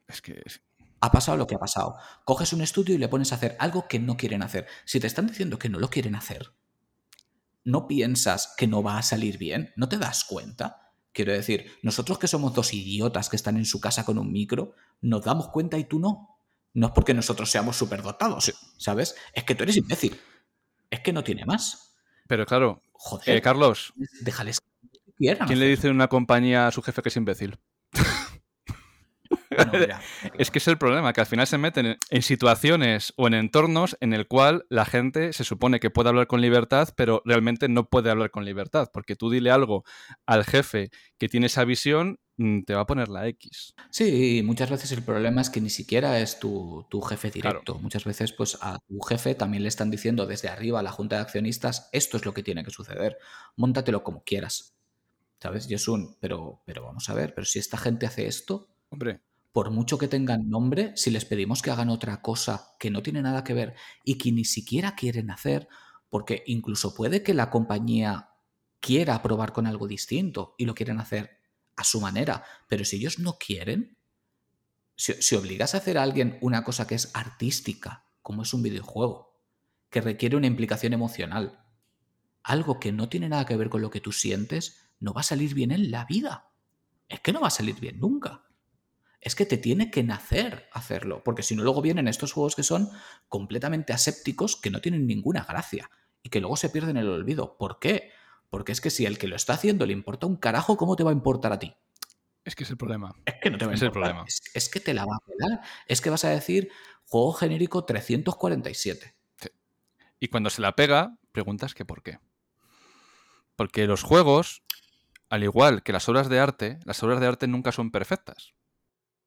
Es 0.08 0.22
que 0.22 0.42
ha 1.00 1.12
pasado 1.12 1.38
lo 1.38 1.48
que 1.48 1.56
ha 1.56 1.60
pasado. 1.60 1.96
Coges 2.26 2.54
un 2.54 2.62
estudio 2.62 2.96
y 2.96 2.98
le 2.98 3.10
pones 3.10 3.32
a 3.32 3.36
hacer 3.36 3.56
algo 3.60 3.88
que 3.88 4.00
no 4.00 4.18
quieren 4.18 4.42
hacer. 4.42 4.68
Si 4.86 5.00
te 5.00 5.08
están 5.08 5.28
diciendo 5.28 5.60
que 5.60 5.70
no 5.70 5.80
lo 5.80 5.90
quieren 5.90 6.16
hacer, 6.16 6.54
no 7.64 7.88
piensas 7.88 8.54
que 8.58 8.68
no 8.68 8.82
va 8.82 8.98
a 8.98 9.04
salir 9.04 9.38
bien, 9.38 9.74
no 9.76 9.90
te 9.90 9.98
das 9.98 10.24
cuenta. 10.24 10.94
Quiero 11.12 11.34
decir, 11.34 11.72
nosotros 11.82 12.20
que 12.20 12.28
somos 12.28 12.54
dos 12.54 12.74
idiotas 12.74 13.30
que 13.30 13.36
están 13.36 13.58
en 13.58 13.66
su 13.66 13.82
casa 13.82 14.06
con 14.06 14.18
un 14.18 14.32
micro, 14.32 14.76
nos 15.02 15.26
damos 15.26 15.50
cuenta 15.50 15.78
y 15.78 15.84
tú 15.84 16.00
no. 16.00 16.40
No 16.74 16.88
es 16.88 16.94
porque 16.94 17.14
nosotros 17.14 17.50
seamos 17.50 17.76
superdotados, 17.76 18.54
¿sabes? 18.78 19.16
Es 19.34 19.44
que 19.44 19.56
tú 19.56 19.64
eres 19.64 19.78
imbécil. 19.78 20.20
Es 20.90 21.02
que 21.02 21.14
no 21.14 21.24
tiene 21.24 21.46
más. 21.46 21.96
Pero 22.28 22.46
claro, 22.46 22.82
Joder, 22.92 23.38
eh, 23.38 23.42
Carlos, 23.42 23.94
déjales 24.22 24.62
¿Quién 25.18 25.60
le 25.60 25.68
dice 25.68 25.88
en 25.88 25.96
una 25.96 26.08
compañía 26.08 26.68
a 26.68 26.72
su 26.72 26.82
jefe 26.82 27.02
que 27.02 27.10
es 27.10 27.18
imbécil? 27.18 27.58
es 30.38 30.52
que 30.52 30.60
es 30.60 30.68
el 30.68 30.78
problema, 30.78 31.14
que 31.14 31.22
al 31.22 31.28
final 31.28 31.48
se 31.48 31.58
meten 31.58 31.98
en 32.10 32.22
situaciones 32.22 33.14
o 33.18 33.28
en 33.28 33.34
entornos 33.34 33.98
en 34.00 34.14
el 34.14 34.28
cual 34.28 34.66
la 34.70 34.86
gente 34.86 35.34
se 35.34 35.44
supone 35.44 35.80
que 35.80 35.90
puede 35.90 36.10
hablar 36.10 36.28
con 36.28 36.42
libertad, 36.42 36.90
pero 36.96 37.24
realmente 37.26 37.68
no 37.68 37.90
puede 37.90 38.12
hablar 38.12 38.30
con 38.30 38.46
libertad, 38.46 38.90
porque 38.94 39.16
tú 39.16 39.32
dile 39.32 39.50
algo 39.50 39.84
al 40.28 40.46
jefe 40.46 40.92
que 41.18 41.30
tiene 41.30 41.48
esa 41.48 41.66
visión, 41.66 42.20
te 42.38 42.76
va 42.76 42.82
a 42.82 42.86
poner 42.86 43.10
la 43.10 43.28
X. 43.28 43.74
Sí, 43.90 44.42
muchas 44.46 44.70
veces 44.70 44.92
el 44.92 45.04
problema 45.04 45.42
es 45.42 45.50
que 45.50 45.60
ni 45.60 45.70
siquiera 45.70 46.20
es 46.20 46.40
tu, 46.40 46.86
jefe 47.10 47.32
directo. 47.32 47.80
Muchas 47.80 48.06
veces, 48.06 48.32
pues 48.32 48.58
a 48.62 48.80
tu 48.88 49.00
jefe 49.02 49.36
también 49.36 49.64
le 49.64 49.70
están 49.70 49.90
diciendo 49.90 50.28
desde 50.28 50.50
arriba 50.50 50.80
a 50.80 50.84
la 50.84 50.92
junta 50.92 51.16
de 51.16 51.24
accionistas, 51.24 51.90
esto 51.92 52.18
es 52.18 52.26
lo 52.26 52.34
que 52.34 52.44
tiene 52.44 52.64
que 52.64 52.72
suceder, 52.72 53.18
móntatelo 53.56 54.04
como 54.04 54.24
quieras. 54.24 54.76
¿Sabes? 55.40 55.70
Y 55.70 55.76
es 55.76 55.88
un, 55.88 56.16
pero, 56.20 56.62
pero 56.66 56.84
vamos 56.84 57.10
a 57.10 57.14
ver, 57.14 57.34
pero 57.36 57.46
si 57.46 57.60
esta 57.60 57.78
gente 57.78 58.08
hace 58.08 58.28
esto, 58.28 58.70
Hombre, 58.90 59.22
por 59.52 59.72
mucho 59.72 59.98
que 59.98 60.08
tengan 60.08 60.50
nombre, 60.50 60.94
si 60.96 61.10
les 61.10 61.26
pedimos 61.26 61.62
que 61.62 61.72
hagan 61.72 61.90
otra 61.90 62.22
cosa 62.22 62.76
que 62.80 62.92
no 62.92 63.02
tiene 63.02 63.22
nada 63.22 63.44
que 63.44 63.54
ver 63.54 63.76
y 64.04 64.18
que 64.18 64.32
ni 64.32 64.46
siquiera 64.46 64.96
quieren 64.96 65.32
hacer, 65.32 65.68
porque 66.10 66.44
incluso 66.46 66.94
puede 66.94 67.24
que 67.24 67.34
la 67.34 67.50
compañía 67.50 68.30
quiera 68.80 69.22
probar 69.22 69.54
con 69.54 69.68
algo 69.68 69.88
distinto 69.88 70.56
y 70.58 70.66
lo 70.66 70.76
quieren 70.76 71.00
hacer 71.00 71.37
a 71.78 71.84
su 71.84 72.02
manera. 72.02 72.44
Pero 72.68 72.84
si 72.84 72.98
ellos 72.98 73.20
no 73.20 73.38
quieren, 73.38 73.98
si, 74.98 75.36
obligas 75.36 75.74
a 75.74 75.78
hacer 75.78 75.98
a 75.98 76.04
alguien 76.04 76.38
una 76.42 76.64
cosa 76.64 76.88
que 76.88 76.96
es 76.96 77.12
artística, 77.14 78.06
como 78.22 78.42
es 78.42 78.54
un 78.54 78.64
videojuego, 78.64 79.40
que 79.90 80.02
requiere 80.02 80.36
una 80.36 80.48
implicación 80.48 80.92
emocional, 80.94 81.64
algo 82.44 82.80
que 82.80 82.92
no 82.92 83.08
tiene 83.08 83.30
nada 83.30 83.46
que 83.46 83.56
ver 83.56 83.70
con 83.70 83.82
lo 83.82 83.92
que 83.92 84.02
tú 84.02 84.12
sientes, 84.12 84.90
no 85.00 85.14
va 85.14 85.22
a 85.22 85.24
salir 85.24 85.54
bien 85.54 85.72
en 85.72 85.92
la 85.92 86.06
vida. 86.06 86.52
Es 87.08 87.22
que 87.22 87.32
no 87.32 87.40
va 87.40 87.48
a 87.48 87.52
salir 87.52 87.80
bien 87.80 88.00
nunca. 88.00 88.44
Es 89.22 89.36
que 89.36 89.46
te 89.46 89.58
tiene 89.58 89.92
que 89.92 90.04
nacer 90.04 90.68
hacerlo, 90.74 91.24
porque 91.24 91.44
si 91.44 91.56
no 91.56 91.64
luego 91.64 91.82
vienen 91.82 92.08
estos 92.08 92.34
juegos 92.34 92.56
que 92.56 92.64
son 92.64 92.90
completamente 93.28 93.94
asépticos, 93.94 94.56
que 94.56 94.72
no 94.72 94.82
tienen 94.82 95.08
ninguna 95.08 95.44
gracia 95.44 95.90
y 96.24 96.30
que 96.30 96.40
luego 96.40 96.58
se 96.58 96.70
pierden 96.70 96.98
en 96.98 97.04
el 97.04 97.10
olvido. 97.10 97.58
¿Por 97.58 97.80
qué? 97.80 98.12
Porque 98.50 98.72
es 98.72 98.82
que 98.82 98.90
si 98.90 99.06
el 99.06 99.18
que 99.18 99.28
lo 99.28 99.36
está 99.36 99.54
haciendo 99.54 99.86
le 99.86 99.94
importa 99.94 100.28
un 100.28 100.38
carajo, 100.38 100.78
¿cómo 100.78 100.96
te 100.96 101.04
va 101.04 101.12
a 101.12 101.14
importar 101.14 101.52
a 101.52 101.60
ti? 101.60 101.76
Es 102.44 102.56
que 102.56 102.64
es 102.64 102.70
el 102.70 102.78
problema. 102.78 103.14
Es 103.26 103.36
que 103.42 103.50
no 103.50 103.58
te 103.58 103.66
va 103.66 103.72
a 103.74 103.76
es 103.76 103.82
el 103.82 103.92
problema. 103.92 104.26
Es, 104.54 104.70
que 104.70 104.80
te 104.80 104.94
la 104.94 105.06
va 105.06 105.18
a 105.18 105.20
pelar. 105.20 105.62
Es 105.86 106.00
que 106.00 106.10
vas 106.10 106.24
a 106.24 106.30
decir 106.30 106.70
juego 107.06 107.34
genérico 107.34 107.84
347. 107.84 109.16
Y 110.20 110.30
cuando 110.30 110.50
se 110.50 110.62
la 110.62 110.76
pega, 110.76 111.18
preguntas 111.32 111.74
que 111.74 111.86
por 111.86 112.02
qué. 112.02 112.20
Porque 113.58 113.86
los 113.86 114.02
juegos, 114.04 114.64
al 115.30 115.44
igual 115.44 115.84
que 115.84 115.92
las 115.92 116.08
obras 116.08 116.30
de 116.30 116.40
arte, 116.40 116.80
las 116.86 117.04
obras 117.04 117.20
de 117.20 117.28
arte 117.28 117.48
nunca 117.48 117.72
son 117.72 117.92
perfectas. 117.92 118.54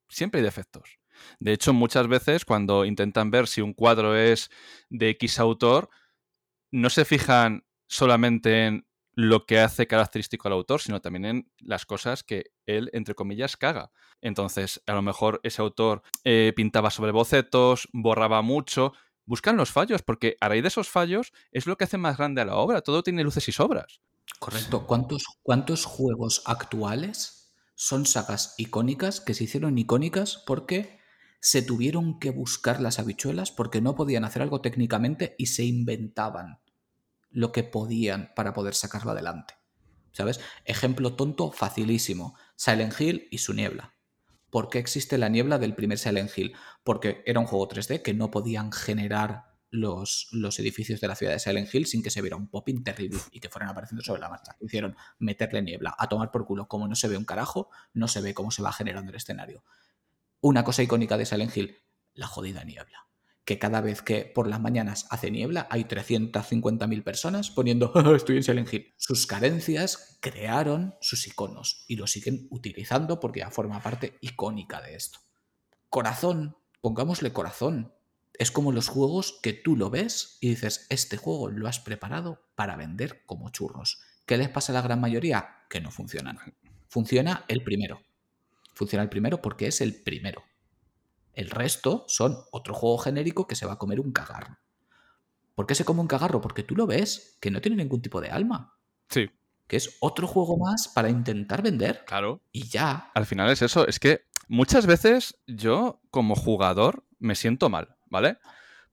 Siempre 0.09 0.41
hay 0.41 0.45
defectos. 0.45 0.99
De 1.39 1.53
hecho, 1.53 1.73
muchas 1.73 2.09
veces 2.09 2.45
cuando 2.45 2.85
intentan 2.85 3.31
ver 3.31 3.47
si 3.47 3.61
un 3.61 3.75
cuadro 3.75 4.17
es 4.17 4.51
de 4.89 5.11
X 5.11 5.39
autor, 5.39 5.91
no 6.71 6.89
se 6.91 7.05
fijan 7.05 7.67
solamente 7.87 8.67
en 8.67 8.87
lo 9.21 9.45
que 9.45 9.61
hace 9.61 9.87
característico 9.87 10.49
al 10.49 10.55
autor, 10.55 10.81
sino 10.81 11.01
también 11.01 11.25
en 11.25 11.53
las 11.59 11.85
cosas 11.85 12.25
que 12.25 12.53
él, 12.67 12.91
entre 12.95 13.15
comillas, 13.15 13.57
caga. 13.57 13.93
Entonces, 14.23 14.83
a 14.87 14.95
lo 14.95 15.03
mejor 15.03 15.41
ese 15.43 15.61
autor 15.61 16.03
eh, 16.25 16.53
pintaba 16.57 16.91
sobre 16.91 17.13
bocetos, 17.13 17.89
borraba 17.93 18.41
mucho. 18.41 18.95
Buscan 19.27 19.57
los 19.59 19.71
fallos, 19.71 20.03
porque 20.03 20.37
a 20.41 20.49
raíz 20.49 20.63
de 20.63 20.69
esos 20.69 20.89
fallos 20.89 21.33
es 21.53 21.67
lo 21.67 21.77
que 21.77 21.85
hace 21.85 21.99
más 21.99 22.17
grande 22.17 22.41
a 22.41 22.47
la 22.47 22.57
obra. 22.57 22.81
Todo 22.81 23.03
tiene 23.03 23.23
luces 23.23 23.47
y 23.49 23.53
sobras. 23.53 24.01
Correcto. 24.39 24.87
¿Cuántos, 24.87 25.25
cuántos 25.43 25.85
juegos 25.85 26.43
actuales 26.47 27.53
son 27.75 28.07
sagas 28.07 28.55
icónicas 28.57 29.21
que 29.21 29.35
se 29.35 29.45
hicieron 29.45 29.77
icónicas 29.77 30.43
porque 30.47 30.99
se 31.41 31.63
tuvieron 31.63 32.19
que 32.19 32.31
buscar 32.31 32.81
las 32.81 32.99
habichuelas 32.99 33.51
porque 33.51 33.81
no 33.81 33.95
podían 33.95 34.25
hacer 34.25 34.43
algo 34.43 34.61
técnicamente 34.61 35.35
y 35.39 35.47
se 35.47 35.65
inventaban 35.65 36.61
lo 37.31 37.53
que 37.53 37.63
podían 37.63 38.33
para 38.35 38.53
poder 38.53 38.75
sacarlo 38.75 39.13
adelante. 39.13 39.55
¿Sabes? 40.13 40.41
Ejemplo 40.65 41.15
tonto, 41.15 41.53
facilísimo. 41.53 42.37
Silent 42.57 43.01
Hill 43.01 43.29
y 43.31 43.39
su 43.39 43.55
niebla. 43.55 43.95
¿Por 44.51 44.69
qué 44.69 44.79
existe 44.79 45.19
la 45.19 45.29
niebla 45.29 45.59
del 45.59 45.75
primer 45.75 45.99
Silent 45.99 46.37
Hill? 46.37 46.55
Porque 46.83 47.23
era 47.25 47.39
un 47.39 47.47
juego 47.47 47.69
3D 47.69 48.03
que 48.03 48.15
no 48.15 48.31
podían 48.31 48.73
generar 48.73 49.45
los, 49.71 50.27
los, 50.33 50.59
edificios 50.59 51.01
de 51.01 51.07
la 51.07 51.15
ciudad 51.15 51.33
de 51.33 51.39
Silent 51.39 51.73
Hill 51.73 51.87
sin 51.87 52.03
que 52.03 52.11
se 52.11 52.21
viera 52.21 52.37
un 52.37 52.49
popping 52.49 52.83
terrible 52.83 53.21
y 53.31 53.39
que 53.39 53.49
fueran 53.49 53.69
apareciendo 53.69 54.03
sobre 54.03 54.21
la 54.21 54.29
marcha. 54.29 54.57
Hicieron 54.61 54.97
meterle 55.21 55.63
niebla, 55.63 55.95
a 55.97 56.09
tomar 56.09 56.33
por 56.33 56.45
culo. 56.45 56.67
Como 56.67 56.89
no 56.89 56.97
se 56.97 57.07
ve 57.07 57.17
un 57.17 57.25
carajo, 57.25 57.71
no 57.95 58.09
se 58.09 58.21
ve 58.21 58.35
cómo 58.35 58.51
se 58.51 58.63
va 58.63 58.73
generando 58.73 59.11
el 59.11 59.17
escenario. 59.17 59.63
Una 60.41 60.65
cosa 60.65 60.83
icónica 60.83 61.17
de 61.17 61.27
Silent 61.27 61.57
Hill, 61.57 61.77
la 62.15 62.27
jodida 62.27 62.65
niebla 62.65 63.10
que 63.51 63.59
cada 63.59 63.81
vez 63.81 64.01
que 64.01 64.27
por 64.27 64.47
las 64.47 64.61
mañanas 64.61 65.09
hace 65.11 65.29
niebla 65.29 65.67
hay 65.71 65.83
350.000 65.83 67.03
personas 67.03 67.51
poniendo 67.51 67.93
estoy 68.15 68.37
en 68.37 68.45
Silent 68.45 68.73
Hill. 68.73 68.95
Sus 68.97 69.27
carencias 69.27 70.19
crearon 70.21 70.95
sus 71.01 71.27
iconos 71.27 71.85
y 71.89 71.97
lo 71.97 72.07
siguen 72.07 72.47
utilizando 72.51 73.19
porque 73.19 73.41
ya 73.41 73.51
forma 73.51 73.83
parte 73.83 74.17
icónica 74.21 74.81
de 74.81 74.95
esto. 74.95 75.19
Corazón, 75.89 76.59
pongámosle 76.81 77.33
corazón. 77.33 77.93
Es 78.35 78.53
como 78.53 78.71
los 78.71 78.87
juegos 78.87 79.41
que 79.43 79.53
tú 79.53 79.75
lo 79.75 79.91
ves 79.91 80.39
y 80.41 80.51
dices, 80.51 80.87
este 80.89 81.17
juego 81.17 81.51
lo 81.51 81.67
has 81.67 81.81
preparado 81.81 82.47
para 82.55 82.77
vender 82.77 83.25
como 83.27 83.51
churros. 83.51 84.01
¿Qué 84.27 84.39
les 84.39 84.49
pasa 84.49 84.71
a 84.71 84.75
la 84.75 84.83
gran 84.83 85.01
mayoría? 85.01 85.57
Que 85.69 85.81
no 85.81 85.91
funcionan. 85.91 86.39
Funciona 86.87 87.47
el 87.49 87.65
primero. 87.65 88.01
Funciona 88.75 89.03
el 89.03 89.09
primero 89.09 89.43
porque 89.43 89.67
es 89.67 89.81
el 89.81 90.01
primero. 90.01 90.45
El 91.41 91.49
resto 91.49 92.05
son 92.07 92.37
otro 92.51 92.75
juego 92.75 92.99
genérico 92.99 93.47
que 93.47 93.57
se 93.57 93.65
va 93.65 93.73
a 93.73 93.79
comer 93.79 93.99
un 93.99 94.13
cagarro. 94.13 94.59
¿Por 95.55 95.67
qué 95.67 95.75
se 95.75 95.87
come 95.87 96.03
un 96.03 96.07
cagarro? 96.07 96.43
Porque 96.43 96.63
tú 96.63 96.77
lo 96.77 96.87
ves, 96.87 97.39
que 97.41 97.51
no 97.51 97.63
tiene 97.63 97.79
ningún 97.79 98.03
tipo 98.03 98.21
de 98.21 98.29
alma. 98.29 98.75
Sí. 99.09 99.31
Que 99.67 99.79
es 99.79 99.97
otro 100.01 100.27
juego 100.27 100.59
más 100.59 100.89
para 100.89 101.09
intentar 101.09 101.63
vender. 101.63 102.05
Claro. 102.05 102.43
Y 102.53 102.69
ya. 102.69 103.11
Al 103.15 103.25
final 103.25 103.49
es 103.49 103.63
eso. 103.63 103.89
Es 103.89 103.99
que 103.99 104.27
muchas 104.49 104.85
veces 104.85 105.41
yo, 105.47 106.03
como 106.11 106.35
jugador, 106.35 107.07
me 107.19 107.35
siento 107.35 107.71
mal, 107.71 107.97
¿vale? 108.11 108.37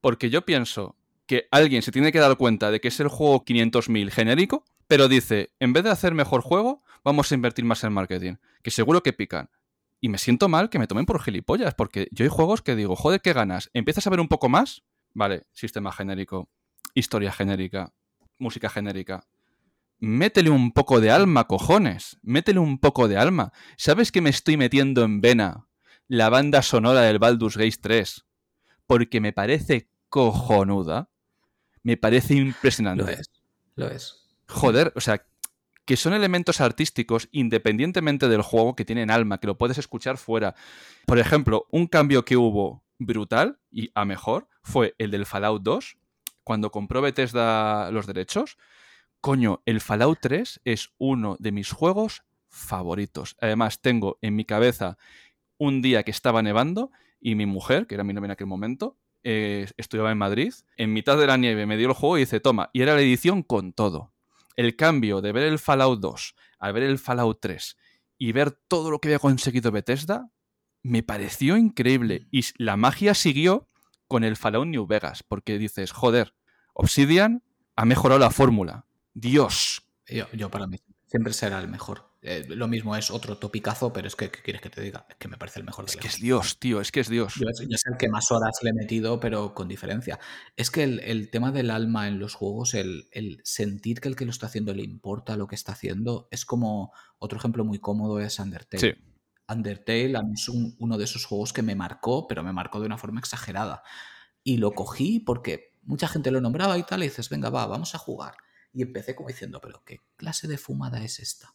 Porque 0.00 0.30
yo 0.30 0.46
pienso 0.46 0.96
que 1.26 1.48
alguien 1.50 1.82
se 1.82 1.92
tiene 1.92 2.12
que 2.12 2.18
dar 2.18 2.38
cuenta 2.38 2.70
de 2.70 2.80
que 2.80 2.88
es 2.88 2.98
el 2.98 3.08
juego 3.08 3.44
500.000 3.44 4.08
genérico, 4.08 4.64
pero 4.86 5.08
dice, 5.08 5.50
en 5.60 5.74
vez 5.74 5.84
de 5.84 5.90
hacer 5.90 6.14
mejor 6.14 6.40
juego, 6.40 6.82
vamos 7.04 7.30
a 7.30 7.34
invertir 7.34 7.66
más 7.66 7.84
en 7.84 7.92
marketing. 7.92 8.36
Que 8.62 8.70
seguro 8.70 9.02
que 9.02 9.12
pican. 9.12 9.50
Y 10.00 10.08
me 10.08 10.18
siento 10.18 10.48
mal 10.48 10.70
que 10.70 10.78
me 10.78 10.86
tomen 10.86 11.06
por 11.06 11.20
gilipollas, 11.20 11.74
porque 11.74 12.08
yo 12.12 12.24
hay 12.24 12.28
juegos 12.28 12.62
que 12.62 12.76
digo, 12.76 12.94
joder, 12.94 13.20
¿qué 13.20 13.32
ganas? 13.32 13.70
¿Empiezas 13.72 14.06
a 14.06 14.10
ver 14.10 14.20
un 14.20 14.28
poco 14.28 14.48
más? 14.48 14.84
Vale, 15.14 15.46
sistema 15.52 15.90
genérico, 15.92 16.48
historia 16.94 17.32
genérica, 17.32 17.92
música 18.38 18.68
genérica. 18.70 19.26
Métele 20.00 20.50
un 20.50 20.72
poco 20.72 21.00
de 21.00 21.10
alma, 21.10 21.48
cojones. 21.48 22.18
Métele 22.22 22.60
un 22.60 22.78
poco 22.78 23.08
de 23.08 23.16
alma. 23.16 23.52
¿Sabes 23.76 24.12
que 24.12 24.20
me 24.20 24.30
estoy 24.30 24.56
metiendo 24.56 25.02
en 25.02 25.20
vena 25.20 25.66
la 26.06 26.28
banda 26.28 26.62
sonora 26.62 27.00
del 27.00 27.18
Baldur's 27.18 27.56
Gate 27.56 27.78
3? 27.80 28.24
Porque 28.86 29.20
me 29.20 29.32
parece 29.32 29.90
cojonuda. 30.08 31.10
Me 31.82 31.96
parece 31.96 32.34
impresionante. 32.34 33.02
Lo 33.02 33.08
es. 33.10 33.30
Lo 33.74 33.88
es. 33.88 34.28
Joder, 34.46 34.92
o 34.94 35.00
sea, 35.00 35.26
que 35.88 35.96
son 35.96 36.12
elementos 36.12 36.60
artísticos 36.60 37.30
independientemente 37.32 38.28
del 38.28 38.42
juego 38.42 38.76
que 38.76 38.84
tienen 38.84 39.10
alma, 39.10 39.40
que 39.40 39.46
lo 39.46 39.56
puedes 39.56 39.78
escuchar 39.78 40.18
fuera. 40.18 40.54
Por 41.06 41.18
ejemplo, 41.18 41.66
un 41.70 41.86
cambio 41.86 42.26
que 42.26 42.36
hubo 42.36 42.84
brutal 42.98 43.58
y 43.70 43.90
a 43.94 44.04
mejor 44.04 44.50
fue 44.62 44.94
el 44.98 45.10
del 45.10 45.24
Fallout 45.24 45.62
2, 45.62 45.96
cuando 46.44 46.70
compró 46.70 47.00
Bethesda 47.00 47.90
los 47.90 48.06
derechos. 48.06 48.58
Coño, 49.22 49.62
el 49.64 49.80
Fallout 49.80 50.18
3 50.20 50.60
es 50.66 50.90
uno 50.98 51.38
de 51.38 51.52
mis 51.52 51.72
juegos 51.72 52.22
favoritos. 52.50 53.38
Además, 53.40 53.80
tengo 53.80 54.18
en 54.20 54.36
mi 54.36 54.44
cabeza 54.44 54.98
un 55.56 55.80
día 55.80 56.02
que 56.02 56.10
estaba 56.10 56.42
nevando 56.42 56.90
y 57.18 57.34
mi 57.34 57.46
mujer, 57.46 57.86
que 57.86 57.94
era 57.94 58.04
mi 58.04 58.12
novia 58.12 58.26
en 58.26 58.32
aquel 58.32 58.46
momento, 58.46 58.98
eh, 59.22 59.66
estudiaba 59.78 60.12
en 60.12 60.18
Madrid, 60.18 60.52
en 60.76 60.92
mitad 60.92 61.16
de 61.16 61.26
la 61.26 61.38
nieve 61.38 61.64
me 61.64 61.78
dio 61.78 61.88
el 61.88 61.94
juego 61.94 62.18
y 62.18 62.20
dice, 62.20 62.40
toma, 62.40 62.68
y 62.74 62.82
era 62.82 62.94
la 62.94 63.00
edición 63.00 63.42
con 63.42 63.72
todo 63.72 64.12
el 64.58 64.74
cambio 64.74 65.20
de 65.20 65.30
ver 65.30 65.44
el 65.44 65.60
Fallout 65.60 66.00
2 66.00 66.34
a 66.58 66.72
ver 66.72 66.82
el 66.82 66.98
Fallout 66.98 67.38
3 67.40 67.76
y 68.18 68.32
ver 68.32 68.50
todo 68.50 68.90
lo 68.90 68.98
que 68.98 69.06
había 69.08 69.20
conseguido 69.20 69.70
Bethesda, 69.70 70.32
me 70.82 71.04
pareció 71.04 71.56
increíble. 71.56 72.26
Y 72.32 72.44
la 72.56 72.76
magia 72.76 73.14
siguió 73.14 73.68
con 74.08 74.24
el 74.24 74.36
Fallout 74.36 74.66
New 74.66 74.86
Vegas, 74.86 75.22
porque 75.22 75.58
dices, 75.58 75.92
joder, 75.92 76.34
Obsidian 76.74 77.44
ha 77.76 77.84
mejorado 77.84 78.18
la 78.18 78.32
fórmula. 78.32 78.86
Dios. 79.14 79.86
yo 80.32 80.50
para 80.50 80.66
mí 80.66 80.78
siempre 81.06 81.32
será 81.32 81.60
el 81.60 81.68
mejor. 81.68 82.07
Eh, 82.20 82.44
lo 82.48 82.66
mismo 82.66 82.96
es 82.96 83.12
otro 83.12 83.38
topicazo, 83.38 83.92
pero 83.92 84.08
es 84.08 84.16
que, 84.16 84.28
¿qué 84.30 84.42
quieres 84.42 84.60
que 84.60 84.70
te 84.70 84.80
diga? 84.80 85.06
Es 85.08 85.16
que 85.16 85.28
me 85.28 85.36
parece 85.36 85.60
el 85.60 85.66
mejor. 85.66 85.86
De 85.86 85.92
es 85.92 85.96
que 85.96 86.08
es 86.08 86.20
Dios, 86.20 86.58
tío, 86.58 86.80
es 86.80 86.90
que 86.90 87.00
es 87.00 87.08
Dios. 87.08 87.34
Yo, 87.36 87.48
es 87.48 87.86
el 87.86 87.96
que 87.96 88.08
más 88.08 88.32
horas 88.32 88.58
le 88.62 88.70
he 88.70 88.72
metido, 88.72 89.20
pero 89.20 89.54
con 89.54 89.68
diferencia. 89.68 90.18
Es 90.56 90.72
que 90.72 90.82
el, 90.82 91.30
tema 91.30 91.52
del 91.52 91.70
alma 91.70 92.08
en 92.08 92.18
los 92.18 92.34
juegos, 92.34 92.74
el, 92.74 93.06
sentir 93.44 94.00
que 94.00 94.08
el 94.08 94.16
que 94.16 94.24
lo 94.24 94.32
está 94.32 94.46
haciendo 94.46 94.74
le 94.74 94.82
importa 94.82 95.36
lo 95.36 95.46
que 95.46 95.54
está 95.54 95.72
haciendo, 95.72 96.26
es 96.32 96.44
como 96.44 96.92
otro 97.18 97.38
ejemplo 97.38 97.64
muy 97.64 97.78
cómodo 97.78 98.18
es 98.18 98.38
Undertale. 98.40 98.80
Sí. 98.80 99.00
Undertale 99.48 100.16
a 100.16 100.22
mí 100.22 100.34
es 100.34 100.48
uno 100.48 100.98
de 100.98 101.04
esos 101.04 101.24
juegos 101.24 101.52
que 101.52 101.62
me 101.62 101.76
marcó, 101.76 102.26
pero 102.26 102.42
me 102.42 102.52
marcó 102.52 102.80
de 102.80 102.86
una 102.86 102.98
forma 102.98 103.20
exagerada. 103.20 103.84
Y 104.42 104.56
lo 104.56 104.72
cogí 104.72 105.20
porque 105.20 105.78
mucha 105.82 106.08
gente 106.08 106.32
lo 106.32 106.40
nombraba 106.40 106.76
y 106.78 106.82
tal, 106.82 107.02
y 107.02 107.06
dices, 107.06 107.28
venga, 107.28 107.48
va, 107.48 107.66
vamos 107.66 107.94
a 107.94 107.98
jugar. 107.98 108.34
Y 108.72 108.82
empecé 108.82 109.14
como 109.14 109.28
diciendo, 109.28 109.60
pero 109.62 109.82
¿qué 109.86 110.00
clase 110.16 110.48
de 110.48 110.58
fumada 110.58 111.02
es 111.02 111.20
esta? 111.20 111.54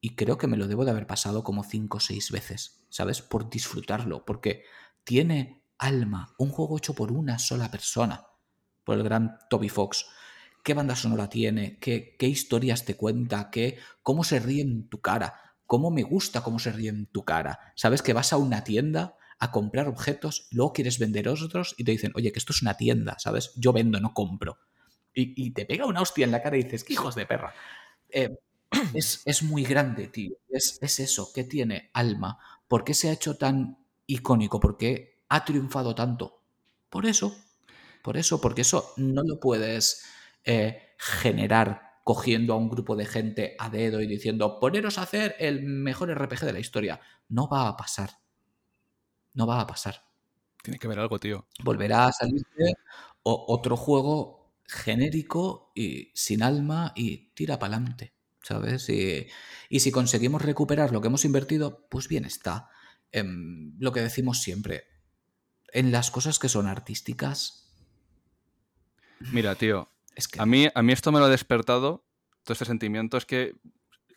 Y 0.00 0.14
creo 0.14 0.38
que 0.38 0.46
me 0.46 0.56
lo 0.56 0.68
debo 0.68 0.84
de 0.84 0.90
haber 0.92 1.06
pasado 1.06 1.42
como 1.42 1.64
cinco 1.64 1.98
o 1.98 2.00
seis 2.00 2.30
veces, 2.30 2.84
¿sabes? 2.88 3.22
Por 3.22 3.50
disfrutarlo, 3.50 4.24
porque 4.24 4.64
tiene 5.04 5.62
alma, 5.78 6.34
un 6.38 6.50
juego 6.50 6.78
hecho 6.78 6.94
por 6.94 7.12
una 7.12 7.38
sola 7.38 7.70
persona, 7.70 8.26
por 8.84 8.96
el 8.96 9.02
gran 9.02 9.38
Toby 9.50 9.68
Fox. 9.68 10.06
¿Qué 10.62 10.74
banda 10.74 10.96
sonora 10.96 11.28
tiene? 11.28 11.78
¿Qué, 11.78 12.16
qué 12.18 12.26
historias 12.28 12.84
te 12.84 12.96
cuenta? 12.96 13.50
¿Qué, 13.50 13.78
¿Cómo 14.02 14.24
se 14.24 14.38
ríe 14.38 14.62
en 14.62 14.88
tu 14.88 15.00
cara? 15.00 15.34
¿Cómo 15.66 15.90
me 15.90 16.02
gusta 16.02 16.42
cómo 16.42 16.58
se 16.58 16.72
ríe 16.72 16.88
en 16.90 17.06
tu 17.06 17.24
cara? 17.24 17.58
¿Sabes 17.74 18.02
que 18.02 18.12
vas 18.12 18.32
a 18.32 18.38
una 18.38 18.64
tienda 18.64 19.16
a 19.38 19.52
comprar 19.52 19.86
objetos, 19.86 20.48
luego 20.50 20.72
quieres 20.72 20.98
vender 20.98 21.28
otros 21.28 21.74
y 21.78 21.84
te 21.84 21.92
dicen, 21.92 22.12
oye, 22.16 22.32
que 22.32 22.38
esto 22.38 22.52
es 22.52 22.62
una 22.62 22.74
tienda, 22.74 23.16
¿sabes? 23.18 23.52
Yo 23.54 23.72
vendo, 23.72 24.00
no 24.00 24.12
compro. 24.12 24.58
Y, 25.14 25.46
y 25.46 25.52
te 25.52 25.64
pega 25.64 25.86
una 25.86 26.00
hostia 26.02 26.24
en 26.24 26.32
la 26.32 26.42
cara 26.42 26.56
y 26.56 26.64
dices, 26.64 26.82
¿qué 26.84 26.94
hijos 26.94 27.14
de 27.14 27.26
perra? 27.26 27.54
eh, 28.10 28.36
es, 28.94 29.22
es, 29.24 29.42
muy 29.42 29.64
grande, 29.64 30.08
tío. 30.08 30.36
Es, 30.48 30.78
es 30.80 31.00
eso, 31.00 31.30
¿qué 31.34 31.44
tiene 31.44 31.90
alma? 31.92 32.38
¿Por 32.66 32.84
qué 32.84 32.94
se 32.94 33.08
ha 33.08 33.12
hecho 33.12 33.36
tan 33.36 33.78
icónico? 34.06 34.60
¿Por 34.60 34.76
qué 34.76 35.22
ha 35.28 35.44
triunfado 35.44 35.94
tanto? 35.94 36.42
Por 36.90 37.06
eso, 37.06 37.36
por 38.02 38.16
eso, 38.16 38.40
porque 38.40 38.62
eso 38.62 38.92
no 38.96 39.22
lo 39.22 39.40
puedes 39.40 40.04
eh, 40.44 40.94
generar 40.98 42.00
cogiendo 42.04 42.54
a 42.54 42.56
un 42.56 42.70
grupo 42.70 42.96
de 42.96 43.04
gente 43.04 43.54
a 43.58 43.68
dedo 43.68 44.00
y 44.00 44.06
diciendo, 44.06 44.58
poneros 44.60 44.96
a 44.96 45.02
hacer 45.02 45.36
el 45.38 45.62
mejor 45.62 46.10
RPG 46.10 46.40
de 46.46 46.52
la 46.54 46.58
historia. 46.58 47.00
No 47.28 47.48
va 47.48 47.68
a 47.68 47.76
pasar. 47.76 48.10
No 49.34 49.46
va 49.46 49.60
a 49.60 49.66
pasar. 49.66 50.02
Tiene 50.62 50.78
que 50.78 50.86
haber 50.86 51.00
algo, 51.00 51.18
tío. 51.18 51.46
Volverá 51.62 52.06
a 52.06 52.12
salirte 52.12 52.74
otro 53.22 53.76
juego 53.76 54.54
genérico 54.66 55.72
y 55.74 56.10
sin 56.14 56.42
alma 56.42 56.92
y 56.96 57.30
tira 57.34 57.58
para 57.58 57.76
adelante, 57.76 58.14
¿sabes? 58.42 58.88
Y, 58.88 59.26
y, 59.68 59.80
si 59.80 59.90
conseguimos 59.90 60.42
recuperar 60.42 60.92
lo 60.92 61.00
que 61.00 61.08
hemos 61.08 61.24
invertido, 61.24 61.86
pues 61.90 62.08
bien 62.08 62.24
está. 62.24 62.68
Em, 63.12 63.74
lo 63.78 63.92
que 63.92 64.00
decimos 64.00 64.42
siempre, 64.42 64.84
en 65.72 65.92
las 65.92 66.10
cosas 66.10 66.38
que 66.38 66.48
son 66.48 66.66
artísticas. 66.66 67.70
Mira, 69.32 69.54
tío, 69.54 69.90
a, 70.38 70.46
mí, 70.46 70.68
a 70.74 70.82
mí 70.82 70.92
esto 70.92 71.12
me 71.12 71.18
lo 71.18 71.26
ha 71.26 71.30
despertado, 71.30 72.04
todo 72.44 72.52
este 72.52 72.64
sentimiento. 72.64 73.16
Es 73.16 73.24
que 73.24 73.54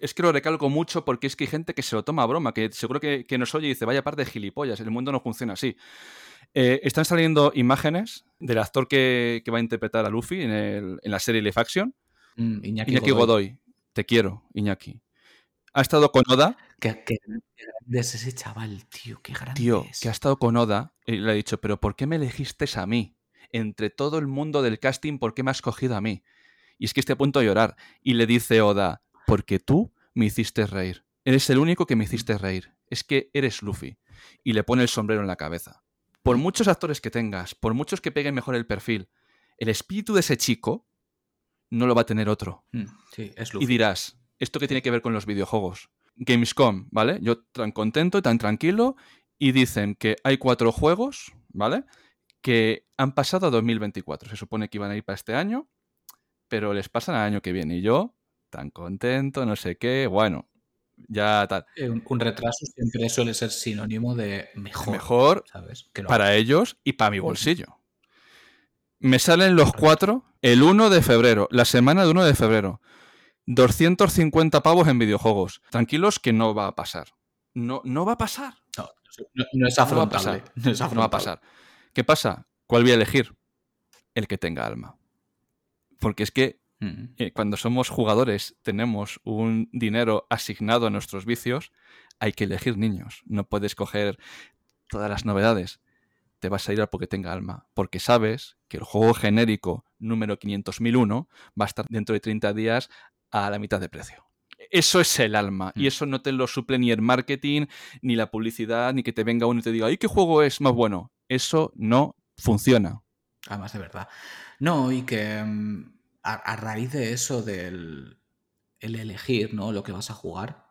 es 0.01 0.15
que 0.15 0.23
lo 0.23 0.31
recalco 0.31 0.69
mucho 0.69 1.05
porque 1.05 1.27
es 1.27 1.35
que 1.35 1.43
hay 1.43 1.49
gente 1.49 1.75
que 1.75 1.83
se 1.83 1.95
lo 1.95 2.03
toma 2.03 2.23
a 2.23 2.25
broma, 2.25 2.53
que 2.53 2.71
seguro 2.71 2.99
que, 2.99 3.25
nos 3.37 3.53
oye 3.53 3.67
y 3.67 3.69
dice, 3.69 3.85
vaya 3.85 4.03
parte 4.03 4.25
de 4.25 4.31
gilipollas, 4.31 4.79
el 4.79 4.89
mundo 4.89 5.11
no 5.11 5.21
funciona 5.21 5.53
así. 5.53 5.77
Eh, 6.55 6.81
están 6.83 7.05
saliendo 7.05 7.51
imágenes 7.53 8.25
del 8.39 8.57
actor 8.57 8.87
que, 8.87 9.43
va 9.53 9.59
a 9.59 9.61
interpretar 9.61 10.05
a 10.05 10.09
Luffy 10.09 10.41
en, 10.41 10.99
la 11.03 11.19
serie 11.19 11.41
Live 11.41 11.53
Action. 11.55 11.93
Mm, 12.35 12.65
Iñaki, 12.65 13.11
Godoy. 13.11 13.59
Te 13.93 14.05
quiero, 14.05 14.43
Iñaki. 14.53 15.01
Ha 15.73 15.81
estado 15.81 16.11
con 16.11 16.23
Oda. 16.29 16.57
Qué, 16.79 17.03
grande 17.05 17.99
es 17.99 18.15
ese 18.15 18.33
chaval, 18.33 18.85
tío. 18.87 19.21
Qué 19.21 19.33
grande 19.33 19.53
Tío, 19.53 19.85
que 20.01 20.09
ha 20.09 20.11
estado 20.11 20.37
con 20.37 20.57
Oda 20.57 20.93
y 21.05 21.17
le 21.17 21.31
ha 21.31 21.35
dicho, 21.35 21.61
pero 21.61 21.79
¿por 21.79 21.95
qué 21.95 22.07
me 22.07 22.17
elegiste 22.17 22.65
a 22.75 22.85
mí? 22.85 23.15
entre 23.51 23.89
todo 23.89 24.17
el 24.17 24.27
mundo 24.27 24.61
del 24.61 24.79
casting, 24.79 25.19
¿por 25.19 25.33
qué 25.33 25.43
me 25.43 25.51
has 25.51 25.61
cogido 25.61 25.95
a 25.95 26.01
mí? 26.01 26.23
Y 26.77 26.85
es 26.85 26.93
que 26.93 26.99
estoy 26.99 27.13
a 27.13 27.17
punto 27.17 27.39
de 27.39 27.45
llorar. 27.45 27.75
Y 28.01 28.15
le 28.15 28.25
dice 28.25 28.61
Oda, 28.61 29.03
porque 29.27 29.59
tú 29.59 29.93
me 30.13 30.25
hiciste 30.25 30.65
reír. 30.65 31.05
Eres 31.23 31.49
el 31.49 31.59
único 31.59 31.85
que 31.85 31.95
me 31.95 32.05
hiciste 32.05 32.37
reír. 32.37 32.73
Es 32.87 33.03
que 33.03 33.29
eres 33.33 33.61
Luffy. 33.61 33.97
Y 34.43 34.53
le 34.53 34.63
pone 34.63 34.81
el 34.81 34.89
sombrero 34.89 35.21
en 35.21 35.27
la 35.27 35.35
cabeza. 35.35 35.83
Por 36.23 36.37
muchos 36.37 36.67
actores 36.67 37.01
que 37.01 37.11
tengas, 37.11 37.55
por 37.55 37.73
muchos 37.73 38.01
que 38.01 38.11
peguen 38.11 38.35
mejor 38.35 38.55
el 38.55 38.67
perfil, 38.67 39.09
el 39.57 39.69
espíritu 39.69 40.13
de 40.13 40.21
ese 40.21 40.37
chico 40.37 40.87
no 41.71 41.87
lo 41.87 41.95
va 41.95 42.01
a 42.01 42.05
tener 42.05 42.29
otro. 42.29 42.63
Hmm, 42.71 42.85
sí, 43.11 43.31
es 43.35 43.51
Y 43.59 43.65
dirás, 43.65 44.19
¿esto 44.37 44.59
qué 44.59 44.67
tiene 44.67 44.83
que 44.83 44.91
ver 44.91 45.01
con 45.01 45.13
los 45.13 45.25
videojuegos? 45.25 45.89
Gamescom, 46.17 46.87
¿vale? 46.91 47.17
Yo 47.21 47.43
tan 47.45 47.71
contento 47.71 48.19
y 48.19 48.21
tan 48.21 48.37
tranquilo. 48.37 48.95
Y 49.39 49.53
dicen 49.53 49.95
que 49.95 50.17
hay 50.23 50.37
cuatro 50.37 50.71
juegos, 50.71 51.33
¿vale? 51.49 51.83
que 52.41 52.87
han 52.97 53.13
pasado 53.13 53.47
a 53.47 53.51
2024. 53.51 54.29
Se 54.29 54.35
supone 54.35 54.69
que 54.69 54.77
iban 54.77 54.91
a 54.91 54.97
ir 54.97 55.03
para 55.03 55.15
este 55.15 55.35
año, 55.35 55.69
pero 56.47 56.73
les 56.73 56.89
pasan 56.89 57.15
al 57.15 57.21
año 57.21 57.41
que 57.41 57.51
viene. 57.51 57.77
Y 57.77 57.81
yo, 57.81 58.15
tan 58.49 58.71
contento, 58.71 59.45
no 59.45 59.55
sé 59.55 59.77
qué, 59.77 60.07
bueno, 60.07 60.49
ya 61.07 61.45
tal. 61.47 61.65
Eh, 61.75 61.89
un, 61.89 62.19
retraso 62.19 62.65
siempre 62.65 63.09
suele 63.09 63.33
ser 63.33 63.51
sinónimo 63.51 64.15
de 64.15 64.49
mejor. 64.55 64.93
Mejor 64.93 65.43
¿sabes? 65.51 65.89
para 66.07 66.35
ellos 66.35 66.77
y 66.83 66.93
para 66.93 67.11
mi 67.11 67.19
bolsillo. 67.19 67.80
Me 69.01 69.17
salen 69.17 69.55
los 69.55 69.73
cuatro 69.73 70.25
el 70.41 70.61
1 70.61 70.89
de 70.91 71.01
febrero, 71.01 71.47
la 71.51 71.65
semana 71.65 72.03
de 72.03 72.11
1 72.11 72.23
de 72.23 72.35
febrero. 72.35 72.81
250 73.47 74.61
pavos 74.61 74.87
en 74.87 74.99
videojuegos. 74.99 75.61
Tranquilos 75.71 76.19
que 76.19 76.33
no 76.33 76.53
va 76.53 76.67
a 76.67 76.75
pasar. 76.75 77.07
No, 77.55 77.81
no 77.83 78.05
va 78.05 78.13
a 78.13 78.17
pasar. 78.17 78.53
No, 79.53 79.67
es 79.67 79.79
afrontable. 79.79 80.43
No, 80.55 80.71
no 80.71 80.99
va 80.99 81.05
a 81.05 81.09
pasar. 81.09 81.41
¿Qué 81.93 82.03
pasa? 82.03 82.47
¿Cuál 82.67 82.83
voy 82.83 82.91
a 82.91 82.95
elegir? 82.95 83.35
El 84.13 84.27
que 84.27 84.37
tenga 84.37 84.65
alma. 84.65 84.97
Porque 85.99 86.23
es 86.23 86.31
que 86.31 86.61
eh, 87.17 87.31
cuando 87.33 87.57
somos 87.57 87.89
jugadores 87.89 88.55
tenemos 88.61 89.19
un 89.23 89.69
dinero 89.71 90.27
asignado 90.29 90.87
a 90.87 90.89
nuestros 90.89 91.25
vicios, 91.25 91.71
hay 92.19 92.33
que 92.33 92.43
elegir 92.43 92.77
niños. 92.77 93.23
No 93.25 93.47
puedes 93.47 93.75
coger 93.75 94.17
todas 94.87 95.09
las 95.09 95.25
novedades. 95.25 95.79
Te 96.41 96.49
vas 96.49 96.67
a 96.67 96.73
ir 96.73 96.81
al 96.81 96.89
porque 96.89 97.05
tenga 97.05 97.31
alma. 97.31 97.67
Porque 97.75 97.99
sabes 97.99 98.57
que 98.67 98.77
el 98.77 98.83
juego 98.83 99.13
genérico 99.13 99.85
número 99.99 100.39
500.001 100.39 101.27
va 101.59 101.65
a 101.65 101.67
estar 101.67 101.85
dentro 101.87 102.13
de 102.13 102.19
30 102.19 102.53
días 102.53 102.89
a 103.29 103.49
la 103.51 103.59
mitad 103.59 103.79
de 103.79 103.89
precio. 103.89 104.25
Eso 104.71 104.99
es 104.99 105.19
el 105.19 105.35
alma. 105.35 105.71
Y 105.75 105.83
mm. 105.83 105.87
eso 105.87 106.05
no 106.07 106.21
te 106.23 106.31
lo 106.31 106.47
suple 106.47 106.79
ni 106.79 106.91
el 106.91 107.01
marketing, 107.01 107.67
ni 108.01 108.15
la 108.15 108.31
publicidad, 108.31 108.91
ni 108.93 109.03
que 109.03 109.13
te 109.13 109.23
venga 109.23 109.45
uno 109.45 109.59
y 109.59 109.63
te 109.63 109.71
diga, 109.71 109.91
¿y 109.91 109.97
qué 109.97 110.07
juego 110.07 110.41
es 110.41 110.61
más 110.61 110.73
bueno? 110.73 111.11
Eso 111.29 111.71
no 111.75 112.15
funciona. 112.37 113.03
Además, 113.47 113.73
de 113.73 113.79
verdad. 113.79 114.09
No, 114.59 114.91
y 114.91 115.03
que 115.03 115.43
mm, 115.43 115.93
a, 116.23 116.55
raíz 116.55 116.91
de 116.91 117.13
eso 117.13 117.43
del 117.43 118.17
el 118.79 118.95
elegir 118.95 119.53
¿no? 119.53 119.71
lo 119.71 119.83
que 119.83 119.91
vas 119.91 120.09
a 120.09 120.15
jugar, 120.15 120.65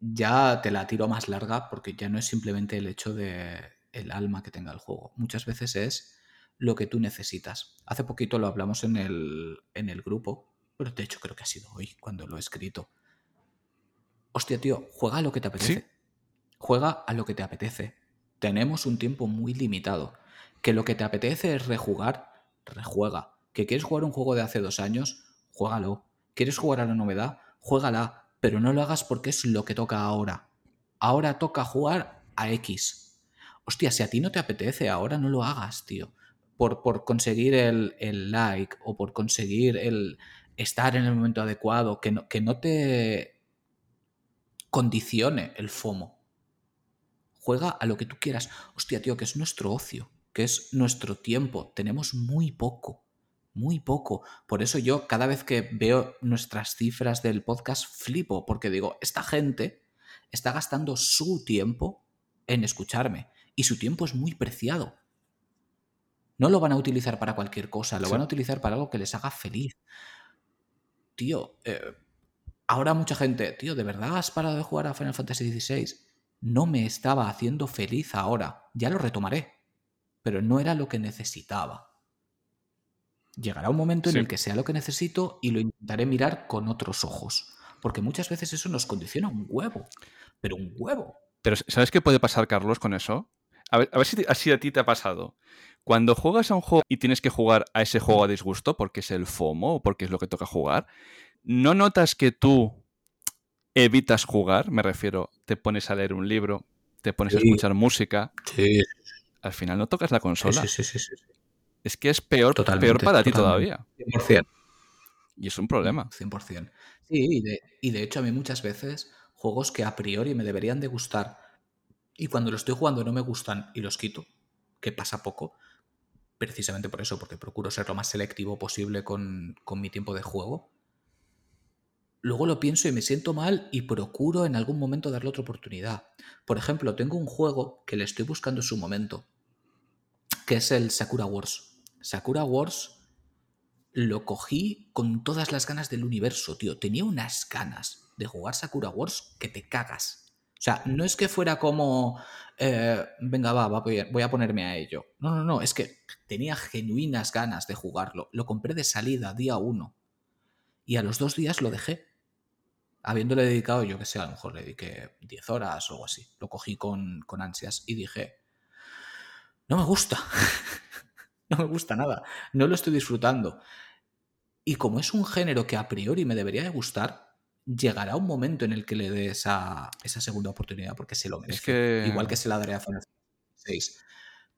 ya 0.00 0.60
te 0.60 0.72
la 0.72 0.88
tiro 0.88 1.06
más 1.06 1.28
larga 1.28 1.70
porque 1.70 1.94
ya 1.94 2.08
no 2.08 2.18
es 2.18 2.24
simplemente 2.24 2.78
el 2.78 2.88
hecho 2.88 3.14
de 3.14 3.75
el 3.96 4.12
alma 4.12 4.42
que 4.42 4.50
tenga 4.50 4.72
el 4.72 4.78
juego. 4.78 5.12
Muchas 5.16 5.46
veces 5.46 5.76
es 5.76 6.14
lo 6.58 6.74
que 6.74 6.86
tú 6.86 7.00
necesitas. 7.00 7.76
Hace 7.86 8.04
poquito 8.04 8.38
lo 8.38 8.46
hablamos 8.46 8.84
en 8.84 8.96
el, 8.96 9.58
en 9.74 9.88
el 9.88 10.02
grupo, 10.02 10.54
pero 10.76 10.90
de 10.90 11.02
hecho 11.02 11.20
creo 11.20 11.36
que 11.36 11.42
ha 11.42 11.46
sido 11.46 11.70
hoy 11.72 11.96
cuando 12.00 12.26
lo 12.26 12.36
he 12.36 12.40
escrito. 12.40 12.90
Hostia, 14.32 14.60
tío, 14.60 14.88
juega 14.92 15.18
a 15.18 15.22
lo 15.22 15.32
que 15.32 15.40
te 15.40 15.48
apetece. 15.48 15.90
Juega 16.58 16.90
a 16.90 17.12
lo 17.12 17.24
que 17.24 17.34
te 17.34 17.42
apetece 17.42 18.06
tenemos 18.38 18.86
un 18.86 18.98
tiempo 18.98 19.26
muy 19.26 19.54
limitado. 19.54 20.14
Que 20.62 20.72
lo 20.72 20.84
que 20.84 20.94
te 20.94 21.04
apetece 21.04 21.54
es 21.54 21.66
rejugar, 21.66 22.32
rejuega. 22.64 23.34
Que 23.52 23.66
quieres 23.66 23.84
jugar 23.84 24.04
un 24.04 24.12
juego 24.12 24.34
de 24.34 24.42
hace 24.42 24.60
dos 24.60 24.80
años, 24.80 25.24
juégalo. 25.52 26.04
¿Quieres 26.34 26.58
jugar 26.58 26.80
a 26.80 26.86
la 26.86 26.94
novedad? 26.94 27.38
Juégala. 27.60 28.24
Pero 28.40 28.60
no 28.60 28.72
lo 28.72 28.82
hagas 28.82 29.04
porque 29.04 29.30
es 29.30 29.44
lo 29.44 29.64
que 29.64 29.74
toca 29.74 30.00
ahora. 30.00 30.48
Ahora 30.98 31.38
toca 31.38 31.64
jugar 31.64 32.22
a 32.36 32.50
X. 32.50 33.05
Hostia, 33.66 33.90
si 33.90 34.02
a 34.02 34.08
ti 34.08 34.20
no 34.20 34.32
te 34.32 34.38
apetece, 34.38 34.88
ahora 34.88 35.18
no 35.18 35.28
lo 35.28 35.44
hagas, 35.44 35.84
tío. 35.84 36.12
Por, 36.56 36.82
por 36.82 37.04
conseguir 37.04 37.52
el, 37.52 37.94
el, 37.98 38.30
like 38.30 38.76
o 38.82 38.96
por 38.96 39.12
conseguir 39.12 39.76
el 39.76 40.18
estar 40.56 40.96
en 40.96 41.04
el 41.04 41.14
momento 41.14 41.42
adecuado, 41.42 42.00
que 42.00 42.12
no, 42.12 42.28
que 42.28 42.40
no 42.40 42.60
te 42.60 43.42
condicione 44.70 45.52
el 45.56 45.68
FOMO 45.68 46.16
juega 47.46 47.68
a 47.68 47.86
lo 47.86 47.96
que 47.96 48.06
tú 48.06 48.16
quieras. 48.18 48.50
Hostia, 48.74 49.00
tío, 49.00 49.16
que 49.16 49.22
es 49.22 49.36
nuestro 49.36 49.72
ocio, 49.72 50.10
que 50.32 50.42
es 50.42 50.70
nuestro 50.72 51.14
tiempo. 51.14 51.72
Tenemos 51.76 52.12
muy 52.12 52.50
poco, 52.50 53.04
muy 53.54 53.78
poco. 53.78 54.24
Por 54.48 54.64
eso 54.64 54.80
yo 54.80 55.06
cada 55.06 55.28
vez 55.28 55.44
que 55.44 55.68
veo 55.72 56.16
nuestras 56.20 56.74
cifras 56.74 57.22
del 57.22 57.44
podcast 57.44 57.86
flipo, 57.88 58.44
porque 58.46 58.68
digo, 58.68 58.98
esta 59.00 59.22
gente 59.22 59.86
está 60.32 60.50
gastando 60.50 60.96
su 60.96 61.44
tiempo 61.44 62.04
en 62.48 62.64
escucharme 62.64 63.28
y 63.56 63.64
su 63.64 63.78
tiempo 63.78 64.04
es 64.04 64.14
muy 64.14 64.34
preciado. 64.34 64.94
No 66.38 66.48
lo 66.48 66.60
van 66.60 66.72
a 66.72 66.76
utilizar 66.76 67.18
para 67.18 67.34
cualquier 67.34 67.68
cosa, 67.70 67.98
lo 67.98 68.08
van 68.08 68.20
a 68.20 68.24
utilizar 68.24 68.60
para 68.60 68.76
algo 68.76 68.90
que 68.90 68.98
les 68.98 69.14
haga 69.14 69.32
feliz. 69.32 69.76
Tío, 71.16 71.58
eh, 71.64 71.80
ahora 72.68 72.94
mucha 72.94 73.16
gente, 73.16 73.50
tío, 73.52 73.74
¿de 73.74 73.82
verdad 73.82 74.18
has 74.18 74.30
parado 74.30 74.56
de 74.56 74.62
jugar 74.62 74.86
a 74.86 74.94
Final 74.94 75.14
Fantasy 75.14 75.58
XVI? 75.60 76.06
no 76.40 76.66
me 76.66 76.86
estaba 76.86 77.28
haciendo 77.28 77.66
feliz 77.66 78.14
ahora. 78.14 78.64
Ya 78.74 78.90
lo 78.90 78.98
retomaré. 78.98 79.54
Pero 80.22 80.42
no 80.42 80.60
era 80.60 80.74
lo 80.74 80.88
que 80.88 80.98
necesitaba. 80.98 81.90
Llegará 83.36 83.70
un 83.70 83.76
momento 83.76 84.10
en 84.10 84.16
el 84.16 84.28
que 84.28 84.38
sea 84.38 84.56
lo 84.56 84.64
que 84.64 84.72
necesito 84.72 85.38
y 85.42 85.50
lo 85.50 85.60
intentaré 85.60 86.06
mirar 86.06 86.46
con 86.46 86.68
otros 86.68 87.04
ojos. 87.04 87.56
Porque 87.80 88.00
muchas 88.00 88.28
veces 88.28 88.52
eso 88.52 88.68
nos 88.68 88.86
condiciona 88.86 89.28
un 89.28 89.46
huevo. 89.48 89.86
Pero 90.40 90.56
un 90.56 90.72
huevo. 90.76 91.16
Pero 91.42 91.56
¿sabes 91.68 91.90
qué 91.90 92.00
puede 92.00 92.18
pasar, 92.18 92.48
Carlos, 92.48 92.78
con 92.78 92.94
eso? 92.94 93.30
A 93.70 93.78
ver, 93.78 93.90
si 94.04 94.24
así 94.28 94.50
a 94.50 94.60
ti 94.60 94.70
te 94.70 94.80
ha 94.80 94.86
pasado. 94.86 95.36
Cuando 95.84 96.14
juegas 96.14 96.50
a 96.50 96.54
un 96.56 96.60
juego 96.60 96.82
y 96.88 96.96
tienes 96.96 97.20
que 97.20 97.30
jugar 97.30 97.64
a 97.72 97.82
ese 97.82 98.00
juego 98.00 98.24
a 98.24 98.28
disgusto 98.28 98.76
porque 98.76 99.00
es 99.00 99.10
el 99.10 99.26
FOMO 99.26 99.76
o 99.76 99.82
porque 99.82 100.04
es 100.04 100.10
lo 100.10 100.18
que 100.18 100.26
toca 100.26 100.44
jugar, 100.44 100.86
¿no 101.44 101.74
notas 101.74 102.14
que 102.14 102.32
tú 102.32 102.84
evitas 103.76 104.24
jugar, 104.24 104.70
me 104.70 104.82
refiero, 104.82 105.30
te 105.44 105.56
pones 105.56 105.90
a 105.90 105.94
leer 105.94 106.14
un 106.14 106.26
libro, 106.26 106.64
te 107.02 107.12
pones 107.12 107.34
a 107.34 107.38
escuchar 107.38 107.74
música. 107.74 108.32
Sí. 108.56 108.80
Al 109.42 109.52
final 109.52 109.78
no 109.78 109.86
tocas 109.86 110.10
la 110.10 110.18
consola. 110.18 110.62
Sí, 110.62 110.66
sí, 110.66 110.82
sí, 110.82 110.98
sí. 110.98 111.14
Es 111.84 111.96
que 111.96 112.08
es 112.08 112.20
peor, 112.20 112.54
peor 112.80 113.04
para 113.04 113.22
ti 113.22 113.30
todavía. 113.30 113.86
100%. 113.98 114.46
Y 115.36 115.46
es 115.46 115.58
un 115.58 115.68
problema. 115.68 116.08
100%. 116.10 116.70
Sí, 117.06 117.28
y 117.30 117.42
de, 117.42 117.60
y 117.82 117.90
de 117.90 118.02
hecho 118.02 118.18
a 118.18 118.22
mí 118.22 118.32
muchas 118.32 118.62
veces 118.62 119.12
juegos 119.34 119.70
que 119.70 119.84
a 119.84 119.94
priori 119.94 120.34
me 120.34 120.42
deberían 120.42 120.80
de 120.80 120.86
gustar 120.86 121.38
y 122.16 122.26
cuando 122.28 122.50
los 122.50 122.62
estoy 122.62 122.74
jugando 122.74 123.04
no 123.04 123.12
me 123.12 123.20
gustan 123.20 123.70
y 123.74 123.80
los 123.80 123.98
quito, 123.98 124.26
que 124.80 124.92
pasa 124.92 125.22
poco, 125.22 125.54
precisamente 126.38 126.88
por 126.88 127.00
eso, 127.00 127.18
porque 127.18 127.36
procuro 127.36 127.70
ser 127.70 127.88
lo 127.88 127.94
más 127.94 128.08
selectivo 128.08 128.58
posible 128.58 129.04
con, 129.04 129.56
con 129.64 129.80
mi 129.80 129.90
tiempo 129.90 130.14
de 130.14 130.22
juego 130.22 130.70
luego 132.26 132.46
lo 132.46 132.58
pienso 132.58 132.88
y 132.88 132.92
me 132.92 133.02
siento 133.02 133.34
mal 133.34 133.68
y 133.70 133.82
procuro 133.82 134.46
en 134.46 134.56
algún 134.56 134.80
momento 134.80 135.12
darle 135.12 135.28
otra 135.28 135.42
oportunidad. 135.42 136.08
Por 136.44 136.58
ejemplo, 136.58 136.96
tengo 136.96 137.16
un 137.16 137.26
juego 137.26 137.84
que 137.86 137.94
le 137.94 138.02
estoy 138.02 138.24
buscando 138.24 138.62
su 138.62 138.76
momento, 138.76 139.28
que 140.44 140.56
es 140.56 140.72
el 140.72 140.90
Sakura 140.90 141.24
Wars. 141.24 141.84
Sakura 142.00 142.42
Wars 142.42 142.98
lo 143.92 144.24
cogí 144.24 144.90
con 144.92 145.22
todas 145.22 145.52
las 145.52 145.68
ganas 145.68 145.88
del 145.88 146.04
universo, 146.04 146.56
tío. 146.56 146.80
Tenía 146.80 147.04
unas 147.04 147.48
ganas 147.48 148.08
de 148.16 148.26
jugar 148.26 148.56
Sakura 148.56 148.88
Wars 148.88 149.36
que 149.38 149.46
te 149.46 149.68
cagas. 149.68 150.25
O 150.58 150.62
sea, 150.62 150.82
no 150.86 151.04
es 151.04 151.16
que 151.16 151.28
fuera 151.28 151.58
como, 151.58 152.18
eh, 152.58 153.04
venga, 153.20 153.52
va, 153.52 153.68
voy 153.68 154.22
a 154.22 154.30
ponerme 154.30 154.64
a 154.64 154.76
ello. 154.76 155.04
No, 155.18 155.34
no, 155.34 155.44
no, 155.44 155.60
es 155.60 155.74
que 155.74 155.98
tenía 156.26 156.56
genuinas 156.56 157.30
ganas 157.32 157.66
de 157.66 157.74
jugarlo. 157.74 158.30
Lo 158.32 158.46
compré 158.46 158.74
de 158.74 158.84
salida, 158.84 159.34
día 159.34 159.58
uno. 159.58 159.94
Y 160.84 160.96
a 160.96 161.02
los 161.02 161.18
dos 161.18 161.36
días 161.36 161.60
lo 161.60 161.70
dejé. 161.70 162.06
Habiéndole 163.02 163.44
dedicado, 163.44 163.84
yo 163.84 163.98
que 163.98 164.04
sé, 164.04 164.18
a 164.18 164.24
lo 164.24 164.32
mejor 164.32 164.54
le 164.54 164.62
dediqué 164.62 165.16
10 165.20 165.50
horas 165.50 165.90
o 165.90 165.94
algo 165.94 166.06
así. 166.06 166.26
Lo 166.38 166.48
cogí 166.48 166.76
con, 166.76 167.20
con 167.26 167.42
ansias 167.42 167.84
y 167.86 167.94
dije, 167.94 168.40
no 169.68 169.76
me 169.76 169.84
gusta. 169.84 170.18
no 171.50 171.58
me 171.58 171.64
gusta 171.64 171.94
nada. 171.96 172.22
No 172.52 172.66
lo 172.66 172.74
estoy 172.74 172.94
disfrutando. 172.94 173.60
Y 174.64 174.76
como 174.76 174.98
es 174.98 175.12
un 175.12 175.24
género 175.24 175.66
que 175.66 175.76
a 175.76 175.86
priori 175.86 176.24
me 176.24 176.34
debería 176.34 176.62
de 176.62 176.70
gustar, 176.70 177.25
llegará 177.66 178.16
un 178.16 178.26
momento 178.26 178.64
en 178.64 178.72
el 178.72 178.86
que 178.86 178.94
le 178.94 179.10
dé 179.10 179.26
esa, 179.26 179.90
esa 180.04 180.20
segunda 180.20 180.50
oportunidad 180.50 180.94
porque 180.96 181.14
se 181.14 181.28
lo 181.28 181.40
merece. 181.40 182.06
Igual 182.06 182.28
que 182.28 182.36
se 182.36 182.48
la 182.48 182.58
daré 182.58 182.74
a 182.74 182.80
Final 182.80 183.02
6. 183.56 183.98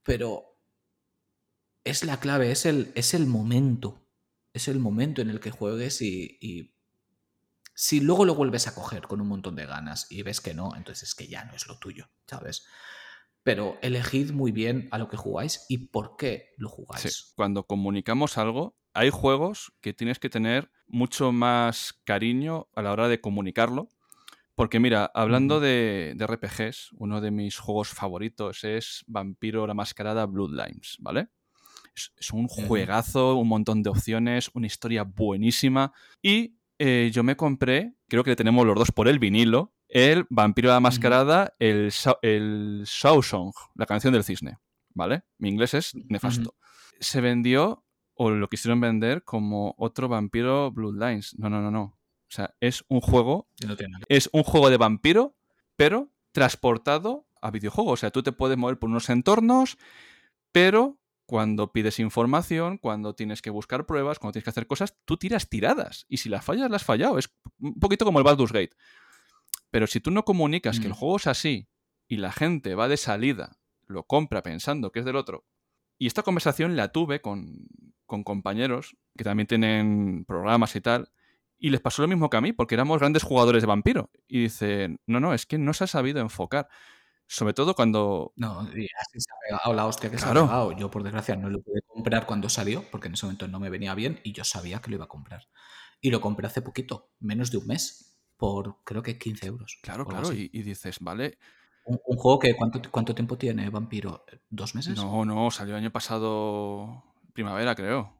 Pero 0.02 0.58
es 1.84 2.04
la 2.04 2.20
clave, 2.20 2.50
es 2.50 2.66
el, 2.66 2.92
es 2.94 3.14
el 3.14 3.26
momento. 3.26 4.04
Es 4.52 4.68
el 4.68 4.78
momento 4.78 5.22
en 5.22 5.30
el 5.30 5.40
que 5.40 5.50
juegues 5.50 6.02
y, 6.02 6.74
si 7.74 8.00
luego 8.00 8.24
lo 8.24 8.34
vuelves 8.34 8.66
a 8.66 8.74
coger 8.74 9.02
con 9.02 9.20
un 9.20 9.28
montón 9.28 9.54
de 9.54 9.64
ganas 9.64 10.10
y 10.10 10.22
ves 10.22 10.40
que 10.40 10.52
no, 10.52 10.74
entonces 10.74 11.10
es 11.10 11.14
que 11.14 11.28
ya 11.28 11.44
no 11.44 11.54
es 11.54 11.68
lo 11.68 11.78
tuyo, 11.78 12.10
¿sabes? 12.26 12.66
Pero 13.48 13.78
elegid 13.80 14.32
muy 14.32 14.52
bien 14.52 14.88
a 14.90 14.98
lo 14.98 15.08
que 15.08 15.16
jugáis 15.16 15.64
y 15.70 15.78
por 15.78 16.16
qué 16.18 16.50
lo 16.58 16.68
jugáis. 16.68 17.32
Cuando 17.34 17.62
comunicamos 17.66 18.36
algo, 18.36 18.76
hay 18.92 19.08
juegos 19.08 19.72
que 19.80 19.94
tienes 19.94 20.18
que 20.18 20.28
tener 20.28 20.70
mucho 20.86 21.32
más 21.32 21.98
cariño 22.04 22.68
a 22.74 22.82
la 22.82 22.92
hora 22.92 23.08
de 23.08 23.22
comunicarlo. 23.22 23.88
Porque 24.54 24.80
mira, 24.80 25.10
hablando 25.14 25.60
de, 25.60 26.14
RPGs, 26.20 26.90
uno 26.98 27.22
de 27.22 27.30
mis 27.30 27.56
juegos 27.56 27.88
favoritos 27.88 28.64
es 28.64 29.02
Vampiro 29.06 29.66
la 29.66 29.72
Mascarada 29.72 30.26
Bloodlines, 30.26 30.98
¿vale? 30.98 31.28
Es, 32.18 32.30
un 32.34 32.48
juegazo, 32.48 33.36
un 33.36 33.48
montón 33.48 33.82
de 33.82 33.88
opciones, 33.88 34.50
una 34.52 34.66
historia 34.66 35.04
buenísima. 35.04 35.94
Y 36.20 36.58
eh, 36.78 37.10
yo 37.14 37.22
me 37.22 37.34
compré, 37.34 37.94
creo 38.08 38.24
que 38.24 38.36
tenemos 38.36 38.66
los 38.66 38.76
dos 38.76 38.92
por 38.92 39.08
el 39.08 39.18
vinilo, 39.18 39.72
el 39.88 40.26
Vampiro 40.30 40.68
la 40.68 40.80
Mascarada, 40.80 41.54
el, 41.58 41.92
el 42.22 42.82
Shaw 42.86 43.22
Song, 43.22 43.52
la 43.74 43.86
canción 43.86 44.12
del 44.12 44.24
cisne, 44.24 44.58
¿vale? 44.94 45.22
Mi 45.38 45.48
inglés 45.48 45.74
es 45.74 45.94
nefasto. 45.94 46.54
Se 47.00 47.20
vendió 47.20 47.84
o 48.14 48.30
lo 48.30 48.48
quisieron 48.48 48.80
vender 48.80 49.22
como 49.24 49.74
otro 49.78 50.08
vampiro 50.08 50.72
Bloodlines. 50.72 51.38
No, 51.38 51.48
no, 51.48 51.62
no, 51.62 51.70
no. 51.70 51.82
O 51.82 52.30
sea, 52.30 52.54
es 52.60 52.84
un 52.88 53.00
juego. 53.00 53.48
es 54.08 54.28
un 54.32 54.42
juego 54.42 54.70
de 54.70 54.76
vampiro, 54.76 55.36
pero 55.76 56.10
transportado 56.32 57.26
a 57.40 57.50
videojuego. 57.50 57.92
O 57.92 57.96
sea, 57.96 58.10
tú 58.10 58.22
te 58.22 58.32
puedes 58.32 58.58
mover 58.58 58.78
por 58.78 58.90
unos 58.90 59.08
entornos, 59.08 59.78
pero 60.52 60.98
cuando 61.26 61.72
pides 61.72 62.00
información, 62.00 62.78
cuando 62.78 63.14
tienes 63.14 63.40
que 63.40 63.50
buscar 63.50 63.86
pruebas, 63.86 64.18
cuando 64.18 64.32
tienes 64.32 64.44
que 64.44 64.50
hacer 64.50 64.66
cosas, 64.66 64.96
tú 65.04 65.16
tiras 65.16 65.48
tiradas. 65.48 66.04
Y 66.08 66.18
si 66.18 66.28
las 66.28 66.44
fallas, 66.44 66.70
las 66.70 66.82
has 66.82 66.86
fallado. 66.86 67.18
Es 67.18 67.30
un 67.60 67.78
poquito 67.78 68.04
como 68.04 68.18
el 68.18 68.24
Baldur's 68.24 68.52
Gate. 68.52 68.74
Pero 69.70 69.86
si 69.86 70.00
tú 70.00 70.10
no 70.10 70.24
comunicas 70.24 70.80
que 70.80 70.86
el 70.86 70.92
mm. 70.92 70.96
juego 70.96 71.16
es 71.16 71.26
así 71.26 71.68
y 72.06 72.16
la 72.16 72.32
gente 72.32 72.74
va 72.74 72.88
de 72.88 72.96
salida, 72.96 73.58
lo 73.86 74.04
compra 74.04 74.42
pensando 74.42 74.92
que 74.92 75.00
es 75.00 75.04
del 75.04 75.16
otro. 75.16 75.44
Y 75.98 76.06
esta 76.06 76.22
conversación 76.22 76.76
la 76.76 76.88
tuve 76.92 77.20
con, 77.20 77.68
con 78.06 78.24
compañeros 78.24 78.96
que 79.16 79.24
también 79.24 79.46
tienen 79.46 80.24
programas 80.26 80.74
y 80.76 80.80
tal, 80.80 81.10
y 81.58 81.70
les 81.70 81.80
pasó 81.80 82.02
lo 82.02 82.08
mismo 82.08 82.30
que 82.30 82.36
a 82.36 82.40
mí, 82.40 82.52
porque 82.52 82.76
éramos 82.76 83.00
grandes 83.00 83.24
jugadores 83.24 83.62
de 83.62 83.66
vampiro. 83.66 84.10
Y 84.28 84.42
dicen, 84.42 85.00
no, 85.06 85.18
no, 85.18 85.34
es 85.34 85.44
que 85.44 85.58
no 85.58 85.74
se 85.74 85.84
ha 85.84 85.86
sabido 85.88 86.20
enfocar. 86.20 86.68
Sobre 87.26 87.52
todo 87.52 87.74
cuando. 87.74 88.32
No, 88.36 88.60
así 88.60 88.86
se 89.20 89.30
ha 89.30 89.36
pegado 89.46 89.74
la 89.74 89.86
hostia 89.86 90.10
que 90.10 90.18
se 90.18 90.24
ha 90.24 90.32
pegado. 90.32 90.72
Yo, 90.72 90.90
por 90.90 91.02
desgracia, 91.02 91.36
no 91.36 91.50
lo 91.50 91.60
pude 91.60 91.82
comprar 91.86 92.26
cuando 92.26 92.48
salió, 92.48 92.84
porque 92.90 93.08
en 93.08 93.14
ese 93.14 93.26
momento 93.26 93.48
no 93.48 93.60
me 93.60 93.68
venía 93.68 93.94
bien 93.94 94.20
y 94.22 94.32
yo 94.32 94.44
sabía 94.44 94.80
que 94.80 94.90
lo 94.90 94.96
iba 94.96 95.04
a 95.04 95.08
comprar. 95.08 95.48
Y 96.00 96.10
lo 96.10 96.20
compré 96.20 96.46
hace 96.46 96.62
poquito, 96.62 97.10
menos 97.18 97.50
de 97.50 97.58
un 97.58 97.66
mes, 97.66 98.17
por 98.38 98.82
creo 98.84 99.02
que 99.02 99.18
15 99.18 99.46
euros. 99.46 99.78
Claro, 99.82 100.06
claro. 100.06 100.32
Y, 100.32 100.48
dices, 100.62 100.98
vale. 101.00 101.38
Un, 101.84 101.98
juego 102.16 102.38
que 102.38 102.54
¿cuánto, 102.54 102.80
¿cuánto 102.90 103.14
tiempo 103.14 103.36
tiene 103.36 103.68
Vampiro? 103.68 104.24
¿Dos 104.48 104.74
meses? 104.74 104.96
No, 104.96 105.24
no, 105.24 105.50
salió 105.50 105.74
el 105.74 105.82
año 105.82 105.90
pasado 105.90 107.04
primavera, 107.32 107.74
creo. 107.74 108.14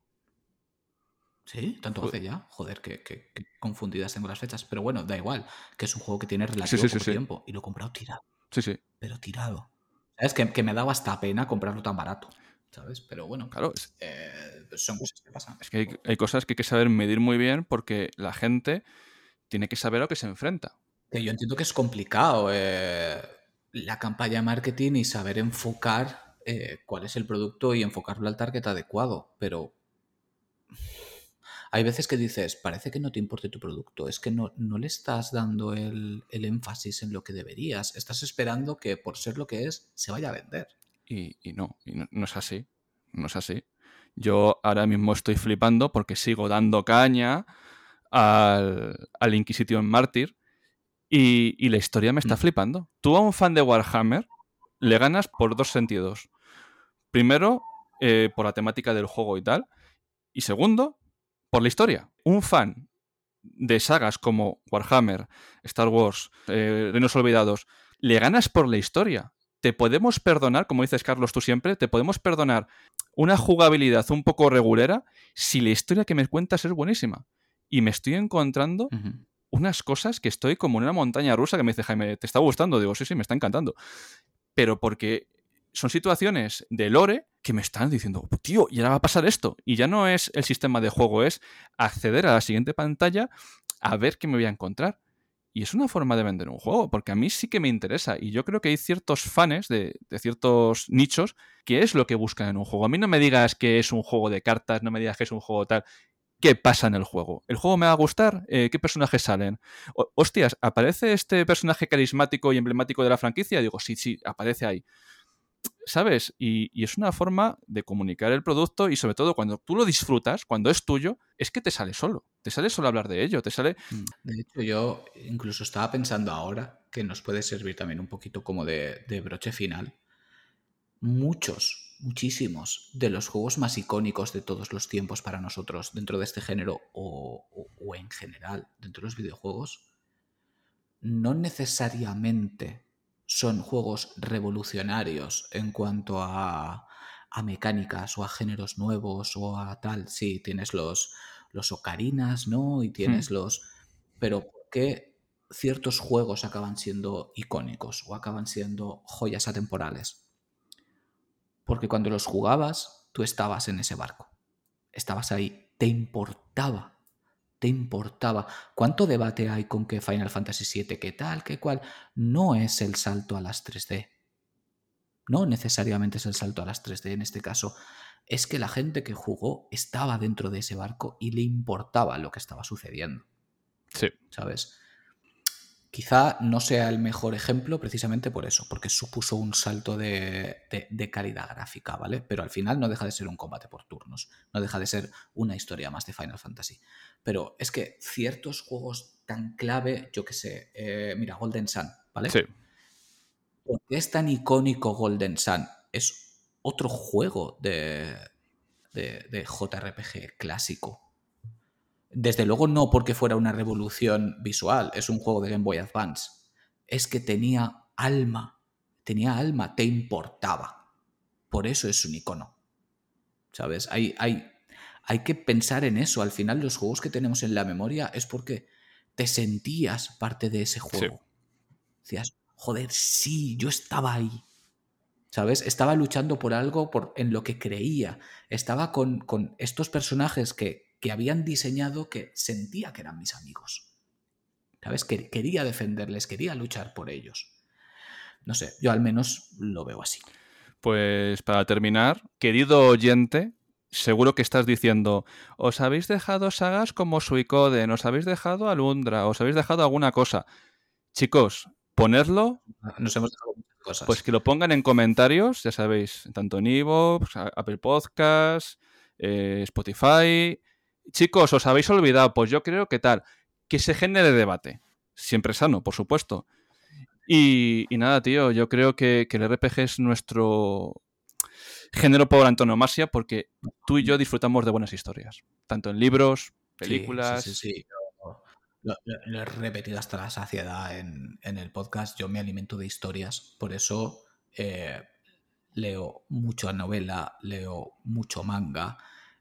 ¿Sí? 1.45 1.79
¿Tanto 1.81 2.05
hace 2.05 2.21
ya? 2.21 2.47
Joder, 2.51 2.81
que, 2.83 3.33
confundidas 3.59 4.12
tengo 4.12 4.29
las 4.29 4.39
fechas. 4.39 4.64
Pero 4.64 4.83
bueno, 4.83 5.05
da 5.05 5.16
igual, 5.16 5.47
que 5.79 5.87
es 5.87 5.95
un 5.95 6.03
juego 6.03 6.19
que 6.19 6.27
tiene 6.27 6.47
relativo 6.47 6.83
tiempo. 6.99 7.45
Y 7.47 7.53
lo 7.53 7.61
he 7.61 7.62
comprado 7.62 7.91
tirado. 7.93 8.23
Sí, 8.51 8.61
sí. 8.61 8.79
Pero 8.99 9.19
tirado. 9.19 9.71
¿Sabes? 10.19 10.35
Que, 10.35 10.53
que 10.53 10.62
me 10.62 10.75
daba 10.75 10.93
hasta 10.93 11.19
pena 11.21 11.47
comprarlo 11.47 11.83
tan 11.83 11.97
barato. 11.97 12.29
¿Sabes? 12.71 13.01
Pero 13.01 13.27
bueno, 13.27 13.49
claro, 13.49 13.73
eh, 14.01 14.66
son 14.77 14.99
cosas 14.99 15.21
que 15.23 15.31
pasan. 15.31 15.57
Es 15.61 15.71
que 15.71 15.99
hay, 16.05 16.16
cosas 16.16 16.45
que 16.45 16.53
hay 16.53 16.57
que 16.57 16.64
saber 16.64 16.91
medir 16.91 17.19
muy 17.19 17.39
bien 17.39 17.64
porque 17.64 18.11
la 18.16 18.35
gente 18.35 18.85
tiene 19.49 19.68
que 19.68 19.76
saber 19.76 20.01
a 20.01 20.05
lo 20.05 20.09
que 20.09 20.16
se 20.16 20.26
enfrenta. 20.26 20.78
Que 21.11 21.22
yo 21.22 21.30
entiendo 21.30 21.57
que 21.57 21.62
es 21.62 21.72
complicado 21.72 22.51
eh, 22.53 23.20
la 23.72 23.99
campaña 23.99 24.36
de 24.36 24.42
marketing 24.42 24.92
y 24.92 25.05
saber 25.05 25.38
enfocar 25.38 26.36
eh, 26.44 26.80
cuál 26.86 27.05
es 27.05 27.16
el 27.16 27.26
producto 27.26 27.74
y 27.74 27.82
enfocarlo 27.82 28.28
al 28.28 28.36
target 28.36 28.66
adecuado. 28.66 29.34
Pero 29.38 29.74
hay 31.70 31.82
veces 31.82 32.09
que 32.09 32.16
dices, 32.16 32.57
parece 32.57 32.90
que 32.90 33.01
no 33.01 33.12
te 33.12 33.18
importe 33.18 33.49
tu 33.49 33.61
producto, 33.61 34.09
es 34.09 34.20
que 34.20 34.30
no, 34.30 34.53
no 34.57 34.78
le 34.78 34.86
estás 34.86 35.32
dando 35.32 35.74
el, 35.74 36.24
énfasis 36.30 37.03
en 37.03 37.12
lo 37.12 37.22
que 37.22 37.32
deberías, 37.32 37.94
estás 37.96 38.22
esperando 38.22 38.78
que 38.78 38.96
por 38.96 39.18
ser 39.18 39.36
lo 39.36 39.46
que 39.46 39.64
es 39.64 39.90
se 39.94 40.12
vaya 40.12 40.30
a 40.30 40.32
vender. 40.32 40.68
Y, 41.07 41.36
no, 41.55 41.76
y 41.84 41.92
no, 41.94 42.24
es 42.24 42.36
así, 42.36 42.66
no 43.12 43.26
es 43.26 43.36
así. 43.36 43.64
Yo 44.14 44.61
ahora 44.62 44.86
mismo 44.86 45.12
estoy 45.12 45.36
flipando 45.36 45.92
porque 45.92 46.16
sigo 46.16 46.49
dando 46.49 46.84
caña 46.84 47.46
al, 48.11 48.97
al 49.19 49.35
Inquisition 49.35 49.87
Mártir 49.87 50.37
y, 51.09 51.55
y, 51.59 51.69
la 51.71 51.79
historia 51.79 52.13
me 52.13 52.21
está 52.21 52.35
mm. 52.35 52.39
flipando. 52.39 52.91
Tú 53.01 53.17
a 53.17 53.21
un 53.21 53.33
fan 53.33 53.55
de 53.55 53.63
Warhammer 53.63 54.29
le 54.81 54.99
ganas 54.99 55.29
por 55.29 55.57
dos 55.57 55.69
sentidos. 55.69 56.29
Primero, 57.11 57.63
eh, 58.01 58.31
por 58.35 58.45
la 58.45 58.53
temática 58.53 58.95
del 58.95 59.07
juego 59.07 59.37
y 59.39 59.43
tal. 59.43 59.67
Y 60.33 60.43
segundo, 60.43 60.99
por 61.51 61.63
la 61.63 61.69
historia. 61.69 62.11
Un 62.25 62.43
fan 62.43 62.89
de 63.43 63.81
sagas 63.81 64.19
como 64.19 64.63
Warhammer, 64.71 65.27
Star 65.63 65.89
Wars, 65.89 66.31
eh, 66.49 66.91
Reinos 66.93 67.17
Olvidados, 67.17 67.67
le 67.99 68.19
ganas 68.19 68.49
por 68.49 68.69
la 68.69 68.77
historia. 68.77 69.33
Te 69.61 69.73
podemos 69.73 70.21
perdonar, 70.21 70.67
como 70.69 70.83
dices 70.83 71.03
Carlos 71.03 71.33
tú 71.33 71.41
siempre, 71.41 71.75
te 71.75 71.89
podemos 71.89 72.19
perdonar 72.21 72.69
una 73.17 73.37
jugabilidad 73.37 74.09
un 74.11 74.23
poco 74.23 74.51
regulera 74.51 75.05
si 75.35 75.61
la 75.61 75.71
historia 75.71 76.05
que 76.05 76.15
me 76.15 76.27
cuentas 76.29 76.65
es 76.65 76.73
buenísima. 76.73 77.27
Y 77.69 77.81
me 77.83 77.91
estoy 77.91 78.14
encontrando 78.14 78.89
unas 79.51 79.83
cosas 79.83 80.21
que 80.21 80.29
estoy 80.29 80.57
como 80.57 80.79
en 80.79 80.85
una 80.85 80.93
montaña 80.93 81.37
rusa 81.37 81.57
que 81.57 81.62
me 81.62 81.73
dice 81.73 81.83
Jaime, 81.83 82.16
¿te 82.16 82.27
está 82.27 82.39
gustando? 82.39 82.81
Digo, 82.81 82.95
sí, 82.95 83.05
sí, 83.05 83.14
me 83.14 83.23
está 83.23 83.35
encantando. 83.35 83.75
Pero 84.55 84.81
porque 84.81 85.29
son 85.73 85.91
situaciones 85.91 86.66
de 86.71 86.91
lore 86.91 87.27
que 87.43 87.53
me 87.53 87.62
están 87.62 87.91
diciendo, 87.91 88.29
tío, 88.43 88.66
y 88.71 88.79
ahora 88.79 88.91
va 88.91 88.97
a 88.97 89.03
pasar 89.03 89.27
esto. 89.27 89.57
Y 89.64 89.77
ya 89.77 89.87
no 89.87 90.09
es 90.09 90.31
el 90.35 90.45
sistema 90.45 90.81
de 90.81 90.91
juego, 90.91 91.23
es 91.23 91.41
acceder 91.77 92.27
a 92.27 92.35
la 92.35 92.41
siguiente 92.41 92.75
pantalla 92.75 93.31
a 93.81 93.97
ver 93.97 94.19
qué 94.19 94.27
me 94.27 94.35
voy 94.35 94.45
a 94.45 94.51
encontrar. 94.51 95.01
Y 95.55 95.62
es 95.62 95.75
una 95.75 95.89
forma 95.89 96.14
de 96.16 96.23
vender 96.23 96.49
un 96.51 96.59
juego, 96.59 96.91
porque 96.91 97.11
a 97.11 97.16
mí 97.16 97.31
sí 97.31 97.49
que 97.49 97.59
me 97.59 97.69
interesa. 97.69 98.16
Y 98.21 98.31
yo 98.31 98.45
creo 98.45 98.61
que 98.61 98.69
hay 98.69 98.77
ciertos 98.77 99.23
fans 99.23 99.69
de, 99.69 99.99
ciertos 100.19 100.87
nichos 100.89 101.37
que 101.64 101.81
es 101.83 101.95
lo 101.95 102.07
que 102.07 102.14
buscan 102.14 102.49
en 102.49 102.57
un 102.57 102.64
juego. 102.64 102.85
A 102.85 102.89
mí 102.89 102.99
no 102.99 103.09
me 103.09 103.19
digas 103.19 103.55
que 103.55 103.79
es 103.79 103.93
un 103.93 104.03
juego 104.03 104.31
de 104.31 104.43
cartas, 104.43 104.83
no 104.83 104.91
me 104.91 105.01
digas 105.01 105.16
que 105.16 105.25
es 105.25 105.33
un 105.33 105.41
juego 105.41 105.66
tal. 105.66 105.85
¿Qué 106.41 106.55
pasa 106.55 106.86
en 106.86 106.95
el 106.95 107.05
juego? 107.05 107.45
¿El 107.49 107.57
juego 107.57 107.76
me 107.76 107.86
va 107.86 107.93
a 107.93 107.97
gustar? 107.97 108.45
Eh, 108.49 108.68
¿Qué 108.70 108.78
personajes 108.78 109.22
salen? 109.22 109.59
hostias, 110.14 110.57
¿aparece 110.61 111.12
este 111.12 111.45
personaje 111.45 111.89
carismático 111.89 112.53
y 112.53 112.59
emblemático 112.59 113.03
de 113.03 113.11
la 113.11 113.18
franquicia? 113.18 113.61
Digo, 113.61 113.80
sí, 113.80 113.97
sí, 113.97 114.18
aparece 114.24 114.66
ahí. 114.66 114.84
¿sabes? 115.86 116.34
Y, 116.39 116.82
es 116.82 116.97
una 116.97 117.12
forma 117.12 117.59
de 117.66 117.82
comunicar 117.82 118.32
el 118.32 118.43
producto 118.43 118.89
y 118.89 118.97
sobre 118.97 119.14
todo 119.14 119.34
cuando 119.34 119.59
tú 119.59 119.74
lo 119.74 119.84
disfrutas, 119.84 120.45
cuando 120.45 120.70
es 120.70 120.84
tuyo, 120.84 121.18
es 121.36 121.51
que 121.51 121.61
te 121.61 121.70
sale 121.70 121.95
solo. 121.95 122.26
Te 122.43 122.51
sale 122.51 122.70
solo 122.70 122.89
hablar 122.89 123.09
de 123.09 123.24
ello, 123.24 123.43
te 123.43 123.51
sale... 123.51 123.76
Mm, 123.91 124.05
de 124.22 124.41
hecho, 124.41 124.62
yo 124.62 125.05
incluso 125.24 125.62
estaba 125.64 125.91
pensando 125.91 126.32
ahora 126.32 126.80
que 126.91 127.05
nos 127.05 127.22
puede 127.22 127.43
servir 127.43 127.74
también 127.74 128.01
un 128.01 128.07
poquito 128.07 128.45
como 128.45 128.64
de, 128.64 129.22
broche 129.24 129.53
final. 129.53 129.95
Muchos 131.01 131.88
muchísimos 132.01 132.90
de 132.94 133.11
los 133.11 133.28
juegos 133.28 133.59
más 133.59 133.78
icónicos 133.78 134.32
de 134.32 134.42
todos 134.42 134.72
los 134.72 134.88
tiempos 134.88 135.22
para 135.22 135.40
nosotros 135.40 135.90
dentro 135.92 136.18
de 136.18 136.24
este 136.24 136.40
género 136.40 136.80
o, 136.92 137.46
o 137.78 137.94
en 137.94 138.11
general 138.11 138.68
dentro 138.78 139.03
de 139.03 139.07
los 139.07 139.16
videojuegos 139.16 139.88
no 141.01 141.34
necesariamente 141.34 142.86
son 143.26 143.62
juegos 143.62 144.14
revolucionarios 144.16 145.49
en 145.53 145.70
cuanto 145.72 146.22
a, 146.22 146.88
a 147.30 147.42
mecánicas 147.42 148.16
o 148.18 148.24
a 148.24 148.28
géneros 148.28 148.78
nuevos 148.78 149.36
o 149.36 149.59
a 149.59 149.80
tal. 149.80 150.09
Sí, 150.09 150.40
tienes 150.40 150.74
los, 150.74 151.12
los 151.53 151.72
ocarinas, 151.72 152.49
¿no? 152.49 152.82
Y 152.82 152.90
tienes 152.90 153.30
Hmm. 153.30 153.34
los... 153.34 153.62
Pero 154.18 154.40
¿por 154.40 154.68
qué 154.72 155.16
ciertos 155.51 155.99
juegos 156.01 156.44
acaban 156.44 156.76
siendo 156.76 157.32
icónicos 157.36 158.05
o 158.07 158.14
acaban 158.14 158.46
siendo 158.46 159.03
joyas 159.05 159.46
atemporales? 159.46 160.28
Porque 161.69 161.87
cuando 161.87 162.09
los 162.09 162.25
jugabas, 162.25 163.11
tú 163.12 163.23
estabas 163.23 163.69
en 163.69 163.79
ese 163.79 163.95
barco. 163.95 164.27
Estabas 164.91 165.33
ahí. 165.33 165.71
Te 165.77 165.85
importaba. 165.85 166.99
Te 167.59 167.69
importaba. 167.69 168.47
¿Cuánto 168.75 169.07
debate 169.07 169.51
hay 169.51 169.64
con 169.64 169.85
que 169.85 170.01
Final 170.01 170.31
Fantasy 170.31 170.83
VII, 170.83 170.99
qué 170.99 171.12
tal, 171.12 171.45
qué 171.45 171.61
cual? 171.61 171.83
No 172.14 172.55
es 172.55 172.81
el 172.81 172.95
salto 172.95 173.37
a 173.37 173.43
las 173.43 173.66
3D. 173.66 174.09
No 175.29 175.45
necesariamente 175.45 176.16
es 176.16 176.25
el 176.25 176.35
salto 176.35 176.62
a 176.62 176.64
las 176.64 176.83
3D 176.83 177.11
en 177.12 177.21
este 177.21 177.43
caso. 177.43 177.77
Es 178.25 178.47
que 178.47 178.59
la 178.59 178.69
gente 178.69 179.03
que 179.03 179.12
jugó 179.12 179.69
estaba 179.71 180.16
dentro 180.16 180.49
de 180.49 180.61
ese 180.61 180.75
barco 180.75 181.19
y 181.21 181.33
le 181.33 181.43
importaba 181.43 182.16
lo 182.16 182.31
que 182.31 182.39
estaba 182.39 182.64
sucediendo. 182.64 183.27
Sí. 183.89 184.09
¿Sabes? 184.31 184.79
Quizá 185.91 186.36
no 186.43 186.61
sea 186.61 186.91
el 186.91 186.99
mejor 186.99 187.34
ejemplo 187.34 187.80
precisamente 187.80 188.30
por 188.30 188.45
eso, 188.45 188.66
porque 188.68 188.91
supuso 188.91 189.36
un 189.36 189.55
salto 189.55 189.97
de, 189.97 190.59
de- 190.70 190.86
de 190.91 191.11
calidad 191.11 191.49
gráfica, 191.49 191.97
¿vale? 191.97 192.20
Pero 192.20 192.43
al 192.43 192.51
final 192.51 192.78
no 192.78 192.89
deja 192.89 193.07
de 193.07 193.12
ser 193.12 193.26
un 193.26 193.36
combate 193.39 193.68
por 193.68 193.84
turnos, 193.84 194.28
no 194.53 194.61
deja 194.61 194.78
de 194.78 194.86
ser 194.86 195.11
una 195.34 195.57
historia 195.57 195.91
más 195.91 196.05
de 196.05 196.12
Final 196.12 196.39
Fantasy. 196.39 196.78
Pero 197.22 197.57
es 197.59 197.70
que 197.72 197.97
ciertos 198.01 198.61
juegos 198.61 199.18
tan 199.24 199.57
clave, 199.57 200.11
yo 200.12 200.24
que 200.26 200.34
sé, 200.34 200.70
eh, 200.74 201.14
mira, 201.16 201.36
Golden 201.36 201.66
Sun, 201.68 201.89
¿vale? 202.12 202.30
Sí. 202.30 202.41
¿Por 203.64 203.80
qué 203.89 203.97
es 203.97 204.11
tan 204.11 204.28
icónico 204.28 204.95
Golden 204.95 205.36
Sun? 205.36 205.66
Es 205.93 206.43
otro 206.62 206.89
juego 206.89 207.59
de, 207.61 208.16
de, 208.93 209.26
de 209.30 209.45
JRPG 209.45 210.36
clásico. 210.39 211.08
Desde 212.11 212.47
luego 212.47 212.67
no 212.67 212.91
porque 212.91 213.15
fuera 213.15 213.37
una 213.37 213.53
revolución 213.53 214.37
visual, 214.43 214.91
es 214.95 215.11
un 215.11 215.19
juego 215.19 215.41
de 215.41 215.51
Game 215.51 215.65
Boy 215.65 215.79
Advance. 215.79 216.31
Es 216.87 217.07
que 217.07 217.21
tenía 217.21 217.85
alma, 217.97 218.61
tenía 219.05 219.37
alma, 219.37 219.75
te 219.75 219.85
importaba. 219.85 220.87
Por 221.51 221.67
eso 221.67 221.89
es 221.89 222.05
un 222.05 222.15
icono. 222.15 222.57
¿Sabes? 223.53 223.89
Hay, 223.91 224.15
hay, 224.19 224.51
hay 225.03 225.21
que 225.21 225.35
pensar 225.35 225.85
en 225.85 225.99
eso. 225.99 226.23
Al 226.23 226.31
final 226.31 226.61
los 226.61 226.77
juegos 226.77 227.01
que 227.01 227.11
tenemos 227.11 227.43
en 227.43 227.55
la 227.55 227.65
memoria 227.65 228.11
es 228.15 228.27
porque 228.27 228.69
te 229.15 229.27
sentías 229.27 230.17
parte 230.19 230.49
de 230.49 230.63
ese 230.63 230.81
juego. 230.81 231.21
Decías, 232.03 232.35
joder, 232.55 232.91
sí, 232.91 233.57
yo 233.57 233.69
estaba 233.69 234.15
ahí. 234.15 234.45
¿Sabes? 235.31 235.61
Estaba 235.61 235.95
luchando 235.95 236.39
por 236.39 236.55
algo 236.55 236.91
por, 236.91 237.13
en 237.17 237.33
lo 237.33 237.45
que 237.45 237.59
creía. 237.59 238.19
Estaba 238.49 238.93
con, 238.93 239.21
con 239.21 239.55
estos 239.59 239.91
personajes 239.91 240.55
que, 240.55 240.88
que 241.01 241.12
habían 241.12 241.44
diseñado 241.44 242.09
que 242.09 242.32
sentía 242.34 242.92
que 242.92 243.03
eran 243.03 243.18
mis 243.18 243.34
amigos. 243.34 243.94
¿Sabes? 244.82 245.05
Que 245.05 245.28
quería 245.30 245.64
defenderles, 245.64 246.26
quería 246.26 246.55
luchar 246.55 246.94
por 246.94 247.11
ellos. 247.11 247.53
No 248.44 248.55
sé, 248.55 248.72
yo 248.80 248.92
al 248.92 249.01
menos 249.01 249.49
lo 249.59 249.84
veo 249.84 250.01
así. 250.03 250.20
Pues 250.80 251.42
para 251.42 251.64
terminar, 251.66 252.22
querido 252.38 252.86
oyente, 252.86 253.53
seguro 253.90 254.34
que 254.34 254.42
estás 254.42 254.66
diciendo, 254.66 255.24
os 255.57 255.80
habéis 255.80 256.07
dejado 256.07 256.51
sagas 256.51 256.92
como 256.92 257.20
Suicoden, 257.20 257.90
os 257.90 258.05
habéis 258.07 258.24
dejado 258.24 258.70
Alundra, 258.70 259.26
os 259.26 259.40
habéis 259.40 259.57
dejado 259.57 259.82
alguna 259.82 260.12
cosa. 260.12 260.46
Chicos, 261.12 261.68
ponedlo, 261.94 262.62
Nos 262.99 263.16
hemos 263.16 263.32
dejado 263.32 263.55
muchas 263.57 263.78
cosas. 263.82 264.07
pues 264.07 264.22
que 264.22 264.30
lo 264.30 264.44
pongan 264.44 264.70
en 264.70 264.82
comentarios, 264.82 265.64
ya 265.64 265.72
sabéis, 265.72 266.28
tanto 266.32 266.59
en 266.59 266.68
Evox, 266.68 267.36
Apple 267.36 267.78
Podcasts, 267.78 268.78
eh, 269.18 269.62
Spotify. 269.64 270.61
Chicos, 271.13 271.53
os 271.53 271.67
habéis 271.67 271.89
olvidado, 271.91 272.35
pues 272.35 272.51
yo 272.51 272.63
creo 272.63 272.87
que 272.87 272.99
tal, 272.99 273.23
que 273.69 273.79
se 273.79 273.95
genere 273.95 274.33
debate. 274.33 274.81
Siempre 275.15 275.55
sano, 275.55 275.83
por 275.83 275.95
supuesto. 275.95 276.47
Y, 277.27 277.87
y 277.91 277.99
nada, 277.99 278.23
tío, 278.23 278.51
yo 278.53 278.69
creo 278.69 278.97
que, 278.97 279.27
que 279.29 279.37
el 279.37 279.45
RPG 279.45 279.81
es 279.81 279.99
nuestro 279.99 281.03
género 281.93 282.29
por 282.29 282.47
antonomasia 282.47 283.07
porque 283.07 283.51
tú 283.87 283.99
y 283.99 284.05
yo 284.05 284.19
disfrutamos 284.19 284.65
de 284.65 284.71
buenas 284.71 284.93
historias, 284.93 285.43
tanto 285.67 285.91
en 285.91 285.99
libros, 285.99 286.53
películas. 286.77 287.45
Sí, 287.45 287.55
sí, 287.55 287.75
sí. 287.75 287.87
Lo, 288.83 288.95
lo- 289.05 289.19
lo 289.27 289.41
he 289.41 289.45
repetido 289.45 289.99
hasta 289.99 290.17
la 290.19 290.31
saciedad 290.31 290.99
en, 290.99 291.39
en 291.43 291.59
el 291.59 291.73
podcast. 291.73 292.19
Yo 292.19 292.29
me 292.29 292.39
alimento 292.39 292.77
de 292.77 292.87
historias, 292.87 293.57
por 293.59 293.73
eso 293.73 294.25
eh, 294.57 295.03
leo 295.75 296.23
mucha 296.29 296.73
novela, 296.73 297.37
leo 297.43 297.95
mucho 298.05 298.45
manga, 298.45 298.97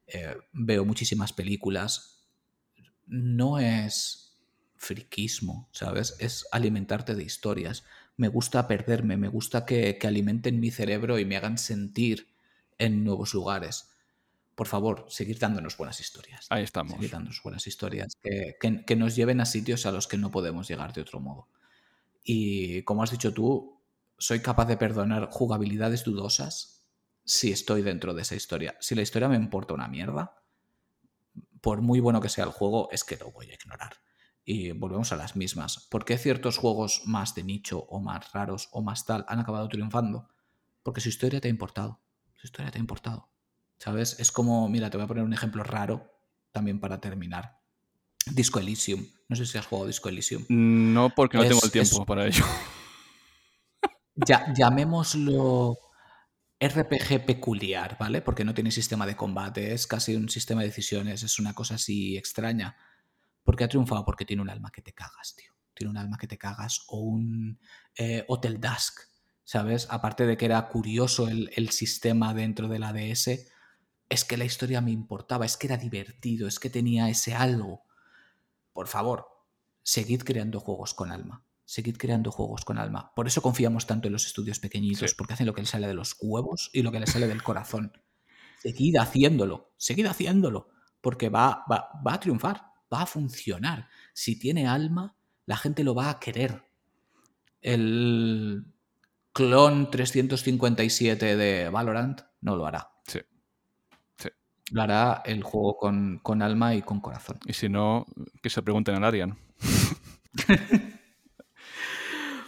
eh, 0.07 0.35
veo 0.53 0.85
muchísimas 0.85 1.33
películas. 1.33 2.23
No 3.05 3.59
es 3.59 4.37
friquismo, 4.75 5.69
¿sabes? 5.71 6.15
Es 6.19 6.45
alimentarte 6.51 7.15
de 7.15 7.23
historias. 7.23 7.83
Me 8.17 8.27
gusta 8.27 8.67
perderme, 8.67 9.17
me 9.17 9.27
gusta 9.27 9.65
que, 9.65 9.97
que 9.97 10.07
alimenten 10.07 10.59
mi 10.59 10.71
cerebro 10.71 11.19
y 11.19 11.25
me 11.25 11.37
hagan 11.37 11.57
sentir 11.57 12.27
en 12.77 13.03
nuevos 13.03 13.33
lugares. 13.33 13.89
Por 14.55 14.67
favor, 14.67 15.05
seguir 15.09 15.39
dándonos 15.39 15.77
buenas 15.77 15.99
historias. 15.99 16.47
Ahí 16.49 16.63
estamos. 16.63 16.93
Seguir 16.95 17.11
dándonos 17.11 17.41
buenas 17.43 17.67
historias 17.67 18.13
que, 18.21 18.55
que- 18.59 18.85
que 18.85 18.95
nos 18.95 19.15
lleven 19.15 19.39
a 19.41 19.45
sitios 19.45 19.85
a 19.85 19.91
los 19.91 20.07
que 20.07 20.17
no 20.17 20.31
podemos 20.31 20.67
llegar 20.67 20.93
de 20.93 21.01
otro 21.01 21.19
modo. 21.19 21.47
Y 22.23 22.83
como 22.83 23.03
has 23.03 23.11
dicho 23.11 23.33
tú, 23.33 23.79
soy 24.17 24.41
capaz 24.41 24.65
de 24.65 24.77
perdonar 24.77 25.29
jugabilidades 25.31 26.03
dudosas 26.03 26.76
si 27.28 27.51
estoy 27.51 27.82
dentro 27.84 28.13
de 28.15 28.21
esa 28.23 28.36
historia. 28.36 28.75
Si 28.80 28.95
la 28.95 29.01
historia 29.03 29.28
me 29.28 29.36
importa 29.36 29.73
una 29.75 29.88
mierda, 29.89 30.34
por 31.61 31.82
muy 31.82 31.99
bueno 31.99 32.21
que 32.21 32.30
sea 32.30 32.45
el 32.45 32.51
juego, 32.51 32.88
es 32.91 33.03
que 33.03 33.17
lo 33.17 33.32
voy 33.32 33.51
a 33.51 33.53
ignorar. 33.53 33.97
Y 34.45 34.71
volvemos 34.71 35.11
a 35.11 35.17
las 35.17 35.36
mismas. 35.36 35.88
¿Por 35.91 36.05
qué 36.05 36.17
ciertos 36.17 36.57
juegos 36.57 37.01
más 37.05 37.36
de 37.36 37.43
nicho 37.43 37.80
o 37.80 37.99
más 37.99 38.32
raros 38.32 38.69
o 38.71 38.82
más 38.82 39.05
tal 39.05 39.25
han 39.28 39.39
acabado 39.39 39.67
triunfando? 39.67 40.30
Porque 40.84 41.01
su 41.01 41.09
historia 41.09 41.41
te 41.41 41.49
ha 41.49 41.51
importado. 41.51 41.99
Su 42.36 42.47
historia 42.47 42.71
te 42.71 42.78
ha 42.78 42.82
importado. 42.82 43.30
¿Sabes? 43.78 44.17
Es 44.21 44.32
como, 44.32 44.69
mira, 44.69 44.89
te 44.89 44.95
voy 44.95 45.03
a 45.03 45.07
poner 45.07 45.23
un 45.25 45.34
ejemplo 45.34 45.63
raro 45.63 46.09
también 46.53 46.80
para 46.80 47.01
terminar. 47.01 47.59
Disco 48.25 48.59
Elysium. 48.59 49.05
No 49.28 49.36
sé 49.36 49.45
si 49.45 49.57
has 49.57 49.65
jugado 49.67 49.88
Disco 49.88 50.07
Elysium. 50.07 50.45
No, 50.47 51.09
porque 51.13 51.38
no 51.38 51.43
Es- 51.43 51.49
tengo 51.49 51.61
el 51.65 51.71
tiempo 51.71 51.99
es- 51.99 52.05
para 52.05 52.25
ello. 52.25 52.45
Ya, 54.15 54.51
llamémoslo 54.53 55.78
RPG 56.59 57.25
peculiar, 57.25 57.97
¿vale? 57.99 58.21
Porque 58.21 58.43
no 58.43 58.53
tiene 58.53 58.71
sistema 58.71 59.05
de 59.05 59.15
combate, 59.15 59.73
es 59.73 59.85
casi 59.85 60.15
un 60.15 60.29
sistema 60.29 60.61
de 60.61 60.67
decisiones, 60.67 61.23
es 61.23 61.39
una 61.39 61.53
cosa 61.53 61.75
así 61.75 62.17
extraña. 62.17 62.75
Porque 63.43 63.63
ha 63.63 63.67
triunfado 63.67 64.03
porque 64.03 64.25
tiene 64.25 64.41
un 64.41 64.49
alma 64.49 64.71
que 64.71 64.81
te 64.81 64.93
cagas, 64.93 65.35
tío. 65.35 65.51
Tiene 65.73 65.91
un 65.91 65.97
alma 65.97 66.17
que 66.17 66.27
te 66.27 66.37
cagas. 66.37 66.83
O 66.87 66.99
un 66.99 67.59
eh, 67.95 68.25
Hotel 68.27 68.59
Dusk, 68.59 69.01
¿sabes? 69.43 69.87
Aparte 69.89 70.25
de 70.25 70.35
que 70.35 70.45
era 70.45 70.67
curioso 70.67 71.27
el, 71.27 71.51
el 71.55 71.69
sistema 71.69 72.33
dentro 72.33 72.67
de 72.67 72.79
la 72.79 72.91
DS, 72.91 73.47
es 74.09 74.25
que 74.25 74.37
la 74.37 74.45
historia 74.45 74.81
me 74.81 74.91
importaba, 74.91 75.45
es 75.45 75.57
que 75.57 75.67
era 75.67 75.77
divertido, 75.77 76.47
es 76.47 76.59
que 76.59 76.69
tenía 76.69 77.09
ese 77.09 77.35
algo. 77.35 77.83
Por 78.73 78.87
favor, 78.87 79.27
seguid 79.83 80.23
creando 80.23 80.59
juegos 80.59 80.93
con 80.93 81.11
alma. 81.11 81.43
Seguid 81.70 81.97
creando 81.97 82.32
juegos 82.32 82.63
con 82.63 82.78
alma. 82.78 83.11
Por 83.13 83.28
eso 83.28 83.41
confiamos 83.41 83.86
tanto 83.86 84.07
en 84.07 84.13
los 84.13 84.26
estudios 84.26 84.57
pequeñitos, 84.59 85.09
Sí. 85.11 85.15
porque 85.18 85.34
hacen 85.34 85.45
lo 85.45 85.53
que 85.53 85.59
les 85.61 85.70
sale 85.70 85.86
de 85.86 85.93
los 85.93 86.15
huevos 86.22 86.70
y 86.72 86.82
lo 86.82 86.93
que 86.93 87.01
les 87.01 87.09
sale 87.11 87.28
del 87.28 87.43
corazón. 87.43 87.91
Seguid 88.61 88.95
haciéndolo, 88.95 89.74
seguid 89.76 90.05
haciéndolo, 90.05 90.70
porque 91.01 91.28
va, 91.28 91.65
va, 91.70 91.89
va 92.07 92.13
a 92.13 92.20
triunfar, 92.22 92.61
va 92.91 93.01
a 93.01 93.05
funcionar. 93.05 93.89
Si 94.13 94.39
tiene 94.39 94.65
alma, 94.65 95.18
la 95.45 95.57
gente 95.57 95.84
lo 95.84 95.93
va 95.93 96.09
a 96.09 96.20
querer. 96.22 96.63
El 97.61 98.65
clon 99.34 99.91
357 99.91 101.36
de 101.36 101.70
Valorant 101.70 102.22
no 102.39 102.55
lo 102.55 102.65
hará. 102.65 102.91
Sí. 103.05 103.20
Sí. 104.18 104.30
Lo 104.72 104.84
hará 104.84 105.22
el 105.26 105.43
juego 105.43 105.76
con, 105.76 106.20
con 106.24 106.41
alma 106.41 106.76
y 106.76 106.82
con 106.82 107.01
corazón. 107.01 107.39
Y 107.45 107.51
si 107.51 107.68
no, 107.68 108.05
que 108.41 108.49
se 108.49 108.61
pregunten 108.61 108.95
al 108.95 109.03
Arian. 109.03 109.38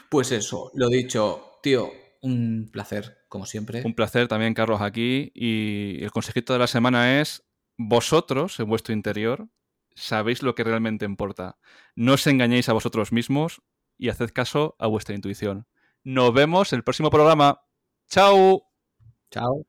Pues 0.10 0.32
eso, 0.32 0.72
lo 0.74 0.90
dicho, 0.90 1.60
tío, 1.62 1.92
un 2.22 2.70
placer, 2.72 3.20
como 3.30 3.46
siempre. 3.46 3.84
Un 3.86 3.94
placer 3.94 4.28
también, 4.28 4.54
Carlos, 4.54 4.82
aquí. 4.82 5.32
Y 5.34 6.04
el 6.04 6.12
consejito 6.12 6.54
de 6.54 6.60
la 6.60 6.68
semana 6.68 7.22
es, 7.22 7.44
vosotros, 7.78 8.60
en 8.60 8.68
vuestro 8.68 8.94
interior, 8.94 9.48
sabéis 9.96 10.42
lo 10.44 10.56
que 10.56 10.64
realmente 10.64 11.06
importa. 11.06 11.58
No 11.96 12.14
os 12.14 12.28
engañéis 12.28 12.70
a 12.70 12.74
vosotros 12.74 13.12
mismos 13.12 13.62
y 13.98 14.10
haced 14.10 14.32
caso 14.32 14.76
a 14.80 14.88
vuestra 14.88 15.16
intuición. 15.16 15.68
Nos 16.04 16.34
vemos 16.34 16.74
el 16.74 16.84
próximo 16.84 17.10
programa. 17.10 17.62
¡Chao! 18.08 18.64
Chao. 19.30 19.66